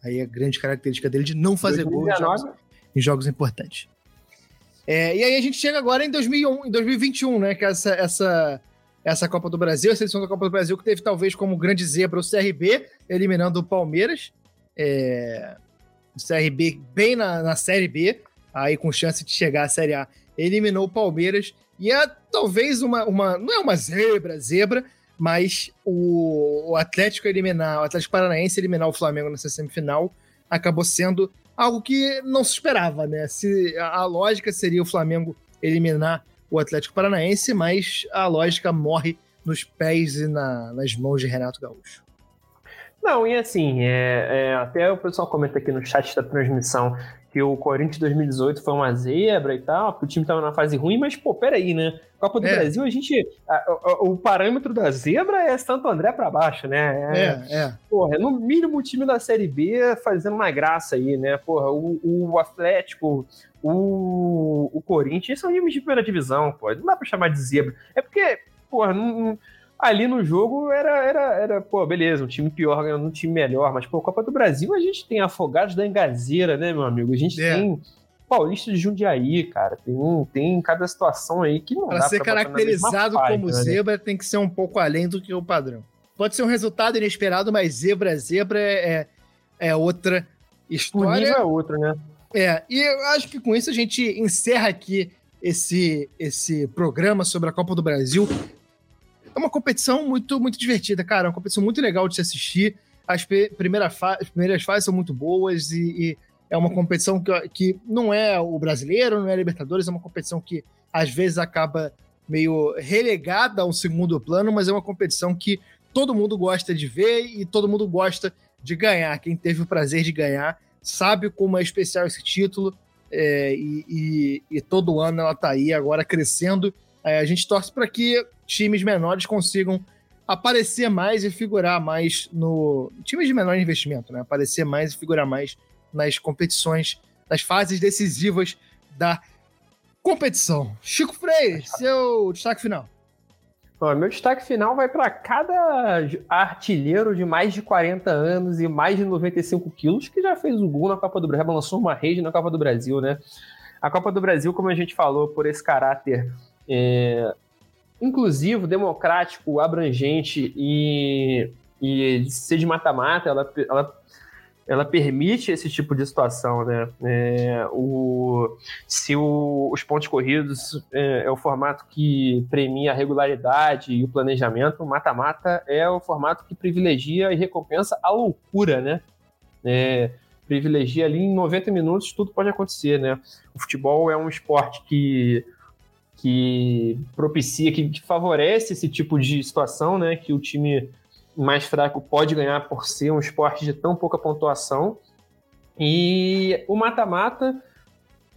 Aí 0.03 0.19
a 0.19 0.25
grande 0.25 0.59
característica 0.59 1.09
dele 1.09 1.23
de 1.23 1.35
não 1.35 1.55
fazer 1.55 1.84
2019. 1.84 1.85
gol 1.85 2.35
em 2.35 2.38
jogos, 2.38 2.57
em 2.95 3.01
jogos 3.01 3.27
importantes. 3.27 3.88
É, 4.85 5.15
e 5.15 5.23
aí 5.23 5.38
a 5.38 5.41
gente 5.41 5.57
chega 5.57 5.77
agora 5.77 6.05
em, 6.05 6.11
2001, 6.11 6.65
em 6.65 6.72
2021, 6.72 7.39
né? 7.39 7.55
Que 7.55 7.65
é 7.65 7.69
essa, 7.69 7.93
essa, 7.93 8.61
essa 9.03 9.30
Copa 9.30 9.49
do 9.49 9.57
Brasil, 9.57 9.91
a 9.91 9.95
seleção 9.95 10.22
da 10.22 10.27
Copa 10.27 10.45
do 10.45 10.51
Brasil, 10.51 10.77
que 10.77 10.84
teve 10.84 11.01
talvez 11.01 11.35
como 11.35 11.57
grande 11.57 11.85
zebra 11.85 12.19
o 12.19 12.23
CRB, 12.23 12.85
eliminando 13.07 13.60
o 13.60 13.64
Palmeiras. 13.64 14.34
É, 14.76 15.55
o 16.15 16.19
CRB 16.19 16.80
bem 16.93 17.15
na, 17.15 17.41
na 17.41 17.55
Série 17.55 17.88
B, 17.88 18.22
aí 18.53 18.77
com 18.77 18.91
chance 18.91 19.23
de 19.23 19.31
chegar 19.31 19.64
à 19.64 19.69
Série 19.69 19.93
A, 19.93 20.07
eliminou 20.38 20.85
o 20.85 20.89
Palmeiras. 20.89 21.53
E 21.80 21.91
é 21.91 22.07
talvez 22.31 22.81
uma, 22.81 23.05
uma. 23.05 23.38
Não 23.38 23.53
é 23.53 23.60
uma 23.60 23.76
zebra, 23.76 24.39
zebra, 24.39 24.84
mas 25.18 25.72
o, 25.85 26.72
o 26.72 26.76
Atlético 26.76 27.27
eliminar, 27.27 27.80
o 27.81 27.84
Atlético 27.84 28.11
Paranaense 28.11 28.60
eliminar 28.60 28.88
o 28.88 28.93
Flamengo 28.93 29.30
nessa 29.30 29.49
semifinal 29.49 30.14
acabou 30.49 30.84
sendo 30.84 31.31
algo 31.55 31.81
que 31.81 32.21
não 32.23 32.43
se 32.43 32.53
esperava, 32.53 33.07
né? 33.07 33.27
Se, 33.27 33.77
a 33.77 34.05
lógica 34.05 34.51
seria 34.51 34.81
o 34.81 34.85
Flamengo 34.85 35.35
eliminar 35.61 36.23
o 36.49 36.59
Atlético 36.59 36.93
Paranaense, 36.93 37.53
mas 37.53 38.07
a 38.11 38.27
lógica 38.27 38.71
morre 38.71 39.17
nos 39.45 39.63
pés 39.63 40.15
e 40.15 40.27
na, 40.27 40.73
nas 40.73 40.95
mãos 40.95 41.21
de 41.21 41.27
Renato 41.27 41.59
Gaúcho. 41.59 42.03
Não, 43.01 43.27
e 43.27 43.35
assim, 43.35 43.81
é, 43.81 44.51
é, 44.51 44.55
até 44.55 44.89
o 44.91 44.97
pessoal 44.97 45.27
comenta 45.27 45.57
aqui 45.57 45.71
no 45.71 45.85
chat 45.85 46.15
da 46.15 46.23
transmissão 46.23 46.95
que 47.34 47.41
o 47.41 47.57
Corinthians 47.57 47.97
2018 47.97 48.63
foi 48.63 48.73
uma 48.75 48.93
zebra 48.93 49.55
e 49.55 49.59
tal, 49.59 49.97
que 49.97 50.05
o 50.05 50.07
time 50.07 50.23
tava 50.23 50.39
na 50.39 50.53
fase 50.53 50.77
ruim, 50.77 50.99
mas, 50.99 51.15
pô, 51.15 51.34
peraí, 51.34 51.73
né? 51.73 51.99
Copa 52.23 52.39
do 52.39 52.47
é. 52.47 52.55
Brasil, 52.55 52.81
a 52.81 52.89
gente. 52.89 53.27
A, 53.45 53.55
a, 53.55 53.97
o 53.99 54.15
parâmetro 54.15 54.73
da 54.73 54.89
zebra 54.89 55.43
é 55.43 55.57
Santo 55.57 55.89
André 55.89 56.09
para 56.13 56.31
baixo, 56.31 56.69
né? 56.69 57.11
É, 57.13 57.19
é, 57.19 57.57
é. 57.63 57.73
Porra, 57.89 58.17
no 58.17 58.31
mínimo 58.31 58.77
o 58.77 58.81
time 58.81 59.05
da 59.05 59.19
Série 59.19 59.45
B 59.45 59.97
fazendo 60.01 60.35
uma 60.35 60.49
graça 60.49 60.95
aí, 60.95 61.17
né? 61.17 61.35
Porra, 61.35 61.69
o, 61.69 61.99
o 62.01 62.39
Atlético, 62.39 63.27
o, 63.61 64.71
o 64.73 64.81
Corinthians 64.81 65.41
são 65.41 65.51
times 65.51 65.73
de 65.73 65.81
primeira 65.81 66.01
divisão, 66.01 66.53
pô. 66.53 66.73
Não 66.73 66.85
dá 66.85 66.95
pra 66.95 67.05
chamar 67.05 67.27
de 67.27 67.41
zebra. 67.41 67.75
É 67.93 68.01
porque, 68.01 68.39
porra, 68.71 68.93
não 68.93 69.37
ali 69.77 70.07
no 70.07 70.23
jogo 70.23 70.71
era, 70.71 71.03
era, 71.03 71.33
era, 71.33 71.61
pô, 71.61 71.85
beleza, 71.85 72.23
um 72.23 72.27
time 72.27 72.49
pior 72.49 72.81
ganhando 72.81 73.05
um 73.05 73.11
time 73.11 73.33
melhor, 73.33 73.73
mas, 73.73 73.85
pô, 73.85 73.99
Copa 73.99 74.23
do 74.23 74.31
Brasil 74.31 74.73
a 74.73 74.79
gente 74.79 75.05
tem 75.05 75.19
Afogados 75.19 75.75
da 75.75 75.85
Engazeira, 75.85 76.55
né, 76.55 76.71
meu 76.71 76.83
amigo? 76.83 77.11
A 77.11 77.17
gente 77.17 77.41
é. 77.43 77.55
tem 77.55 77.81
Paulista 78.38 78.72
de 78.72 78.77
Jundiaí, 78.77 79.43
cara. 79.45 79.77
Tem, 79.77 79.95
tem 80.34 80.61
cada 80.61 80.88
situação 80.88 81.41
aí 81.41 81.60
que 81.60 81.76
não 81.76 81.88
pra 81.88 81.99
dá 81.99 82.10
ser 82.10 82.18
pra 82.18 82.26
caracterizado 82.26 83.18
como 83.18 83.47
né? 83.47 83.53
zebra 83.53 83.97
tem 83.97 84.18
que 84.18 84.26
ser 84.26 84.38
um 84.38 84.49
pouco 84.49 84.80
além 84.80 85.07
do 85.07 85.22
que 85.22 85.34
o 85.34 85.41
padrão. 85.41 85.84
Pode 86.15 86.35
ser 86.35 86.43
um 86.43 86.47
resultado 86.47 86.97
inesperado, 86.97 87.51
mas 87.51 87.76
zebra, 87.76 88.18
zebra 88.18 88.60
é, 88.60 89.07
é 89.60 89.76
outra 89.76 90.27
história. 90.69 91.10
O 91.10 91.19
nível 91.19 91.34
é 91.34 91.43
outro, 91.43 91.77
né? 91.77 91.95
É, 92.34 92.64
e 92.69 92.80
eu 92.80 93.05
acho 93.10 93.27
que 93.27 93.39
com 93.39 93.55
isso 93.55 93.69
a 93.69 93.73
gente 93.73 94.01
encerra 94.19 94.68
aqui 94.68 95.11
esse, 95.41 96.10
esse 96.18 96.68
programa 96.68 97.23
sobre 97.23 97.49
a 97.49 97.53
Copa 97.53 97.76
do 97.76 97.84
Brasil 97.84 98.27
é 99.35 99.39
uma 99.39 99.49
competição 99.49 100.07
muito, 100.07 100.39
muito 100.39 100.57
divertida, 100.57 101.03
cara. 101.03 101.27
É 101.27 101.30
uma 101.30 101.34
competição 101.34 101.64
muito 101.64 101.81
legal 101.81 102.07
de 102.07 102.15
se 102.15 102.22
assistir. 102.22 102.76
As, 103.07 103.26
primeira 103.26 103.88
as 103.88 104.30
primeiras 104.30 104.64
fases 104.64 104.85
são 104.85 104.93
muito 104.93 105.14
boas 105.14 105.72
e, 105.72 105.81
e 105.81 106.18
é 106.49 106.57
uma 106.57 106.70
competição 106.70 107.22
que, 107.22 107.49
que 107.49 107.80
não 107.86 108.14
é 108.14 108.40
o 108.40 108.57
brasileiro, 108.60 109.20
não 109.20 109.28
é 109.28 109.34
a 109.34 109.38
Libertadores, 109.38 109.88
é 109.88 109.91
uma 109.91 109.99
competição 109.99 110.40
que 110.40 110.64
às 110.91 111.10
vezes 111.10 111.38
acaba 111.38 111.94
meio 112.28 112.74
relegada 112.78 113.61
a 113.61 113.65
um 113.65 113.74
segundo 113.74 114.20
plano, 114.20 114.52
mas 114.52 114.68
é 114.68 114.72
uma 114.72 114.82
competição 114.82 115.34
que 115.36 115.60
todo 115.94 116.15
mundo 116.15 116.38
gosta 116.38 116.74
de 116.74 116.88
ver 116.88 117.26
e 117.26 117.45
todo 117.45 117.68
mundo 117.68 117.88
gosta 117.88 118.34
de 118.61 118.76
ganhar. 118.76 119.18
Quem 119.20 119.36
teve 119.36 119.61
o 119.61 119.65
prazer 119.65 120.03
de 120.03 120.11
ganhar 120.11 120.60
sabe 120.82 121.30
como 121.30 121.57
é 121.57 121.61
especial 121.61 122.06
esse 122.06 122.24
título 122.24 122.76
é, 123.11 123.53
e, 123.56 123.86
e, 123.88 124.44
e, 124.49 124.61
todo 124.61 124.99
ano 124.99 125.22
ela 125.22 125.36
tá 125.36 125.52
aí 125.52 125.72
agora 125.72 126.03
crescendo. 126.03 126.74
É, 127.03 127.20
a 127.20 127.26
gente 127.26 127.48
torce 127.48 127.72
para 127.72 127.88
que 127.88 128.26
times 128.48 128.82
menores 128.82 129.26
consigam 129.26 129.84
aparecer 130.28 130.90
mais 130.90 131.24
e 131.24 131.30
figurar 131.30 131.80
mais 131.80 132.30
no. 132.34 132.91
Times 133.03 133.28
de 133.28 133.34
menor 133.34 133.57
investimento, 133.57 134.11
né? 134.11 134.22
Aparecer 134.22 134.65
mais 134.65 134.94
e 134.94 134.98
figurar 134.98 135.28
mais 135.28 135.57
nas 135.94 136.18
competições, 136.18 136.99
nas 137.30 137.41
fases 137.41 137.80
decisivas 137.80 138.57
da 138.98 139.22
competição. 140.02 140.76
Chico 140.82 141.14
Freire, 141.14 141.64
seu 141.65 142.32
destaque 142.34 142.61
final. 142.61 142.90
Bom, 143.80 143.94
meu 143.95 144.07
destaque 144.07 144.45
final 144.45 144.76
vai 144.76 144.88
para 144.88 145.10
cada 145.10 146.07
artilheiro 146.30 147.14
de 147.15 147.26
mais 147.26 147.53
de 147.53 147.61
40 147.61 148.10
anos 148.10 148.61
e 148.61 148.68
mais 148.68 148.95
de 148.95 149.03
95 149.03 149.70
quilos 149.72 150.07
que 150.07 150.22
já 150.22 150.36
fez 150.36 150.61
o 150.61 150.68
gol 150.68 150.90
na 150.90 150.98
Copa 150.98 151.20
do 151.20 151.28
Brasil, 151.28 151.53
lançou 151.53 151.80
uma 151.80 151.94
rede 151.94 152.22
na 152.22 152.32
Copa 152.32 152.49
do 152.49 152.57
Brasil, 152.57 153.02
né? 153.02 153.20
A 153.82 153.90
Copa 153.90 154.10
do 154.10 154.22
Brasil, 154.22 154.53
como 154.53 154.70
a 154.70 154.76
gente 154.76 154.95
falou, 154.95 155.28
por 155.28 155.45
esse 155.45 155.61
caráter 155.61 156.32
é, 156.70 157.34
inclusivo, 158.02 158.68
democrático, 158.68 159.60
abrangente 159.60 160.53
e, 160.56 161.49
e 161.82 162.26
ser 162.30 162.57
de 162.57 162.65
mata-mata, 162.65 163.30
ela, 163.30 163.53
ela, 163.70 164.02
ela 164.68 164.85
permite 164.85 165.52
esse 165.52 165.69
tipo 165.69 165.94
de 165.94 166.06
situação, 166.06 166.64
né? 166.65 166.90
É, 167.03 167.68
o, 167.72 168.57
se 168.88 169.15
o, 169.15 169.69
os 169.72 169.84
pontos 169.84 170.07
corridos 170.07 170.84
é, 170.91 171.23
é, 171.26 171.31
o 171.31 171.35
formato 171.35 171.85
que 171.90 172.45
premia 172.49 172.91
a 172.91 172.95
regularidade 172.95 173.94
e 173.94 174.03
o 174.03 174.07
planejamento, 174.07 174.81
o 174.81 174.85
mata-mata 174.85 175.64
é 175.68 175.88
o 175.90 175.99
formato 175.99 176.45
que 176.45 176.56
privilegia 176.56 177.31
e 177.34 177.35
recompensa 177.35 177.99
a 178.02 178.10
loucura, 178.10 178.80
né? 178.81 179.02
É, 179.65 180.11
privilegia 180.48 181.06
ali 181.06 181.19
em 181.19 181.34
90 181.34 181.72
minutos 181.72 182.11
tudo 182.11 182.31
pode 182.31 182.49
acontecer, 182.49 182.99
né? 182.99 183.19
O 183.53 183.60
futebol 183.60 184.10
é 184.10 184.18
um 184.18 184.30
esporte 184.30 184.81
que 184.88 185.45
que 186.15 186.98
propicia, 187.18 187.69
que, 187.69 187.90
que, 187.90 188.02
favorece 188.02 188.72
esse 188.72 188.88
tipo 188.88 189.19
de 189.19 189.44
situação, 189.44 189.98
né? 189.98 190.15
Que 190.15 190.31
o 190.31 190.40
time 190.40 190.90
mais 191.35 191.65
fraco 191.65 192.01
pode 192.01 192.35
ganhar 192.35 192.68
por 192.68 192.85
ser 192.85 193.11
um 193.11 193.19
esporte 193.19 193.65
de 193.65 193.73
tão 193.73 193.95
pouca 193.95 194.18
pontuação. 194.18 194.97
E 195.80 196.64
o 196.68 196.76
mata-mata, 196.76 197.55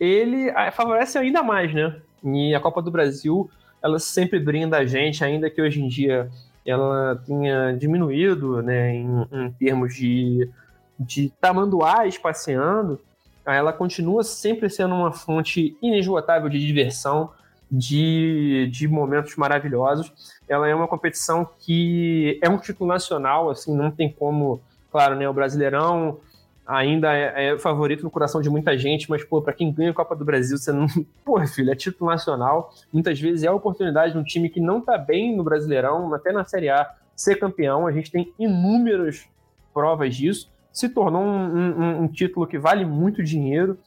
ele 0.01 0.53
favorece 0.73 1.19
ainda 1.19 1.43
mais, 1.43 1.73
né? 1.75 1.97
E 2.25 2.55
a 2.55 2.61
Copa 2.61 2.81
do 2.81 2.91
Brasil, 2.91 3.51
ela 3.83 3.99
sempre 3.99 4.39
brinda 4.41 4.79
a 4.79 4.87
gente, 4.87 5.23
ainda 5.23 5.51
que 5.51 5.61
hoje 5.61 5.83
em 5.83 5.89
dia 5.89 6.31
ela 6.67 7.23
tenha 7.25 7.73
diminuído, 7.73 8.61
né, 8.61 8.93
em, 8.95 9.27
em 9.31 9.51
termos 9.53 9.95
de, 9.95 10.51
de 10.99 11.31
tamanduás 11.41 12.19
passeando, 12.19 13.01
ela 13.45 13.73
continua 13.73 14.25
sempre 14.25 14.69
sendo 14.69 14.95
uma 14.95 15.13
fonte 15.13 15.77
inesgotável 15.81 16.49
de 16.49 16.59
diversão, 16.59 17.31
de, 17.71 18.69
de 18.73 18.87
momentos 18.87 19.37
maravilhosos. 19.37 20.13
Ela 20.49 20.69
é 20.69 20.75
uma 20.75 20.89
competição 20.89 21.49
que 21.59 22.39
é 22.43 22.49
um 22.49 22.59
título 22.59 22.89
nacional, 22.89 23.51
assim, 23.51 23.77
não 23.77 23.91
tem 23.91 24.11
como, 24.11 24.61
claro, 24.91 25.17
né, 25.17 25.29
o 25.29 25.35
Brasileirão 25.35 26.19
ainda 26.67 27.15
é, 27.15 27.53
é 27.53 27.59
favorito 27.59 28.03
no 28.03 28.11
coração 28.11 28.43
de 28.43 28.51
muita 28.51 28.77
gente, 28.77 29.09
mas, 29.09 29.23
pô, 29.23 29.41
para 29.41 29.53
quem 29.53 29.73
ganha 29.73 29.91
a 29.91 29.95
Copa 29.95 30.17
do 30.17 30.25
Brasil, 30.25 30.59
você 30.59 30.73
não. 30.73 30.87
Pô, 31.25 31.41
filho, 31.47 31.71
é 31.71 31.77
título 31.77 32.11
nacional. 32.11 32.75
Muitas 32.93 33.21
vezes 33.21 33.45
é 33.45 33.47
a 33.47 33.53
oportunidade 33.53 34.13
de 34.13 34.19
um 34.19 34.25
time 34.25 34.49
que 34.49 34.61
não 34.61 34.81
tá 34.81 34.99
bem 34.99 35.37
no 35.37 35.45
Brasileirão, 35.45 36.13
até 36.13 36.33
na 36.33 36.45
Série 36.45 36.69
A, 36.69 36.93
ser 37.15 37.37
campeão. 37.37 37.87
A 37.87 37.93
gente 37.93 38.11
tem 38.11 38.33
inúmeras 38.39 39.29
provas 39.73 40.17
disso. 40.17 40.51
Se 40.73 40.89
tornou 40.89 41.23
um, 41.23 41.81
um, 41.81 42.03
um 42.03 42.09
título 42.09 42.47
que 42.47 42.59
vale 42.59 42.85
muito 42.85 43.23
dinheiro. 43.23 43.79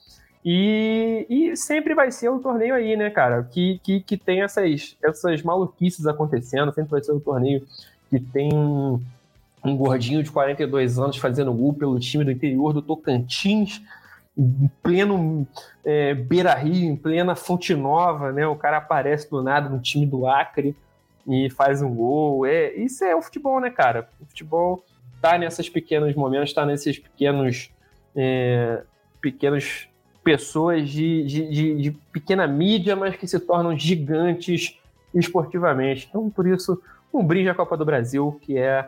E, 0.43 1.25
e, 1.29 1.57
sempre 1.57 1.93
vai 1.93 2.11
ser 2.11 2.29
o 2.29 2.39
torneio 2.39 2.73
aí, 2.73 2.95
né, 2.95 3.09
cara? 3.09 3.43
Que, 3.43 3.79
que, 3.83 3.99
que 3.99 4.17
tem 4.17 4.41
essas, 4.41 4.97
essas 5.03 5.41
maluquices 5.41 6.07
acontecendo, 6.07 6.73
sempre 6.73 6.91
vai 6.91 7.03
ser 7.03 7.11
o 7.11 7.19
torneio 7.19 7.65
que 8.09 8.19
tem 8.19 8.49
um 8.53 9.75
gordinho 9.75 10.23
de 10.23 10.31
42 10.31 10.97
anos 10.97 11.17
fazendo 11.17 11.53
gol 11.53 11.73
pelo 11.73 11.99
time 11.99 12.23
do 12.23 12.31
interior 12.31 12.71
do 12.71 12.81
Tocantins, 12.81 13.81
em 14.37 14.71
pleno 14.81 15.45
é, 15.83 16.13
Beira 16.13 16.53
Rio, 16.53 16.89
em 16.89 16.95
plena 16.95 17.35
Fonte 17.35 17.75
Nova, 17.75 18.31
né? 18.31 18.47
O 18.47 18.55
cara 18.55 18.77
aparece 18.77 19.29
do 19.29 19.43
nada 19.43 19.67
no 19.67 19.81
time 19.81 20.05
do 20.05 20.25
Acre 20.25 20.73
e 21.27 21.49
faz 21.49 21.81
um 21.81 21.93
gol. 21.93 22.45
É, 22.45 22.73
isso 22.75 23.03
é 23.03 23.13
o 23.13 23.21
futebol, 23.21 23.59
né, 23.59 23.69
cara? 23.69 24.07
O 24.21 24.25
futebol 24.25 24.85
tá 25.21 25.37
nesses 25.37 25.67
pequenos 25.67 26.15
momentos, 26.15 26.53
tá 26.53 26.65
nesses 26.65 26.97
pequenos. 26.97 27.69
É, 28.15 28.81
pequenos 29.21 29.88
pessoas 30.29 30.87
de, 30.87 31.23
de, 31.23 31.49
de, 31.49 31.75
de 31.81 31.91
pequena 32.11 32.45
mídia, 32.45 32.95
mas 32.95 33.15
que 33.15 33.27
se 33.27 33.39
tornam 33.39 33.75
gigantes 33.75 34.77
esportivamente. 35.11 36.05
Então, 36.07 36.29
por 36.29 36.45
isso, 36.45 36.79
um 37.11 37.25
brinde 37.25 37.49
à 37.49 37.55
Copa 37.55 37.75
do 37.75 37.83
Brasil, 37.83 38.39
que 38.43 38.55
é 38.55 38.87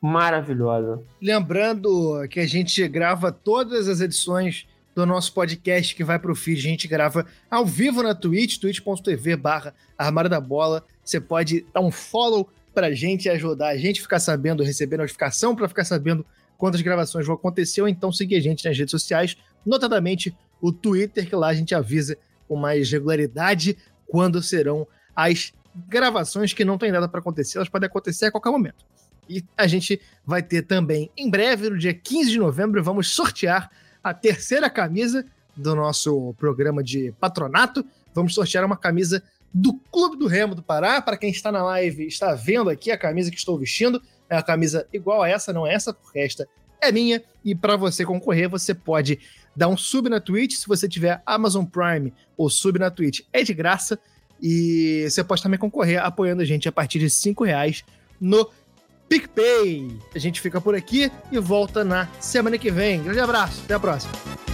maravilhosa. 0.00 1.00
Lembrando 1.22 2.26
que 2.28 2.40
a 2.40 2.46
gente 2.46 2.88
grava 2.88 3.30
todas 3.30 3.86
as 3.86 4.00
edições 4.00 4.66
do 4.92 5.06
nosso 5.06 5.32
podcast 5.32 5.94
que 5.94 6.02
vai 6.02 6.18
para 6.18 6.32
o 6.32 6.34
feed, 6.34 6.58
a 6.58 6.70
gente 6.70 6.88
grava 6.88 7.24
ao 7.48 7.64
vivo 7.64 8.02
na 8.02 8.12
Twitch, 8.12 8.58
twitch.tv 8.58 9.36
barra 9.36 9.72
Armário 9.96 10.28
da 10.28 10.40
Bola. 10.40 10.84
Você 11.04 11.20
pode 11.20 11.64
dar 11.72 11.82
um 11.82 11.92
follow 11.92 12.50
para 12.74 12.88
a 12.88 12.94
gente 12.94 13.26
e 13.26 13.28
ajudar 13.28 13.68
a 13.68 13.76
gente 13.76 14.00
a 14.00 14.02
ficar 14.02 14.18
sabendo, 14.18 14.64
receber 14.64 14.96
notificação 14.96 15.54
para 15.54 15.68
ficar 15.68 15.84
sabendo 15.84 16.26
quantas 16.58 16.80
gravações 16.80 17.24
vão 17.24 17.36
acontecer, 17.36 17.80
ou 17.80 17.86
então 17.86 18.10
seguir 18.10 18.34
a 18.34 18.40
gente 18.40 18.64
nas 18.64 18.76
redes 18.76 18.90
sociais, 18.90 19.36
notadamente 19.64 20.36
o 20.60 20.72
Twitter, 20.72 21.28
que 21.28 21.34
lá 21.34 21.48
a 21.48 21.54
gente 21.54 21.74
avisa 21.74 22.16
com 22.48 22.56
mais 22.56 22.90
regularidade 22.90 23.76
quando 24.06 24.42
serão 24.42 24.86
as 25.14 25.52
gravações 25.88 26.52
que 26.52 26.64
não 26.64 26.76
tem 26.76 26.90
nada 26.90 27.08
para 27.08 27.20
acontecer, 27.20 27.58
elas 27.58 27.68
podem 27.68 27.86
acontecer 27.86 28.26
a 28.26 28.30
qualquer 28.30 28.50
momento. 28.50 28.84
E 29.28 29.44
a 29.56 29.66
gente 29.66 30.00
vai 30.26 30.42
ter 30.42 30.62
também, 30.62 31.10
em 31.16 31.30
breve, 31.30 31.70
no 31.70 31.78
dia 31.78 31.94
15 31.94 32.30
de 32.30 32.38
novembro, 32.38 32.82
vamos 32.82 33.08
sortear 33.08 33.70
a 34.02 34.12
terceira 34.12 34.68
camisa 34.68 35.24
do 35.56 35.74
nosso 35.76 36.34
programa 36.38 36.82
de 36.82 37.12
patronato. 37.20 37.84
Vamos 38.12 38.34
sortear 38.34 38.64
uma 38.64 38.76
camisa 38.76 39.22
do 39.54 39.74
Clube 39.92 40.16
do 40.16 40.26
Remo 40.26 40.54
do 40.54 40.62
Pará. 40.62 41.00
Para 41.00 41.16
quem 41.16 41.30
está 41.30 41.52
na 41.52 41.62
live, 41.62 42.06
está 42.06 42.34
vendo 42.34 42.70
aqui 42.70 42.90
a 42.90 42.98
camisa 42.98 43.30
que 43.30 43.36
estou 43.36 43.56
vestindo. 43.56 44.02
É 44.28 44.34
uma 44.34 44.42
camisa 44.42 44.86
igual 44.92 45.22
a 45.22 45.28
essa, 45.28 45.52
não 45.52 45.66
é 45.66 45.74
essa, 45.74 45.92
porque 45.94 46.18
esta 46.18 46.48
é 46.80 46.92
minha. 46.92 47.22
E 47.44 47.54
para 47.54 47.76
você 47.76 48.04
concorrer, 48.04 48.48
você 48.48 48.74
pode 48.74 49.18
dar 49.54 49.68
um 49.68 49.76
sub 49.76 50.08
na 50.08 50.20
Twitch. 50.20 50.56
Se 50.56 50.66
você 50.66 50.88
tiver 50.88 51.22
Amazon 51.26 51.64
Prime 51.64 52.12
ou 52.36 52.48
sub 52.48 52.78
na 52.78 52.90
Twitch, 52.90 53.20
é 53.32 53.42
de 53.42 53.54
graça. 53.54 53.98
E 54.42 55.06
você 55.08 55.22
pode 55.22 55.42
também 55.42 55.58
concorrer 55.58 56.02
apoiando 56.02 56.42
a 56.42 56.44
gente 56.44 56.68
a 56.68 56.72
partir 56.72 56.98
de 56.98 57.10
5 57.10 57.44
reais 57.44 57.84
no 58.20 58.48
PicPay. 59.08 59.98
A 60.14 60.18
gente 60.18 60.40
fica 60.40 60.60
por 60.60 60.74
aqui 60.74 61.10
e 61.30 61.38
volta 61.38 61.84
na 61.84 62.08
semana 62.20 62.56
que 62.56 62.70
vem. 62.70 63.02
Grande 63.02 63.20
abraço, 63.20 63.62
até 63.64 63.74
a 63.74 63.80
próxima. 63.80 64.49